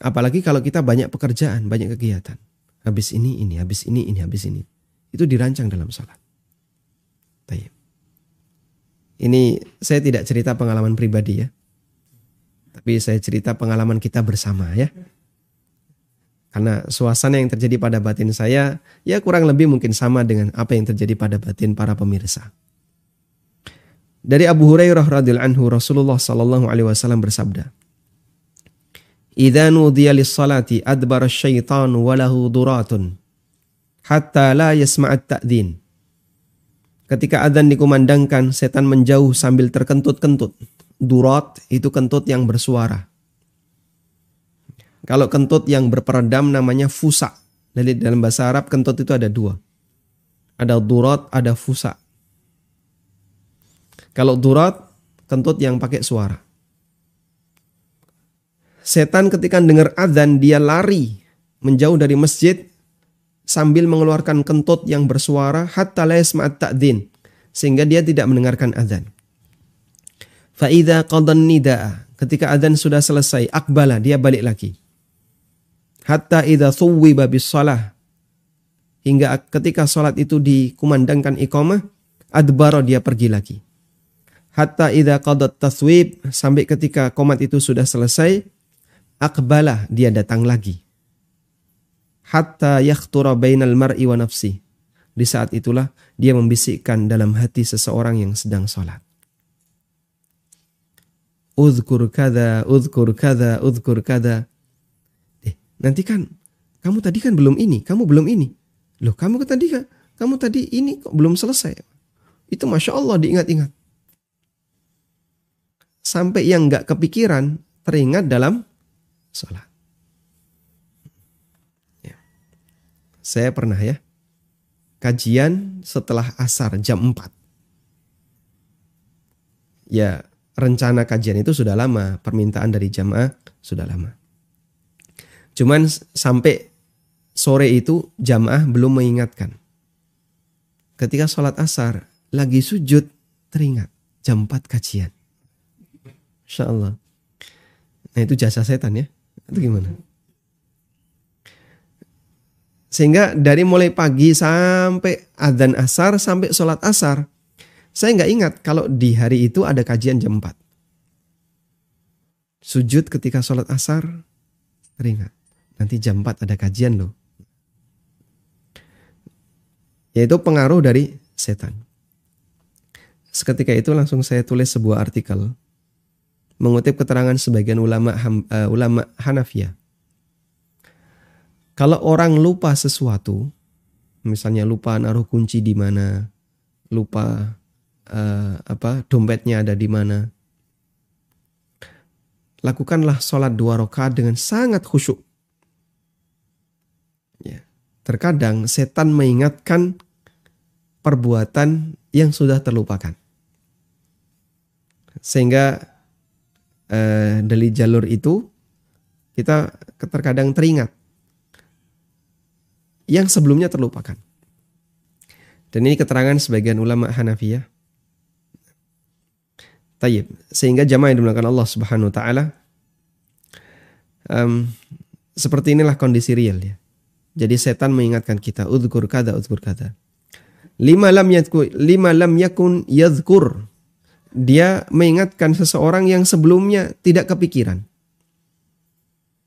Apalagi 0.00 0.40
kalau 0.40 0.64
kita 0.64 0.80
banyak 0.80 1.12
pekerjaan, 1.12 1.68
banyak 1.68 1.92
kegiatan. 1.94 2.40
Habis 2.84 3.16
ini, 3.16 3.40
ini, 3.40 3.56
habis 3.56 3.88
ini, 3.88 4.04
ini, 4.06 4.20
habis 4.20 4.44
ini. 4.44 4.60
Itu 5.08 5.24
dirancang 5.24 5.72
dalam. 5.72 5.88
Baik. 7.48 7.72
Ini 9.24 9.56
saya 9.80 10.04
tidak 10.04 10.28
cerita 10.28 10.52
pengalaman 10.52 10.92
pribadi 10.92 11.40
ya. 11.40 11.48
Tapi 12.74 12.98
saya 12.98 13.16
cerita 13.22 13.54
pengalaman 13.54 14.02
kita 14.02 14.20
bersama 14.20 14.74
ya. 14.76 14.90
Karena 16.54 16.86
suasana 16.86 17.42
yang 17.42 17.50
terjadi 17.50 17.82
pada 17.82 17.98
batin 17.98 18.30
saya 18.30 18.78
ya 19.02 19.18
kurang 19.18 19.46
lebih 19.46 19.66
mungkin 19.66 19.90
sama 19.90 20.22
dengan 20.22 20.54
apa 20.54 20.78
yang 20.78 20.86
terjadi 20.86 21.14
pada 21.18 21.36
batin 21.38 21.74
para 21.74 21.98
pemirsa. 21.98 22.54
Dari 24.24 24.48
Abu 24.48 24.70
Hurairah 24.70 25.04
radhiyallahu 25.04 25.46
anhu 25.50 25.68
Rasulullah 25.68 26.16
sallallahu 26.16 26.70
alaihi 26.70 26.86
wasallam 26.86 27.20
bersabda, 27.20 27.74
Syaitan 31.26 31.90
hatta 34.04 34.54
la. 34.54 34.70
Ketika 37.04 37.44
adzan 37.44 37.68
dikumandangkan, 37.68 38.54
setan 38.54 38.86
menjauh 38.86 39.34
sambil 39.36 39.68
terkentut-kentut. 39.68 40.56
Durat 40.96 41.58
itu 41.68 41.90
kentut 41.90 42.24
yang 42.30 42.46
bersuara. 42.46 43.10
Kalau 45.04 45.28
kentut 45.28 45.68
yang 45.68 45.92
berperedam 45.92 46.48
namanya 46.48 46.88
fusa. 46.88 47.36
Jadi 47.74 48.00
dalam 48.00 48.24
bahasa 48.24 48.48
Arab 48.48 48.72
kentut 48.72 48.96
itu 48.96 49.12
ada 49.12 49.28
dua. 49.28 49.58
Ada 50.56 50.80
durat, 50.80 51.28
ada 51.34 51.52
fusa. 51.58 51.98
Kalau 54.14 54.38
durat, 54.38 54.78
kentut 55.26 55.58
yang 55.58 55.82
pakai 55.82 56.00
suara. 56.00 56.43
Setan 58.84 59.32
ketika 59.32 59.64
dengar 59.64 59.96
adzan 59.96 60.36
dia 60.36 60.60
lari 60.60 61.24
menjauh 61.64 61.96
dari 61.96 62.12
masjid 62.20 62.68
sambil 63.48 63.88
mengeluarkan 63.88 64.44
kentut 64.44 64.84
yang 64.84 65.08
bersuara 65.08 65.64
hatta 65.64 66.04
la 66.04 66.20
yasma'at 66.20 66.60
ta'din 66.60 67.08
sehingga 67.48 67.88
dia 67.88 68.04
tidak 68.04 68.28
mendengarkan 68.28 68.76
adzan. 68.76 69.08
Fa 70.52 70.68
idza 70.68 71.00
nidaa 71.32 72.04
ketika 72.20 72.52
adzan 72.52 72.76
sudah 72.76 73.00
selesai 73.00 73.48
akbala 73.48 73.96
dia 74.04 74.20
balik 74.20 74.44
lagi. 74.44 74.76
Hatta 76.04 76.44
idza 76.44 76.68
thuwiba 76.68 77.24
bis 77.24 77.48
salah 77.48 77.96
hingga 79.00 79.32
ketika 79.48 79.88
salat 79.88 80.20
itu 80.20 80.36
dikumandangkan 80.36 81.40
iqamah 81.40 81.80
adbara 82.28 82.84
dia 82.84 83.00
pergi 83.00 83.32
lagi. 83.32 83.56
Hatta 84.52 84.92
idza 84.92 85.24
qadat 85.24 85.56
taswib 85.56 86.20
sampai 86.28 86.68
ketika 86.68 87.08
komat 87.16 87.40
itu 87.40 87.56
sudah 87.58 87.88
selesai 87.88 88.53
akbalah 89.24 89.88
dia 89.88 90.12
datang 90.12 90.44
lagi. 90.44 90.84
Hatta 92.28 92.84
yakhtura 92.84 93.32
bainal 93.32 93.72
mar'i 93.72 94.04
wa 94.04 94.20
nafsi. 94.20 94.60
Di 95.14 95.24
saat 95.24 95.54
itulah 95.56 95.88
dia 96.20 96.36
membisikkan 96.36 97.08
dalam 97.08 97.32
hati 97.38 97.64
seseorang 97.64 98.20
yang 98.20 98.32
sedang 98.36 98.68
sholat. 98.68 99.00
Udhkur 101.54 102.10
kada, 102.10 102.66
udhkur 102.66 103.14
kada, 103.14 103.62
udhkur 103.62 104.02
kada. 104.02 104.50
Eh, 105.46 105.54
nanti 105.78 106.02
kan, 106.02 106.26
kamu 106.82 106.98
tadi 106.98 107.22
kan 107.22 107.38
belum 107.38 107.54
ini, 107.56 107.86
kamu 107.86 108.04
belum 108.10 108.26
ini. 108.26 108.50
Loh, 109.06 109.14
kamu 109.14 109.46
tadi 109.46 109.70
kan, 109.70 109.86
kamu 110.18 110.34
tadi 110.34 110.66
ini 110.74 110.98
kok 110.98 111.14
belum 111.14 111.38
selesai. 111.38 111.78
Itu 112.50 112.66
Masya 112.66 112.98
Allah 112.98 113.22
diingat-ingat. 113.22 113.70
Sampai 116.02 116.50
yang 116.50 116.66
nggak 116.66 116.90
kepikiran 116.90 117.54
teringat 117.86 118.26
dalam 118.26 118.66
sholat. 119.34 119.66
Ya. 122.06 122.14
Saya 123.20 123.50
pernah 123.50 123.76
ya, 123.76 123.98
kajian 125.02 125.82
setelah 125.82 126.32
asar 126.38 126.78
jam 126.78 127.02
4. 127.02 127.28
Ya, 129.90 130.24
rencana 130.56 131.04
kajian 131.04 131.42
itu 131.42 131.52
sudah 131.52 131.74
lama, 131.74 132.22
permintaan 132.22 132.72
dari 132.72 132.88
jamaah 132.88 133.34
sudah 133.58 133.84
lama. 133.84 134.14
Cuman 135.54 135.86
sampai 136.14 136.70
sore 137.34 137.68
itu 137.74 138.14
jamaah 138.16 138.64
belum 138.64 139.02
mengingatkan. 139.02 139.58
Ketika 140.94 141.26
sholat 141.26 141.58
asar, 141.58 142.06
lagi 142.30 142.62
sujud, 142.62 143.10
teringat 143.50 143.90
jam 144.22 144.46
4 144.46 144.70
kajian. 144.70 145.10
Insya 146.46 146.70
Allah. 146.70 146.94
Nah 148.14 148.20
itu 148.22 148.38
jasa 148.38 148.62
setan 148.62 148.94
ya. 148.94 149.06
Itu 149.48 149.58
gimana? 149.60 149.90
Sehingga 152.94 153.34
dari 153.34 153.66
mulai 153.66 153.90
pagi 153.90 154.30
sampai 154.30 155.34
adzan 155.34 155.74
asar 155.74 156.14
sampai 156.14 156.54
sholat 156.54 156.78
asar, 156.86 157.26
saya 157.90 158.14
nggak 158.14 158.30
ingat 158.30 158.52
kalau 158.62 158.86
di 158.86 159.18
hari 159.18 159.50
itu 159.50 159.66
ada 159.66 159.82
kajian 159.82 160.22
jam 160.22 160.38
4. 160.38 160.54
Sujud 162.62 163.10
ketika 163.10 163.42
sholat 163.42 163.66
asar, 163.66 164.06
teringat. 164.94 165.34
Nanti 165.74 165.98
jam 165.98 166.22
4 166.22 166.46
ada 166.46 166.54
kajian 166.54 166.94
loh. 167.02 167.10
Yaitu 170.14 170.38
pengaruh 170.38 170.78
dari 170.78 171.18
setan. 171.34 171.74
Seketika 173.34 173.74
itu 173.74 173.90
langsung 173.90 174.22
saya 174.22 174.46
tulis 174.46 174.70
sebuah 174.70 175.02
artikel 175.02 175.50
mengutip 176.58 177.00
keterangan 177.00 177.34
sebagian 177.34 177.82
ulama 177.82 178.14
uh, 178.14 178.68
ulama 178.70 179.06
Hanafiyah. 179.18 179.74
Kalau 181.74 181.98
orang 182.06 182.38
lupa 182.38 182.70
sesuatu, 182.78 183.50
misalnya 184.22 184.62
lupa 184.62 184.94
naruh 184.94 185.26
kunci 185.26 185.58
di 185.58 185.74
mana, 185.74 186.30
lupa 186.94 187.58
uh, 188.10 188.54
apa 188.62 189.02
dompetnya 189.10 189.66
ada 189.66 189.74
di 189.74 189.90
mana, 189.90 190.30
lakukanlah 192.62 193.18
sholat 193.18 193.58
dua 193.58 193.82
rakaat 193.82 194.14
dengan 194.14 194.38
sangat 194.38 194.86
khusyuk. 194.86 195.18
Ya. 197.42 197.66
Terkadang 198.06 198.70
setan 198.70 199.10
mengingatkan 199.10 199.98
perbuatan 201.02 201.98
yang 202.14 202.30
sudah 202.30 202.62
terlupakan. 202.62 203.18
Sehingga 205.18 205.93
eh, 206.94 207.42
dari 207.42 207.74
jalur 207.74 208.06
itu 208.06 208.46
kita 209.34 209.74
terkadang 209.98 210.54
teringat 210.54 210.94
yang 213.10 213.26
sebelumnya 213.26 213.66
terlupakan. 213.66 214.16
Dan 215.74 215.90
ini 215.90 215.98
keterangan 215.98 216.38
sebagian 216.38 216.78
ulama 216.78 217.10
Hanafiyah. 217.10 217.66
Tayyib. 219.98 220.30
Sehingga 220.54 220.86
jamaah 220.86 221.10
yang 221.10 221.18
dimulakan 221.18 221.50
Allah 221.50 221.66
Subhanahu 221.66 222.08
wa 222.08 222.14
taala 222.14 222.44
um, 224.30 224.70
seperti 225.34 225.74
inilah 225.74 225.98
kondisi 225.98 226.32
real 226.32 226.62
ya. 226.62 226.78
Jadi 227.34 227.58
setan 227.58 227.90
mengingatkan 227.90 228.38
kita 228.38 228.70
udzkur 228.70 229.10
kada 229.10 229.34
udzkur 229.34 229.58
kada. 229.58 229.90
Lima 230.78 231.10
lam 231.10 231.26
yakun 231.34 231.66
lima 231.74 232.14
lam 232.14 232.38
yakun 232.38 232.86
yadhkur. 232.86 233.66
Dia 234.34 234.82
mengingatkan 234.90 235.54
seseorang 235.54 236.10
yang 236.10 236.26
sebelumnya 236.26 236.90
tidak 237.06 237.30
kepikiran. 237.30 237.86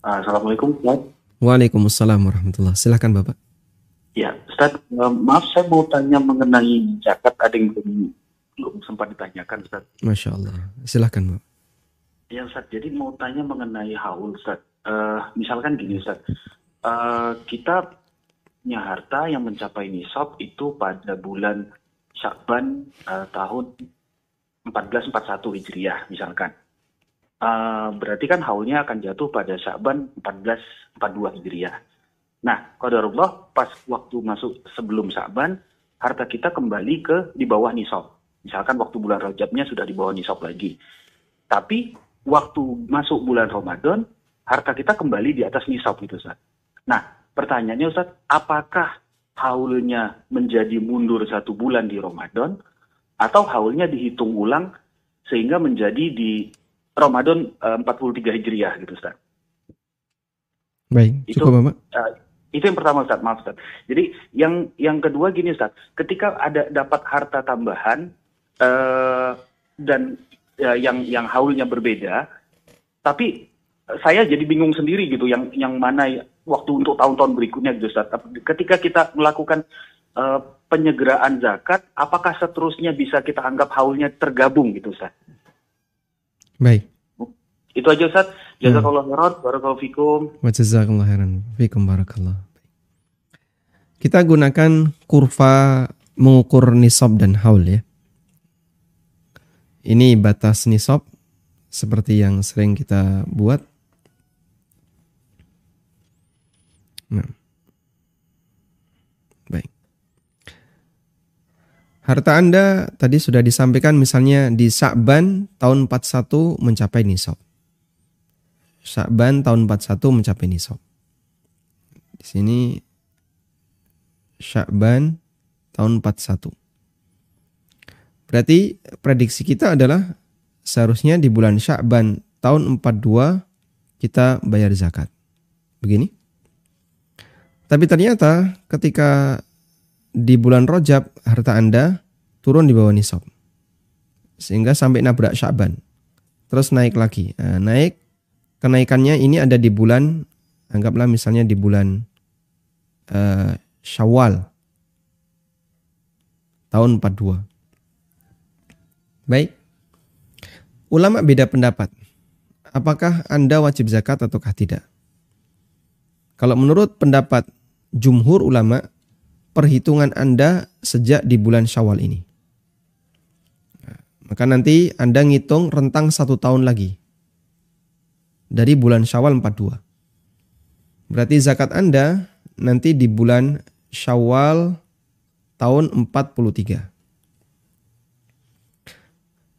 Assalamualaikum. 0.00 0.72
Waalaikumsalam 1.36 2.16
warahmatullahi 2.16 2.72
Silahkan 2.72 3.12
Bapak. 3.12 3.36
Ya, 4.16 4.32
Ustaz, 4.48 4.80
uh, 4.96 5.12
maaf 5.12 5.44
saya 5.52 5.68
mau 5.68 5.84
tanya 5.92 6.16
mengenai 6.16 6.96
zakat 7.04 7.36
ada 7.36 7.52
yang 7.52 7.76
belum, 7.76 8.16
belum 8.56 8.74
sempat 8.88 9.12
ditanyakan 9.12 9.68
Ustaz. 9.68 9.84
Masya 10.00 10.32
Allah, 10.32 10.72
silahkan 10.88 11.36
Pak. 11.36 11.42
Ya 12.32 12.48
Ustaz, 12.48 12.64
jadi 12.72 12.88
mau 12.88 13.12
tanya 13.20 13.44
mengenai 13.44 13.92
haul 13.92 14.32
Ustaz. 14.32 14.64
Uh, 14.88 15.20
misalkan 15.36 15.76
gini 15.76 16.00
Ustaz, 16.00 16.24
uh, 16.88 17.36
kita 17.44 18.00
punya 18.64 18.80
harta 18.80 19.28
yang 19.28 19.44
mencapai 19.44 19.92
nisab 19.92 20.40
itu 20.40 20.72
pada 20.80 21.20
bulan 21.20 21.68
Syakban 22.16 22.88
uh, 23.04 23.28
tahun 23.28 23.76
1441 24.72 25.58
Hijriah 25.58 26.08
misalkan. 26.08 26.61
Uh, 27.42 27.90
berarti 27.98 28.30
kan 28.30 28.38
haulnya 28.38 28.86
akan 28.86 29.02
jatuh 29.02 29.26
pada 29.34 29.58
Syakban 29.58 30.14
1442 30.22 31.42
Hijriah. 31.42 31.74
Nah, 32.46 32.78
qadarullah 32.78 33.50
pas 33.50 33.66
waktu 33.90 34.22
masuk 34.22 34.62
sebelum 34.78 35.10
Sa'ban, 35.10 35.58
harta 35.98 36.30
kita 36.30 36.54
kembali 36.54 36.94
ke 37.02 37.16
di 37.34 37.42
bawah 37.42 37.74
nisab. 37.74 38.14
Misalkan 38.46 38.78
waktu 38.78 38.94
bulan 38.98 39.18
Rajabnya 39.22 39.66
sudah 39.66 39.82
di 39.82 39.94
bawah 39.94 40.14
nisab 40.14 40.38
lagi. 40.38 40.78
Tapi 41.50 41.94
waktu 42.26 42.62
masuk 42.86 43.26
bulan 43.26 43.50
Ramadan, 43.50 44.06
harta 44.46 44.74
kita 44.74 44.94
kembali 44.94 45.38
di 45.38 45.42
atas 45.42 45.66
nisab 45.66 45.98
gitu 45.98 46.18
Ustaz. 46.18 46.38
Nah, 46.86 47.26
pertanyaannya 47.34 47.90
Ustaz, 47.90 48.06
apakah 48.30 49.02
haulnya 49.38 50.26
menjadi 50.30 50.78
mundur 50.78 51.26
satu 51.26 51.54
bulan 51.54 51.90
di 51.90 51.98
Ramadan 51.98 52.54
atau 53.18 53.42
haulnya 53.46 53.90
dihitung 53.90 54.34
ulang 54.34 54.74
sehingga 55.26 55.62
menjadi 55.62 56.10
di 56.10 56.50
Ramadan 56.92 57.52
uh, 57.60 57.80
eh, 57.80 57.88
43 57.88 58.36
Hijriah 58.36 58.72
gitu 58.84 58.92
Ustaz. 58.96 59.16
Baik, 60.92 61.24
cukup 61.32 61.52
Bapak. 61.56 61.74
Uh, 61.96 62.10
itu 62.52 62.64
yang 62.68 62.76
pertama 62.76 63.08
Ustaz, 63.08 63.20
maaf 63.24 63.40
Ustaz. 63.40 63.56
Jadi 63.88 64.12
yang 64.36 64.68
yang 64.76 65.00
kedua 65.00 65.32
gini 65.32 65.56
Ustaz, 65.56 65.72
ketika 65.96 66.36
ada 66.36 66.68
dapat 66.68 67.00
harta 67.08 67.40
tambahan 67.40 68.12
uh, 68.60 69.32
dan 69.80 70.20
uh, 70.60 70.76
yang 70.76 71.00
yang 71.08 71.24
haulnya 71.24 71.64
berbeda, 71.64 72.28
tapi 73.00 73.48
saya 74.04 74.28
jadi 74.28 74.44
bingung 74.44 74.76
sendiri 74.76 75.08
gitu 75.08 75.24
yang 75.24 75.48
yang 75.56 75.80
mana 75.80 76.28
waktu 76.44 76.70
untuk 76.84 77.00
tahun-tahun 77.00 77.32
berikutnya 77.40 77.72
gitu 77.80 77.88
Ustaz. 77.88 78.12
Ketika 78.44 78.76
kita 78.76 79.16
melakukan 79.16 79.64
uh, 80.12 80.44
penyegeraan 80.68 81.40
zakat, 81.40 81.88
apakah 81.96 82.36
seterusnya 82.36 82.92
bisa 82.92 83.24
kita 83.24 83.40
anggap 83.40 83.72
haulnya 83.72 84.12
tergabung 84.12 84.76
gitu 84.76 84.92
Ustaz? 84.92 85.16
Baik. 86.62 86.86
Itu 87.74 87.88
aja 87.90 88.06
Ustaz. 88.06 88.26
Jazakallah 88.62 89.02
khairan, 89.02 89.32
barakallahu 89.42 89.82
fikum. 89.82 90.20
Wa 90.38 90.54
jazakallahu 90.54 91.02
khairan. 91.02 91.42
Fikum 91.58 91.82
barakallah. 91.82 92.38
Kita 93.98 94.22
gunakan 94.22 94.94
kurva 95.10 95.86
mengukur 96.14 96.70
nisab 96.78 97.18
dan 97.18 97.34
haul 97.42 97.66
ya. 97.66 97.80
Ini 99.82 100.14
batas 100.14 100.70
nisab 100.70 101.02
seperti 101.66 102.22
yang 102.22 102.46
sering 102.46 102.78
kita 102.78 103.26
buat. 103.26 103.58
Nah. 107.10 107.41
Harta 112.02 112.34
Anda 112.34 112.90
tadi 112.98 113.22
sudah 113.22 113.46
disampaikan 113.46 113.94
misalnya 113.94 114.50
di 114.50 114.66
Sa'ban 114.66 115.46
tahun 115.62 115.86
41 115.86 116.58
mencapai 116.58 117.06
nisab. 117.06 117.38
Sya'ban 118.82 119.46
tahun 119.46 119.70
41 119.70 120.02
mencapai 120.10 120.50
nisab. 120.50 120.82
Di 122.18 122.26
sini 122.26 122.58
Sya'ban 124.42 125.22
tahun 125.70 126.02
41. 126.02 126.50
Berarti 128.26 128.82
prediksi 128.98 129.46
kita 129.46 129.78
adalah 129.78 130.18
seharusnya 130.66 131.22
di 131.22 131.30
bulan 131.30 131.62
Sya'ban 131.62 132.18
tahun 132.42 132.82
42 132.82 133.46
kita 134.02 134.42
bayar 134.42 134.74
zakat. 134.74 135.06
Begini. 135.78 136.10
Tapi 137.70 137.86
ternyata 137.86 138.58
ketika 138.66 139.38
di 140.12 140.36
bulan 140.36 140.68
Rojab 140.68 141.08
harta 141.24 141.56
Anda 141.56 142.04
turun 142.44 142.68
di 142.68 142.76
bawah 142.76 142.92
nisab. 142.92 143.24
Sehingga 144.36 144.76
sampai 144.76 145.00
nabrak 145.00 145.32
Syaban. 145.32 145.80
Terus 146.52 146.68
naik 146.70 146.94
lagi. 147.00 147.32
Nah, 147.40 147.56
naik 147.56 147.96
kenaikannya 148.60 149.16
ini 149.16 149.40
ada 149.40 149.56
di 149.56 149.72
bulan 149.72 150.28
anggaplah 150.68 151.08
misalnya 151.08 151.48
di 151.48 151.56
bulan 151.56 152.04
uh, 153.08 153.56
Syawal 153.80 154.44
tahun 156.68 157.00
42. 157.00 157.40
Baik. 159.28 159.50
Ulama 160.92 161.24
beda 161.24 161.48
pendapat. 161.48 161.88
Apakah 162.72 163.24
Anda 163.28 163.60
wajib 163.64 163.88
zakat 163.88 164.20
ataukah 164.20 164.52
tidak? 164.52 164.84
Kalau 166.36 166.56
menurut 166.56 166.96
pendapat 166.96 167.44
jumhur 167.92 168.40
ulama, 168.44 168.80
perhitungan 169.52 170.12
Anda 170.16 170.68
sejak 170.80 171.24
di 171.24 171.36
bulan 171.38 171.68
Syawal 171.68 172.00
ini. 172.02 172.20
maka 174.32 174.48
nanti 174.48 174.88
Anda 174.96 175.20
ngitung 175.28 175.68
rentang 175.68 176.08
satu 176.08 176.40
tahun 176.40 176.64
lagi. 176.64 176.96
Dari 178.48 178.72
bulan 178.72 179.04
Syawal 179.04 179.36
42. 179.44 179.76
Berarti 181.12 181.36
zakat 181.36 181.68
Anda 181.76 182.32
nanti 182.56 182.96
di 182.96 183.04
bulan 183.12 183.60
Syawal 183.92 184.72
tahun 185.60 186.08
43. 186.08 186.88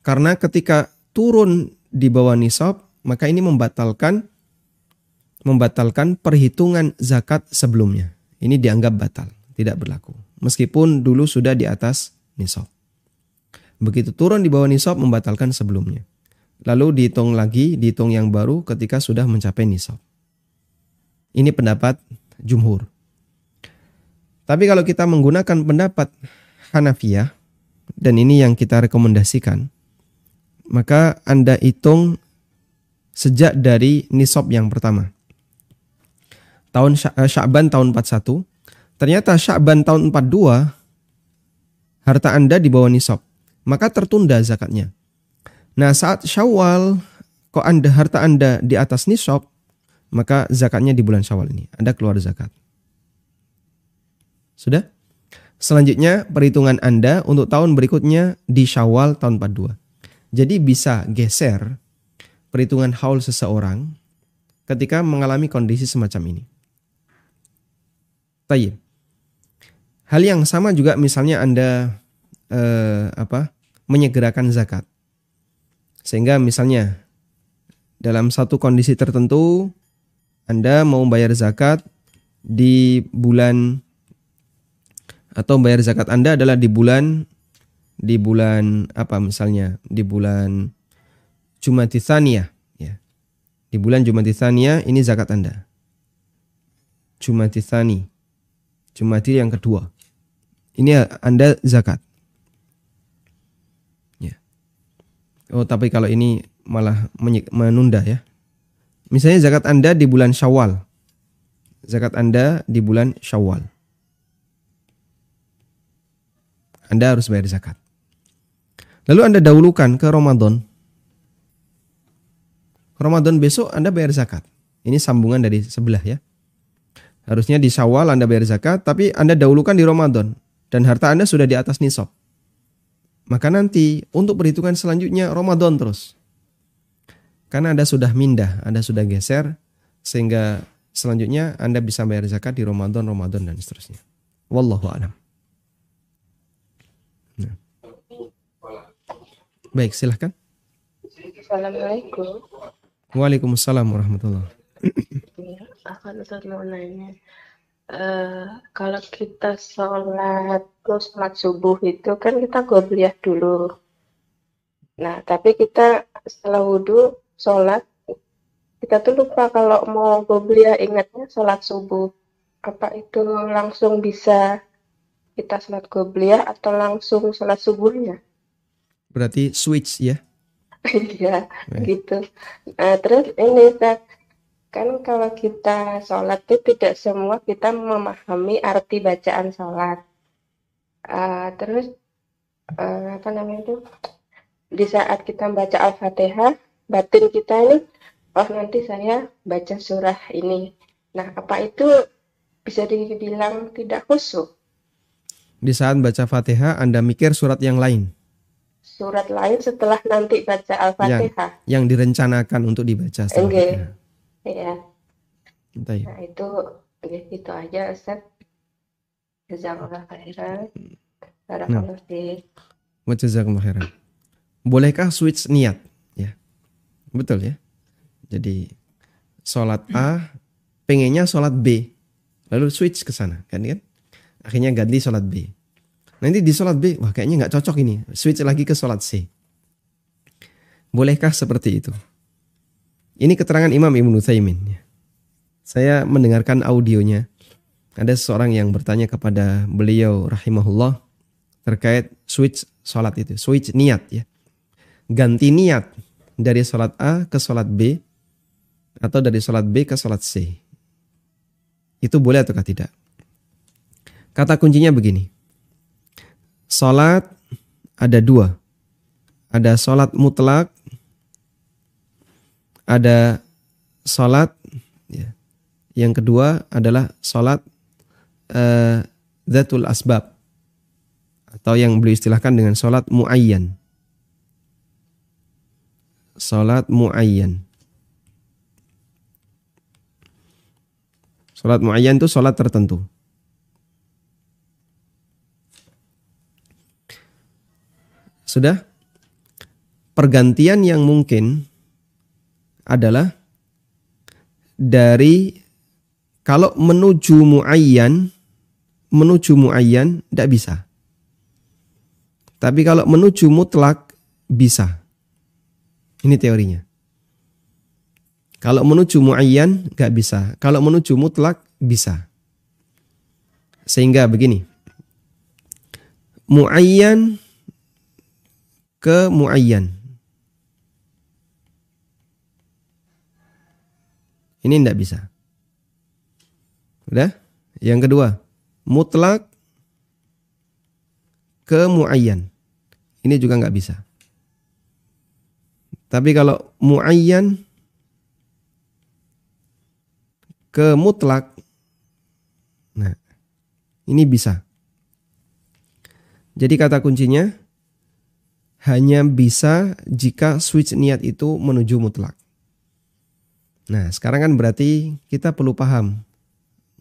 Karena 0.01 0.33
ketika 0.41 0.89
turun 1.13 1.69
di 1.93 2.09
bawah 2.09 2.33
nisab, 2.33 2.81
maka 3.05 3.29
ini 3.29 3.45
membatalkan 3.45 4.25
membatalkan 5.45 6.17
perhitungan 6.17 6.97
zakat 6.97 7.45
sebelumnya. 7.53 8.15
Ini 8.41 8.59
dianggap 8.59 8.93
batal, 8.97 9.29
tidak 9.53 9.81
berlaku. 9.81 10.13
Meskipun 10.41 11.01
dulu 11.05 11.23
sudah 11.25 11.53
di 11.53 11.69
atas 11.69 12.13
nisab. 12.35 12.67
Begitu 13.79 14.15
turun 14.15 14.41
di 14.41 14.49
bawah 14.49 14.69
nisab 14.69 14.99
membatalkan 14.99 15.51
sebelumnya. 15.53 16.05
Lalu 16.63 17.03
dihitung 17.03 17.35
lagi, 17.35 17.75
dihitung 17.75 18.15
yang 18.15 18.31
baru 18.31 18.63
ketika 18.63 19.03
sudah 19.03 19.27
mencapai 19.27 19.67
nisab. 19.67 19.99
Ini 21.35 21.51
pendapat 21.51 21.99
jumhur. 22.39 22.87
Tapi 24.43 24.63
kalau 24.67 24.83
kita 24.83 25.03
menggunakan 25.07 25.57
pendapat 25.63 26.11
Hanafiyah, 26.71 27.31
dan 27.99 28.15
ini 28.17 28.41
yang 28.41 28.55
kita 28.55 28.83
rekomendasikan, 28.83 29.67
maka 30.67 31.19
Anda 31.27 31.59
hitung 31.59 32.17
sejak 33.13 33.59
dari 33.59 34.07
nisab 34.09 34.49
yang 34.49 34.71
pertama 34.71 35.13
tahun 36.73 36.97
eh, 36.97 37.29
Sya'ban 37.29 37.69
tahun 37.69 37.93
41, 37.93 38.43
ternyata 38.97 39.37
Sya'ban 39.37 39.85
tahun 39.85 40.09
42 40.11 40.69
harta 42.03 42.29
Anda 42.35 42.59
di 42.59 42.67
bawah 42.67 42.91
nisab, 42.91 43.19
maka 43.63 43.89
tertunda 43.89 44.39
zakatnya. 44.43 44.91
Nah, 45.73 45.95
saat 45.95 46.27
Syawal 46.27 47.01
kok 47.49 47.65
Anda 47.65 47.89
harta 47.89 48.21
Anda 48.21 48.61
di 48.61 48.77
atas 48.77 49.09
nisab, 49.09 49.47
maka 50.13 50.45
zakatnya 50.53 50.93
di 50.93 51.01
bulan 51.01 51.25
Syawal 51.25 51.49
ini. 51.49 51.65
Anda 51.79 51.97
keluar 51.97 52.19
zakat. 52.21 52.53
Sudah? 54.53 54.85
Selanjutnya 55.57 56.27
perhitungan 56.27 56.77
Anda 56.83 57.23
untuk 57.23 57.47
tahun 57.47 57.73
berikutnya 57.73 58.35
di 58.45 58.67
Syawal 58.67 59.15
tahun 59.15 59.39
42. 59.39 59.73
Jadi 60.33 60.55
bisa 60.59 61.07
geser 61.07 61.79
perhitungan 62.51 62.91
haul 62.93 63.23
seseorang 63.23 63.95
ketika 64.67 64.99
mengalami 65.01 65.47
kondisi 65.47 65.87
semacam 65.87 66.35
ini. 66.35 66.43
Tayyib. 68.45 68.82
Hal 70.07 70.21
yang 70.23 70.43
sama 70.43 70.75
juga 70.75 70.99
misalnya 70.99 71.39
Anda 71.39 71.99
eh, 72.51 73.07
apa? 73.15 73.55
menyegerakan 73.83 74.47
zakat. 74.55 74.87
Sehingga 76.07 76.39
misalnya 76.39 77.03
dalam 77.99 78.31
satu 78.31 78.55
kondisi 78.59 78.95
tertentu 78.95 79.71
Anda 80.47 80.83
mau 80.87 81.03
bayar 81.07 81.31
zakat 81.35 81.83
di 82.43 83.03
bulan 83.11 83.79
atau 85.31 85.59
bayar 85.59 85.79
zakat 85.83 86.11
Anda 86.11 86.35
adalah 86.35 86.59
di 86.59 86.67
bulan 86.67 87.27
di 87.99 88.19
bulan 88.19 88.91
apa 88.95 89.19
misalnya 89.23 89.79
di 89.87 90.03
bulan 90.03 90.71
Jumatitsaniyah 91.63 92.47
ya. 92.79 92.93
Di 93.71 93.77
bulan 93.79 94.03
Jumatitsaniyah 94.03 94.83
ini 94.83 94.99
zakat 94.99 95.31
Anda. 95.31 95.63
Jumatitsani 97.23 98.11
Jumati 98.93 99.41
yang 99.41 99.49
kedua. 99.49 99.89
Ini 100.73 101.05
Anda 101.21 101.53
zakat. 101.61 102.01
Ya. 104.17 104.33
Oh, 105.53 105.65
tapi 105.65 105.93
kalau 105.93 106.09
ini 106.09 106.41
malah 106.65 107.13
menunda 107.53 108.01
ya. 108.01 108.25
Misalnya 109.13 109.45
zakat 109.45 109.69
Anda 109.69 109.93
di 109.93 110.09
bulan 110.09 110.33
Syawal. 110.33 110.81
Zakat 111.85 112.17
Anda 112.17 112.65
di 112.65 112.81
bulan 112.81 113.13
Syawal. 113.21 113.61
Anda 116.89 117.13
harus 117.13 117.29
bayar 117.29 117.45
zakat. 117.45 117.77
Lalu 119.05 119.21
Anda 119.21 119.39
dahulukan 119.43 120.01
ke 120.01 120.07
Ramadan. 120.09 120.65
Ramadan 122.97 123.37
besok 123.37 123.69
Anda 123.75 123.93
bayar 123.93 124.09
zakat. 124.09 124.41
Ini 124.81 124.97
sambungan 124.97 125.43
dari 125.45 125.61
sebelah 125.61 126.01
ya. 126.01 126.17
Harusnya 127.29 127.61
di 127.61 127.69
Syawal 127.69 128.09
Anda 128.09 128.25
bayar 128.25 128.47
zakat, 128.49 128.81
tapi 128.81 129.13
Anda 129.13 129.37
dahulukan 129.37 129.77
di 129.77 129.85
Ramadan 129.85 130.33
dan 130.73 130.89
harta 130.89 131.13
Anda 131.13 131.29
sudah 131.29 131.45
di 131.45 131.53
atas 131.53 131.77
nisab. 131.77 132.09
Maka 133.29 133.53
nanti 133.53 134.01
untuk 134.09 134.41
perhitungan 134.41 134.73
selanjutnya 134.73 135.29
Ramadan 135.29 135.77
terus. 135.77 136.17
Karena 137.53 137.77
Anda 137.77 137.85
sudah 137.85 138.09
mindah, 138.17 138.57
Anda 138.65 138.81
sudah 138.81 139.05
geser 139.05 139.53
sehingga 140.01 140.65
selanjutnya 140.89 141.53
Anda 141.61 141.77
bisa 141.77 142.09
bayar 142.09 142.25
zakat 142.25 142.57
di 142.57 142.65
Ramadan, 142.65 143.05
Ramadan 143.05 143.45
dan 143.45 143.55
seterusnya. 143.61 144.01
Wallahu 144.49 144.89
a'lam. 144.89 145.13
Nah. 147.37 147.53
Baik, 149.77 149.93
silahkan. 149.93 150.33
Assalamualaikum. 151.37 152.49
Waalaikumsalam 153.13 153.85
warahmatullahi 153.93 154.49
Ya, 155.37 155.61
akan 155.85 156.25
Ustaz 156.25 156.41
mau 156.49 156.65
nanya. 156.65 157.13
Uh, 157.93 158.57
kalau 158.73 158.97
kita 159.05 159.53
sholat 159.53 160.65
terus 160.81 161.13
sholat 161.13 161.37
subuh 161.37 161.77
itu 161.85 162.17
kan 162.17 162.41
kita 162.41 162.65
gobliyah 162.65 163.13
dulu. 163.21 163.69
Nah, 164.97 165.21
tapi 165.21 165.53
kita 165.53 166.09
setelah 166.25 166.65
wudhu 166.65 167.13
sholat 167.37 167.85
kita 168.81 168.97
tuh 168.99 169.13
lupa 169.13 169.47
kalau 169.53 169.85
mau 169.85 170.25
gobliyah 170.25 170.81
ingatnya 170.81 171.29
sholat 171.29 171.61
subuh. 171.61 172.09
Apa 172.65 172.97
itu 172.97 173.21
langsung 173.29 174.01
bisa 174.01 174.59
kita 175.37 175.61
sholat 175.61 175.85
gobliyah 175.85 176.49
atau 176.49 176.73
langsung 176.73 177.29
sholat 177.29 177.61
subuhnya? 177.61 178.19
Berarti 179.13 179.53
switch 179.53 180.01
ya? 180.01 180.17
Iya, 180.91 181.47
gitu. 181.87 182.27
Nah, 182.75 182.99
terus 182.99 183.31
ini 183.39 183.71
Ustaz, 183.71 184.03
kan 184.73 185.05
kalau 185.05 185.29
kita 185.37 186.01
sholat 186.01 186.41
itu 186.49 186.57
tidak 186.73 186.97
semua 186.97 187.37
kita 187.37 187.69
memahami 187.69 188.57
arti 188.57 188.97
bacaan 188.97 189.53
sholat. 189.53 190.01
Uh, 191.05 191.53
terus 191.61 191.93
uh, 192.73 193.21
apa 193.21 193.29
namanya 193.29 193.69
itu 193.69 193.75
di 194.73 194.89
saat 194.89 195.21
kita 195.29 195.53
baca 195.53 195.77
al-fatihah 195.77 196.57
batin 196.89 197.29
kita 197.29 197.53
ini 197.69 197.77
oh 198.33 198.47
nanti 198.49 198.81
saya 198.81 199.29
baca 199.45 199.77
surah 199.77 200.17
ini. 200.33 200.73
Nah 201.13 201.37
apa 201.37 201.61
itu 201.61 201.85
bisa 202.65 202.89
dibilang 202.89 203.69
tidak 203.77 204.09
khusyuk? 204.09 204.57
Di 205.61 205.71
saat 205.71 206.01
baca 206.01 206.25
fatihah 206.25 206.81
Anda 206.81 207.05
mikir 207.05 207.37
surat 207.37 207.61
yang 207.61 207.77
lain. 207.77 208.09
Surat 208.81 209.29
lain 209.29 209.61
setelah 209.61 210.01
nanti 210.09 210.41
baca 210.41 210.75
al-fatihah. 210.81 211.61
Yang, 211.63 211.69
yang 211.69 211.83
direncanakan 211.85 212.61
untuk 212.65 212.89
dibaca. 212.89 213.29
Oke. 213.37 213.37
Okay. 213.37 213.69
Iya. 214.43 214.83
Nah 215.73 216.19
itu 216.21 216.47
ya 217.03 217.19
gitu 217.27 217.51
aja 217.51 217.81
Ustaz. 217.91 218.19
Jazakallah 219.47 220.07
khairan. 220.07 220.71
Barakallah 221.47 221.99
nah. 221.99 223.15
Jazakallah 223.15 223.63
khairan. 223.63 223.89
Bolehkah 224.63 225.11
switch 225.11 225.51
niat? 225.51 225.79
Ya. 226.15 226.35
Betul 227.11 227.43
ya. 227.43 227.55
Jadi 228.31 228.71
sholat 229.43 229.83
A 229.91 230.31
pengennya 230.87 231.27
sholat 231.27 231.51
B. 231.51 231.91
Lalu 232.47 232.71
switch 232.71 233.03
ke 233.03 233.11
sana 233.11 233.43
kan 233.51 233.63
kan? 233.63 233.79
Akhirnya 234.43 234.71
ganti 234.75 234.99
sholat 234.99 235.23
B. 235.23 235.47
Nanti 236.23 236.39
di 236.39 236.55
sholat 236.55 236.79
B, 236.79 236.95
wah 237.03 237.11
kayaknya 237.11 237.43
nggak 237.43 237.53
cocok 237.59 237.83
ini. 237.83 237.99
Switch 238.15 238.39
lagi 238.47 238.63
ke 238.63 238.71
sholat 238.71 239.03
C. 239.03 239.27
Bolehkah 240.87 241.35
seperti 241.35 241.83
itu? 241.83 241.91
Ini 243.17 243.33
keterangan 243.37 243.69
Imam 243.69 243.93
Ibn 243.93 244.13
Uthaymin. 244.17 244.59
Ya. 244.67 244.79
saya 245.63 245.95
mendengarkan 246.03 246.61
audionya. 246.61 247.29
Ada 247.93 248.17
seseorang 248.17 248.51
yang 248.57 248.73
bertanya 248.73 249.05
kepada 249.05 249.69
beliau 249.69 250.25
rahimahullah 250.25 250.97
terkait 251.61 252.09
switch 252.25 252.65
sholat 252.81 253.13
itu, 253.21 253.37
switch 253.37 253.71
niat 253.77 254.01
ya. 254.09 254.23
Ganti 255.07 255.53
niat 255.53 255.93
dari 256.33 256.65
sholat 256.65 256.97
A 256.97 257.29
ke 257.29 257.37
sholat 257.37 257.69
B 257.69 258.01
atau 258.97 259.21
dari 259.21 259.37
sholat 259.37 259.65
B 259.69 259.85
ke 259.85 259.93
sholat 259.93 260.25
C. 260.25 260.57
Itu 262.01 262.17
boleh 262.17 262.41
ataukah 262.41 262.65
tidak? 262.65 262.89
Kata 264.33 264.57
kuncinya 264.57 264.89
begini. 264.89 265.29
Sholat 266.65 267.29
ada 267.93 268.19
dua. 268.19 268.57
Ada 269.53 269.77
sholat 269.77 270.11
mutlak, 270.17 270.73
ada 272.83 273.39
sholat 274.03 274.51
ya, 275.07 275.31
yang 275.95 276.11
kedua 276.11 276.67
adalah 276.67 277.11
sholat 277.23 277.63
uh, 278.51 279.05
zatul 279.47 279.87
asbab 279.87 280.33
atau 281.53 281.73
yang 281.77 282.01
beliau 282.01 282.17
istilahkan 282.17 282.53
dengan 282.57 282.73
sholat 282.73 283.05
muayyan. 283.07 283.77
Sholat 286.35 286.89
muayyan. 286.89 287.61
Sholat 291.53 291.79
muayyan 291.79 292.19
itu 292.19 292.27
sholat 292.27 292.57
tertentu. 292.57 293.05
Sudah? 298.43 298.83
Pergantian 300.13 300.85
yang 300.85 301.07
mungkin 301.07 301.65
adalah 302.83 303.31
dari 304.75 305.55
kalau 306.43 306.75
menuju 306.75 307.39
muayyan 307.39 308.33
menuju 309.13 309.53
muayyan 309.53 310.25
tidak 310.33 310.49
bisa. 310.49 310.73
Tapi 312.57 312.81
kalau 312.81 313.05
menuju 313.05 313.45
mutlak 313.53 314.09
bisa. 314.49 315.05
Ini 316.25 316.35
teorinya. 316.41 316.81
Kalau 318.57 318.81
menuju 318.81 319.21
muayyan 319.21 319.93
nggak 319.93 320.11
bisa. 320.15 320.57
Kalau 320.57 320.81
menuju 320.81 321.13
mutlak 321.13 321.61
bisa. 321.77 322.25
Sehingga 323.85 324.25
begini. 324.25 324.65
Muayyan 326.49 327.37
ke 329.03 329.27
muayyan. 329.29 330.02
Ini 334.63 334.79
tidak 334.79 334.97
bisa. 334.97 335.19
Udah? 337.11 337.35
Yang 337.83 337.99
kedua, 338.07 338.27
mutlak 338.87 339.47
ke 341.67 341.87
muayyan. 341.91 342.47
Ini 343.23 343.35
juga 343.39 343.59
nggak 343.59 343.75
bisa. 343.75 344.03
Tapi 346.07 346.29
kalau 346.31 346.59
muayyan 346.77 347.59
ke 350.69 350.93
mutlak, 350.93 351.53
nah 352.93 353.17
ini 354.05 354.23
bisa. 354.25 354.61
Jadi 356.53 356.77
kata 356.77 357.01
kuncinya 357.01 357.49
hanya 358.85 359.25
bisa 359.25 359.97
jika 360.05 360.61
switch 360.61 360.93
niat 360.93 361.25
itu 361.25 361.57
menuju 361.57 361.97
mutlak. 361.97 362.37
Nah, 363.91 364.07
sekarang 364.11 364.47
kan 364.47 364.53
berarti 364.55 365.19
kita 365.27 365.51
perlu 365.51 365.75
paham 365.75 366.23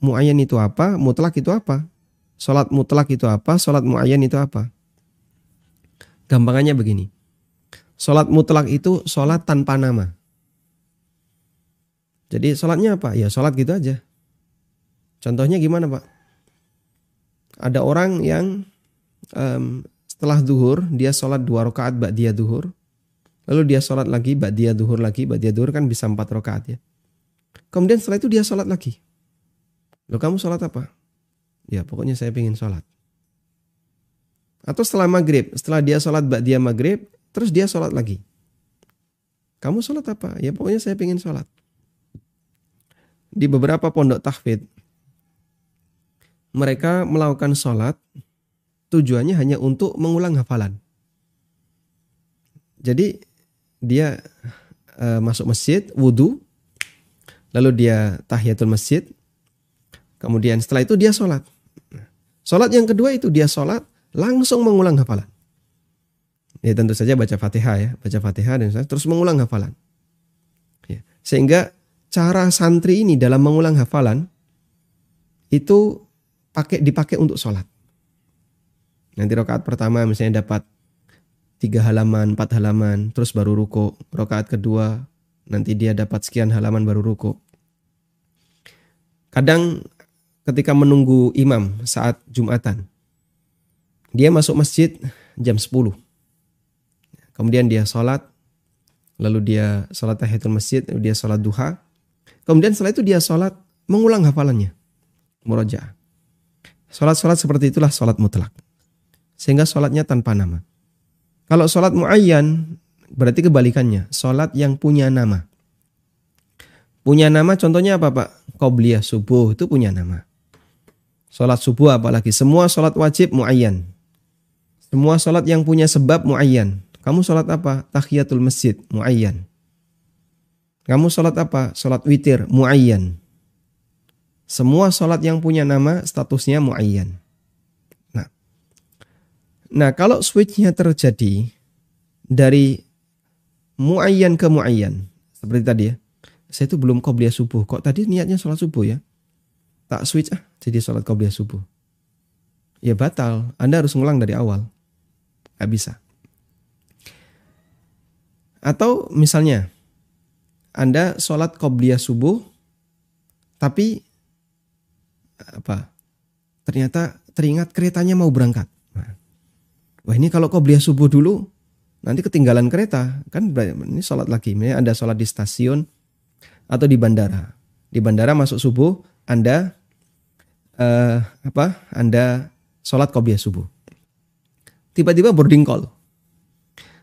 muayyan 0.03 0.39
itu 0.43 0.59
apa, 0.59 0.99
mutlak 0.99 1.39
itu 1.39 1.51
apa. 1.55 1.87
Salat 2.35 2.75
mutlak 2.75 3.07
itu 3.07 3.23
apa, 3.31 3.55
salat 3.55 3.87
muayyan 3.87 4.23
itu 4.27 4.35
apa. 4.35 4.67
Gampangannya 6.27 6.75
begini. 6.75 7.07
Salat 7.95 8.27
mutlak 8.27 8.67
itu 8.67 9.07
salat 9.07 9.47
tanpa 9.47 9.79
nama. 9.79 10.11
Jadi 12.35 12.59
salatnya 12.59 12.99
apa? 12.99 13.15
Ya 13.15 13.31
salat 13.31 13.55
gitu 13.55 13.71
aja. 13.71 14.03
Contohnya 15.23 15.63
gimana 15.63 15.87
Pak? 15.87 16.03
Ada 17.63 17.79
orang 17.79 18.27
yang 18.27 18.67
um, 19.39 19.87
setelah 20.11 20.43
duhur 20.43 20.83
dia 20.91 21.15
sholat 21.15 21.43
dua 21.47 21.67
rakaat 21.67 21.95
dia 22.11 22.35
duhur 22.35 22.75
Lalu 23.51 23.75
dia 23.75 23.81
sholat 23.83 24.07
lagi, 24.07 24.39
dia 24.39 24.71
duhur 24.71 25.03
lagi, 25.03 25.27
dia 25.27 25.51
duhur 25.51 25.75
kan 25.75 25.91
bisa 25.91 26.07
empat 26.07 26.31
rakaat 26.31 26.63
ya. 26.77 26.79
Kemudian 27.75 27.99
setelah 27.99 28.23
itu 28.23 28.29
dia 28.31 28.45
sholat 28.47 28.69
lagi. 28.69 29.03
Lo 30.07 30.21
kamu 30.21 30.39
sholat 30.39 30.63
apa? 30.63 30.93
Ya 31.67 31.83
pokoknya 31.83 32.15
saya 32.15 32.31
pengen 32.31 32.55
sholat. 32.55 32.85
Atau 34.63 34.87
setelah 34.87 35.11
maghrib, 35.11 35.51
setelah 35.59 35.83
dia 35.83 35.99
sholat 35.99 36.23
dia 36.45 36.63
maghrib, 36.63 37.03
terus 37.35 37.51
dia 37.51 37.67
sholat 37.67 37.91
lagi. 37.91 38.23
Kamu 39.59 39.83
sholat 39.83 40.07
apa? 40.07 40.39
Ya 40.39 40.55
pokoknya 40.55 40.79
saya 40.79 40.95
pengen 40.95 41.19
sholat. 41.19 41.47
Di 43.33 43.49
beberapa 43.49 43.91
pondok 43.91 44.21
tahfidz, 44.21 44.69
mereka 46.53 47.09
melakukan 47.09 47.57
sholat 47.57 47.97
tujuannya 48.93 49.35
hanya 49.35 49.57
untuk 49.57 49.97
mengulang 49.97 50.37
hafalan. 50.37 50.77
Jadi 52.83 53.32
dia 53.83 54.23
uh, 54.97 55.19
masuk 55.19 55.51
masjid, 55.51 55.91
wudhu, 55.99 56.39
lalu 57.51 57.85
dia 57.85 58.23
tahiyatul 58.31 58.71
masjid, 58.71 59.03
kemudian 60.23 60.63
setelah 60.63 60.87
itu 60.87 60.95
dia 60.95 61.11
sholat. 61.11 61.43
Sholat 62.47 62.71
yang 62.71 62.87
kedua 62.87 63.15
itu 63.15 63.27
dia 63.29 63.51
sholat 63.51 63.83
langsung 64.15 64.63
mengulang 64.63 64.95
hafalan. 64.99 65.27
Ya 66.63 66.79
tentu 66.79 66.95
saja 66.95 67.19
baca 67.19 67.35
fatihah 67.35 67.77
ya, 67.77 67.91
baca 67.99 68.19
fatihah 68.23 68.55
dan 68.63 68.71
terus 68.87 69.05
mengulang 69.11 69.43
hafalan. 69.43 69.75
Ya. 70.87 71.03
Sehingga 71.27 71.75
cara 72.07 72.47
santri 72.55 73.03
ini 73.03 73.19
dalam 73.19 73.43
mengulang 73.43 73.75
hafalan 73.75 74.31
itu 75.51 75.99
pakai 76.55 76.79
dipakai 76.79 77.19
untuk 77.19 77.35
sholat. 77.35 77.67
Nanti 79.19 79.33
rakaat 79.37 79.67
pertama 79.67 80.07
misalnya 80.09 80.41
dapat 80.41 80.65
tiga 81.63 81.87
halaman, 81.87 82.35
empat 82.35 82.59
halaman, 82.59 83.15
terus 83.15 83.31
baru 83.31 83.55
ruko. 83.55 83.95
Rokaat 84.11 84.51
kedua, 84.51 85.07
nanti 85.47 85.79
dia 85.79 85.95
dapat 85.95 86.27
sekian 86.27 86.51
halaman 86.51 86.83
baru 86.83 87.07
ruko. 87.07 87.39
Kadang 89.31 89.87
ketika 90.43 90.75
menunggu 90.75 91.31
imam 91.39 91.79
saat 91.87 92.19
Jumatan, 92.27 92.91
dia 94.11 94.35
masuk 94.35 94.59
masjid 94.59 94.91
jam 95.39 95.55
10. 95.55 95.95
Kemudian 97.31 97.71
dia 97.71 97.87
sholat, 97.87 98.27
lalu 99.23 99.55
dia 99.55 99.87
sholat 99.95 100.19
tahiyatul 100.19 100.51
masjid, 100.51 100.83
dia 100.83 101.15
sholat 101.15 101.39
duha. 101.39 101.79
Kemudian 102.43 102.75
setelah 102.75 102.91
itu 102.91 103.07
dia 103.07 103.23
sholat 103.23 103.55
mengulang 103.87 104.27
hafalannya. 104.27 104.75
Murojaah. 105.47 105.95
Sholat-sholat 106.93 107.39
seperti 107.39 107.71
itulah 107.73 107.89
sholat 107.89 108.19
mutlak. 108.19 108.53
Sehingga 109.39 109.65
sholatnya 109.65 110.05
tanpa 110.05 110.37
nama. 110.37 110.61
Kalau 111.53 111.69
sholat 111.69 111.93
muayyan 111.93 112.65
berarti 113.13 113.45
kebalikannya. 113.45 114.09
Sholat 114.09 114.57
yang 114.57 114.81
punya 114.81 115.13
nama. 115.13 115.45
Punya 117.05 117.29
nama 117.29 117.53
contohnya 117.61 118.01
apa 118.01 118.09
Pak? 118.09 118.57
Qobliyah 118.57 119.05
subuh 119.05 119.53
itu 119.53 119.69
punya 119.69 119.93
nama. 119.93 120.25
Sholat 121.29 121.61
subuh 121.61 121.93
apalagi. 121.93 122.33
Semua 122.33 122.73
sholat 122.73 122.97
wajib 122.97 123.37
muayyan. 123.37 123.85
Semua 124.89 125.21
sholat 125.21 125.45
yang 125.45 125.61
punya 125.61 125.85
sebab 125.85 126.25
muayyan. 126.25 126.81
Kamu 127.05 127.21
sholat 127.21 127.45
apa? 127.53 127.85
Tahiyatul 127.93 128.41
masjid 128.41 128.81
muayyan. 128.89 129.45
Kamu 130.89 131.13
sholat 131.13 131.37
apa? 131.37 131.77
Sholat 131.77 132.01
witir 132.09 132.49
muayyan. 132.49 133.21
Semua 134.49 134.89
sholat 134.89 135.21
yang 135.21 135.45
punya 135.45 135.69
nama 135.69 136.01
statusnya 136.01 136.65
muayyan. 136.65 137.22
Nah, 139.73 139.97
kalau 139.97 140.21
switchnya 140.21 140.77
terjadi 140.77 141.49
dari 142.29 142.85
muayyan 143.81 144.37
ke 144.37 144.47
muayyan, 144.53 145.09
seperti 145.33 145.63
tadi 145.65 145.83
ya, 145.89 145.95
saya 146.53 146.69
itu 146.69 146.77
belum 146.77 147.01
qobliyah 147.01 147.33
subuh. 147.33 147.65
Kok 147.65 147.81
tadi 147.81 148.05
niatnya 148.05 148.37
sholat 148.37 148.61
subuh 148.61 148.85
ya? 148.85 149.01
Tak 149.89 150.05
switch 150.05 150.29
ah, 150.37 150.45
jadi 150.61 150.85
sholat 150.85 151.01
qobliyah 151.09 151.33
subuh. 151.33 151.61
Ya 152.85 152.93
batal, 152.93 153.57
Anda 153.57 153.81
harus 153.81 153.97
ngulang 153.97 154.21
dari 154.21 154.37
awal. 154.37 154.69
Gak 155.57 155.71
bisa. 155.73 155.93
Atau 158.61 159.09
misalnya, 159.09 159.73
Anda 160.77 161.17
sholat 161.17 161.57
qobliyah 161.57 161.97
subuh, 161.97 162.45
tapi 163.57 164.05
apa? 165.41 165.89
Ternyata 166.69 167.17
teringat 167.33 167.73
keretanya 167.73 168.15
mau 168.15 168.29
berangkat. 168.29 168.69
Wah 170.03 170.15
ini 170.19 170.27
kalau 170.29 170.51
kau 170.51 170.59
beli 170.59 170.83
subuh 170.83 171.07
dulu, 171.07 171.47
nanti 172.03 172.27
ketinggalan 172.27 172.67
kereta. 172.67 173.23
Kan 173.31 173.55
ini 173.55 174.03
sholat 174.03 174.27
lagi. 174.27 174.59
Ini 174.59 174.75
ada 174.75 174.91
sholat 174.91 175.15
di 175.15 175.27
stasiun 175.27 175.87
atau 176.67 176.87
di 176.91 176.99
bandara. 176.99 177.55
Di 177.93 178.03
bandara 178.03 178.35
masuk 178.35 178.59
subuh, 178.59 178.99
Anda 179.31 179.79
uh, 180.81 181.23
apa? 181.23 181.87
Anda 181.95 182.51
sholat 182.83 183.15
qobliyah 183.15 183.39
subuh. 183.39 183.65
Tiba-tiba 184.93 185.31
boarding 185.31 185.63
call. 185.63 185.87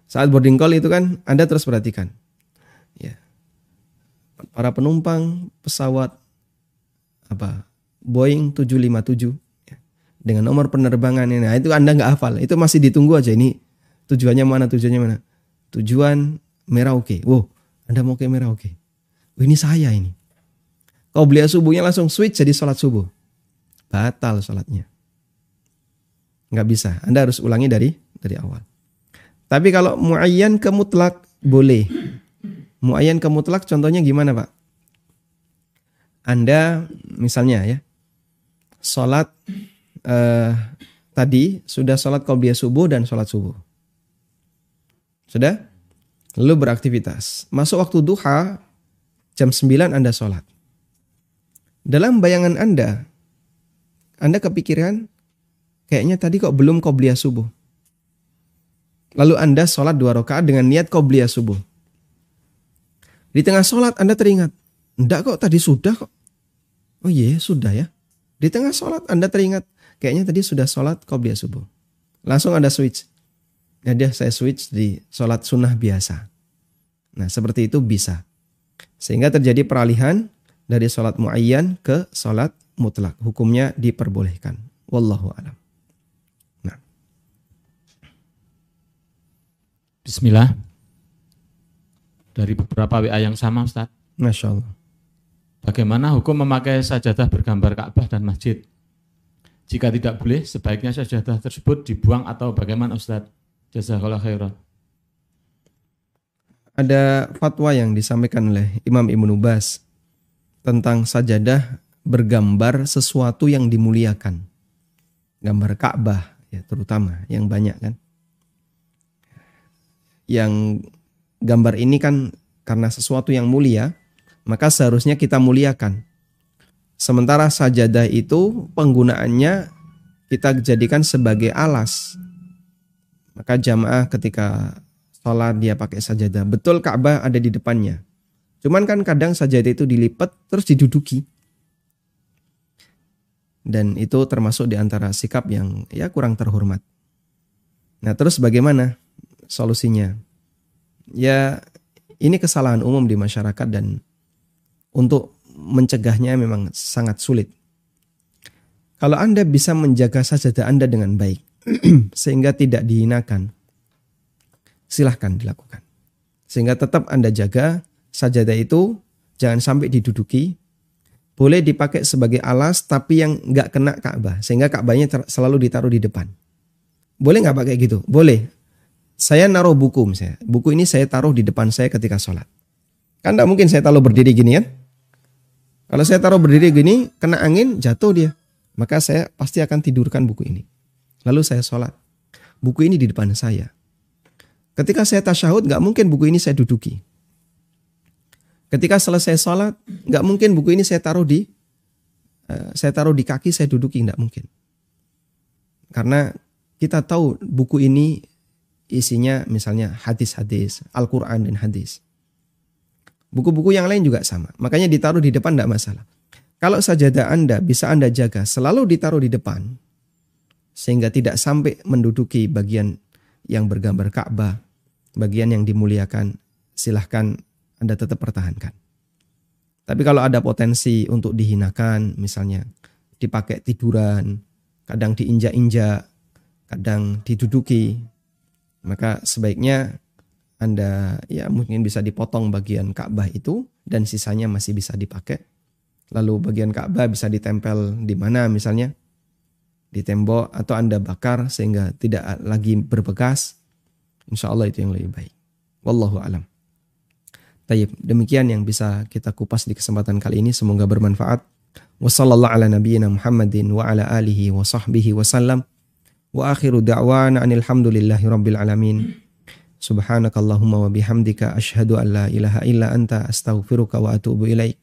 Saat 0.09 0.29
boarding 0.29 0.59
call 0.59 0.75
itu 0.77 0.91
kan 0.91 1.23
Anda 1.23 1.47
terus 1.47 1.63
perhatikan. 1.63 2.11
Ya. 2.99 3.15
Para 4.51 4.75
penumpang 4.75 5.49
pesawat 5.63 6.19
apa? 7.31 7.63
Boeing 8.03 8.55
757 8.55 9.35
ya, 9.35 9.48
dengan 10.19 10.47
nomor 10.47 10.67
penerbangan 10.67 11.27
ini. 11.31 11.47
Nah, 11.47 11.55
itu 11.55 11.71
Anda 11.71 11.95
nggak 11.95 12.19
hafal. 12.19 12.37
Itu 12.43 12.59
masih 12.59 12.83
ditunggu 12.83 13.15
aja 13.17 13.31
ini 13.31 13.55
tujuannya 14.11 14.45
mana, 14.45 14.65
tujuannya 14.67 14.99
mana. 14.99 15.17
Tujuan 15.71 16.37
Merauke. 16.69 17.23
Wow, 17.25 17.49
Anda 17.87 18.05
mau 18.05 18.19
ke 18.19 18.27
Merauke. 18.27 18.75
Oh, 19.39 19.43
ini 19.45 19.55
saya 19.55 19.89
ini. 19.95 20.11
Kau 21.09 21.25
beli 21.25 21.41
subuhnya 21.47 21.81
langsung 21.81 22.11
switch 22.11 22.37
jadi 22.37 22.53
sholat 22.53 22.77
subuh. 22.77 23.07
Batal 23.89 24.43
sholatnya. 24.45 24.85
Nggak 26.53 26.67
bisa. 26.69 27.01
Anda 27.01 27.25
harus 27.25 27.41
ulangi 27.41 27.65
dari 27.65 27.89
dari 28.21 28.35
awal. 28.37 28.61
Tapi 29.49 29.73
kalau 29.73 29.97
muayyan 29.97 30.61
ke 30.61 30.69
mutlak 30.69 31.25
boleh. 31.41 31.89
Muayyan 32.79 33.17
ke 33.17 33.27
mutlak 33.27 33.65
contohnya 33.65 34.05
gimana 34.05 34.31
Pak? 34.37 34.49
Anda 36.23 36.85
misalnya 37.09 37.65
ya, 37.65 37.77
sholat 38.79 39.33
eh, 40.03 40.51
tadi 41.15 41.59
sudah 41.67 41.99
sholat 41.99 42.23
qobliyah 42.23 42.55
subuh 42.55 42.87
dan 42.87 43.03
sholat 43.03 43.27
subuh. 43.27 43.55
Sudah? 45.29 45.69
Lalu 46.37 46.53
beraktivitas. 46.65 47.49
Masuk 47.53 47.81
waktu 47.81 48.01
duha, 48.01 48.57
jam 49.37 49.49
9 49.49 49.93
Anda 49.93 50.09
sholat. 50.09 50.41
Dalam 51.85 52.21
bayangan 52.21 52.59
Anda, 52.59 53.05
Anda 54.21 54.37
kepikiran, 54.37 55.09
kayaknya 55.89 56.21
tadi 56.21 56.37
kok 56.37 56.53
belum 56.53 56.83
qobliyah 56.83 57.17
subuh. 57.17 57.47
Lalu 59.17 59.33
Anda 59.41 59.65
sholat 59.65 59.97
dua 59.97 60.13
rakaat 60.13 60.45
dengan 60.45 60.69
niat 60.69 60.91
qobliyah 60.91 61.25
subuh. 61.25 61.57
Di 63.33 63.41
tengah 63.41 63.65
sholat 63.65 63.97
Anda 63.97 64.13
teringat, 64.13 64.53
enggak 65.01 65.25
kok 65.25 65.39
tadi 65.41 65.57
sudah 65.57 65.93
kok. 65.97 66.11
Oh 67.05 67.09
iya 67.09 67.39
sudah 67.41 67.73
ya. 67.73 67.85
Di 68.37 68.53
tengah 68.53 68.69
sholat 68.69 69.09
Anda 69.09 69.31
teringat, 69.31 69.65
kayaknya 69.99 70.23
tadi 70.25 70.41
sudah 70.41 70.65
sholat 70.65 71.03
qobliyah 71.05 71.37
subuh. 71.37 71.63
Langsung 72.23 72.55
Anda 72.55 72.71
switch. 72.71 73.05
Ya 73.83 73.95
dia 73.95 74.11
saya 74.11 74.31
switch 74.31 74.71
di 74.71 74.99
sholat 75.07 75.47
sunnah 75.47 75.75
biasa. 75.75 76.27
Nah 77.15 77.27
seperti 77.31 77.71
itu 77.71 77.79
bisa. 77.79 78.27
Sehingga 78.99 79.31
terjadi 79.31 79.63
peralihan 79.63 80.27
dari 80.67 80.91
sholat 80.91 81.15
muayyan 81.15 81.79
ke 81.79 82.07
sholat 82.11 82.51
mutlak. 82.75 83.15
Hukumnya 83.23 83.71
diperbolehkan. 83.79 84.59
Wallahu 84.91 85.31
alam. 85.35 85.55
Nah. 86.67 86.77
Bismillah. 90.03 90.51
Dari 92.35 92.55
beberapa 92.55 93.03
WA 93.03 93.19
yang 93.19 93.35
sama 93.35 93.63
Ustaz. 93.67 93.91
Masya 94.19 94.47
Allah. 94.51 94.71
Bagaimana 95.59 96.15
hukum 96.15 96.39
memakai 96.39 96.79
sajadah 96.79 97.27
bergambar 97.27 97.75
Ka'bah 97.75 98.07
dan 98.07 98.23
masjid? 98.23 98.63
Jika 99.69 99.93
tidak 99.93 100.17
boleh, 100.17 100.41
sebaiknya 100.41 100.89
sajadah 100.89 101.37
tersebut 101.37 101.85
dibuang 101.85 102.25
atau 102.25 102.57
bagaimana 102.57 102.97
Ustaz? 102.97 103.29
Jazakallah 103.69 104.17
khairan. 104.17 104.53
Ada 106.73 107.29
fatwa 107.37 107.69
yang 107.69 107.93
disampaikan 107.93 108.49
oleh 108.49 108.81
Imam 108.81 109.05
Ibnu 109.05 109.37
Bas 109.37 109.85
tentang 110.65 111.05
sajadah 111.05 111.77
bergambar 112.01 112.89
sesuatu 112.89 113.45
yang 113.45 113.69
dimuliakan. 113.69 114.41
Gambar 115.37 115.77
Ka'bah 115.77 116.39
ya 116.49 116.65
terutama 116.65 117.21
yang 117.29 117.45
banyak 117.45 117.77
kan. 117.77 117.93
Yang 120.25 120.81
gambar 121.45 121.77
ini 121.77 122.01
kan 122.01 122.33
karena 122.65 122.89
sesuatu 122.89 123.29
yang 123.29 123.45
mulia, 123.45 123.93
maka 124.49 124.73
seharusnya 124.73 125.13
kita 125.13 125.37
muliakan. 125.37 126.08
Sementara 126.99 127.47
sajadah 127.47 128.11
itu 128.11 128.67
penggunaannya 128.75 129.71
kita 130.27 130.59
jadikan 130.59 130.99
sebagai 131.01 131.49
alas 131.55 132.19
maka 133.39 133.55
jamaah 133.55 134.11
ketika 134.11 134.75
sholat 135.23 135.55
dia 135.63 135.79
pakai 135.79 136.03
sajadah. 136.03 136.43
Betul 136.43 136.83
Ka'bah 136.83 137.23
ada 137.23 137.39
di 137.39 137.47
depannya. 137.47 138.03
Cuman 138.59 138.83
kan 138.83 138.99
kadang 139.07 139.31
sajadah 139.31 139.71
itu 139.71 139.87
dilipat 139.87 140.35
terus 140.51 140.67
diduduki. 140.67 141.23
Dan 143.63 143.95
itu 143.95 144.19
termasuk 144.27 144.67
di 144.67 144.75
antara 144.75 145.15
sikap 145.15 145.47
yang 145.47 145.87
ya 145.87 146.11
kurang 146.11 146.35
terhormat. 146.35 146.83
Nah 148.03 148.11
terus 148.11 148.43
bagaimana 148.43 148.99
solusinya? 149.47 150.19
Ya 151.15 151.63
ini 152.19 152.35
kesalahan 152.43 152.83
umum 152.83 153.07
di 153.07 153.15
masyarakat 153.15 153.67
dan 153.71 154.03
untuk 154.91 155.38
mencegahnya 155.59 156.39
memang 156.39 156.71
sangat 156.71 157.19
sulit. 157.19 157.51
Kalau 158.99 159.15
Anda 159.15 159.43
bisa 159.47 159.71
menjaga 159.75 160.23
sajadah 160.23 160.67
Anda 160.67 160.87
dengan 160.87 161.15
baik, 161.15 161.39
sehingga 162.21 162.51
tidak 162.51 162.83
dihinakan, 162.83 163.51
silahkan 164.87 165.35
dilakukan. 165.39 165.79
Sehingga 166.49 166.75
tetap 166.75 167.07
Anda 167.07 167.29
jaga 167.29 167.85
sajadah 168.11 168.57
itu 168.57 168.97
jangan 169.39 169.63
sampai 169.63 169.87
diduduki. 169.87 170.57
Boleh 171.39 171.63
dipakai 171.63 172.03
sebagai 172.03 172.43
alas 172.43 172.83
tapi 172.83 173.23
yang 173.23 173.39
nggak 173.39 173.71
kena 173.71 173.95
Ka'bah. 173.95 174.43
Sehingga 174.43 174.67
Ka'bahnya 174.67 175.07
selalu 175.31 175.69
ditaruh 175.69 175.87
di 175.87 176.03
depan. 176.03 176.27
Boleh 177.15 177.39
nggak 177.39 177.55
pakai 177.55 177.75
gitu? 177.79 178.03
Boleh. 178.03 178.51
Saya 179.15 179.47
naruh 179.47 179.75
buku 179.75 180.03
misalnya. 180.03 180.35
Buku 180.43 180.75
ini 180.75 180.83
saya 180.83 181.07
taruh 181.07 181.31
di 181.31 181.43
depan 181.47 181.71
saya 181.71 181.87
ketika 181.87 182.19
sholat. 182.19 182.43
Kan 183.23 183.39
nggak 183.39 183.47
mungkin 183.47 183.71
saya 183.71 183.79
taruh 183.79 184.03
berdiri 184.03 184.35
gini 184.35 184.59
kan? 184.59 184.67
Kalau 185.89 186.03
saya 186.05 186.21
taruh 186.21 186.37
berdiri 186.37 186.69
gini, 186.69 187.09
kena 187.17 187.41
angin, 187.41 187.81
jatuh 187.81 188.13
dia. 188.13 188.31
Maka 188.77 189.01
saya 189.01 189.27
pasti 189.33 189.57
akan 189.59 189.81
tidurkan 189.81 190.23
buku 190.29 190.45
ini. 190.45 190.61
Lalu 191.25 191.41
saya 191.41 191.65
sholat. 191.65 191.91
Buku 192.61 192.85
ini 192.85 192.95
di 192.95 193.09
depan 193.09 193.33
saya. 193.33 193.73
Ketika 194.77 195.03
saya 195.03 195.25
tasyahud, 195.25 195.65
nggak 195.65 195.81
mungkin 195.81 196.07
buku 196.07 196.29
ini 196.29 196.37
saya 196.37 196.53
duduki. 196.53 197.01
Ketika 198.69 199.01
selesai 199.01 199.35
sholat, 199.41 199.73
nggak 200.05 200.23
mungkin 200.23 200.53
buku 200.53 200.77
ini 200.77 200.85
saya 200.85 201.01
taruh 201.01 201.25
di 201.25 201.49
uh, 202.47 202.69
saya 202.77 202.93
taruh 202.93 203.11
di 203.11 203.25
kaki, 203.25 203.49
saya 203.49 203.65
duduki, 203.65 204.05
nggak 204.05 204.19
mungkin. 204.21 204.45
Karena 205.89 206.29
kita 206.77 207.01
tahu 207.01 207.41
buku 207.41 207.81
ini 207.81 208.21
isinya 208.87 209.41
misalnya 209.49 209.97
hadis-hadis, 210.05 210.85
Al-Quran 210.93 211.49
dan 211.49 211.57
hadis. 211.59 211.99
Buku-buku 213.29 213.77
yang 213.77 213.85
lain 213.85 214.01
juga 214.01 214.25
sama. 214.25 214.49
Makanya 214.57 214.89
ditaruh 214.89 215.21
di 215.21 215.29
depan 215.29 215.53
tidak 215.53 215.69
masalah. 215.69 216.03
Kalau 216.59 216.81
sajadah 216.81 217.31
Anda 217.31 217.63
bisa 217.63 217.87
Anda 217.87 218.11
jaga 218.11 218.43
selalu 218.43 218.89
ditaruh 218.89 219.21
di 219.23 219.29
depan, 219.31 219.79
sehingga 220.75 221.07
tidak 221.07 221.39
sampai 221.39 221.79
menduduki 221.87 222.51
bagian 222.51 222.99
yang 223.47 223.71
bergambar 223.71 224.11
Ka'bah, 224.11 224.59
bagian 225.15 225.55
yang 225.55 225.63
dimuliakan, 225.63 226.35
silahkan 226.75 227.37
Anda 227.79 227.95
tetap 227.95 228.19
pertahankan. 228.19 228.75
Tapi 229.89 230.01
kalau 230.05 230.21
ada 230.21 230.43
potensi 230.43 231.09
untuk 231.09 231.33
dihinakan, 231.33 232.19
misalnya 232.19 232.61
dipakai 233.17 233.63
tiduran, 233.63 234.37
kadang 234.85 235.17
diinjak-injak, 235.17 236.05
kadang 236.69 237.25
diduduki, 237.25 237.97
maka 238.85 239.19
sebaiknya 239.25 239.97
Anda 240.59 241.15
ya 241.31 241.47
mungkin 241.47 241.81
bisa 241.87 242.03
dipotong 242.03 242.51
bagian 242.51 242.91
Ka'bah 242.91 243.31
itu 243.31 243.63
dan 243.87 244.03
sisanya 244.03 244.51
masih 244.51 244.75
bisa 244.75 244.93
dipakai. 244.99 245.39
Lalu 246.11 246.51
bagian 246.51 246.75
Ka'bah 246.75 247.07
bisa 247.07 247.31
ditempel 247.31 247.95
di 248.03 248.13
mana 248.19 248.51
misalnya 248.51 248.91
di 249.89 250.03
tembok 250.03 250.51
atau 250.51 250.75
Anda 250.75 250.99
bakar 250.99 251.47
sehingga 251.47 251.95
tidak 251.95 252.43
lagi 252.43 252.75
berbekas. 252.75 253.55
Insya 254.29 254.51
Allah 254.51 254.69
itu 254.69 254.83
yang 254.83 254.93
lebih 254.93 255.09
baik. 255.15 255.33
Wallahu 255.81 256.19
alam. 256.21 256.43
Tayyib, 257.69 257.93
demikian 258.01 258.49
yang 258.49 258.65
bisa 258.65 259.05
kita 259.07 259.29
kupas 259.29 259.69
di 259.69 259.77
kesempatan 259.77 260.17
kali 260.17 260.41
ini. 260.41 260.51
Semoga 260.51 260.89
bermanfaat. 260.89 261.45
Wassallallahu 262.01 262.49
ala 262.49 262.65
nabiyyina 262.65 263.07
Muhammadin 263.07 263.69
wa 263.69 263.85
ala 263.85 264.09
alihi 264.09 264.49
wa 264.49 264.65
sahbihi 264.65 265.13
wa 265.13 265.21
sallam. 265.21 265.59
Wa 266.33 266.53
akhiru 266.53 266.81
da'wana 266.81 267.41
anil 267.45 267.61
hamdulillahi 267.61 268.25
rabbil 268.25 268.57
alamin. 268.57 269.28
Subhanakallahumma 269.79 270.83
wa 270.83 270.89
bihamdika 270.91 271.55
ashhadu 271.55 271.95
an 271.95 272.11
la 272.11 272.25
ilaha 272.27 272.67
illa 272.67 272.91
anta 272.91 273.23
astaghfiruka 273.23 273.99
wa 274.03 274.11
atubu 274.11 274.47
ilaik. 274.47 274.75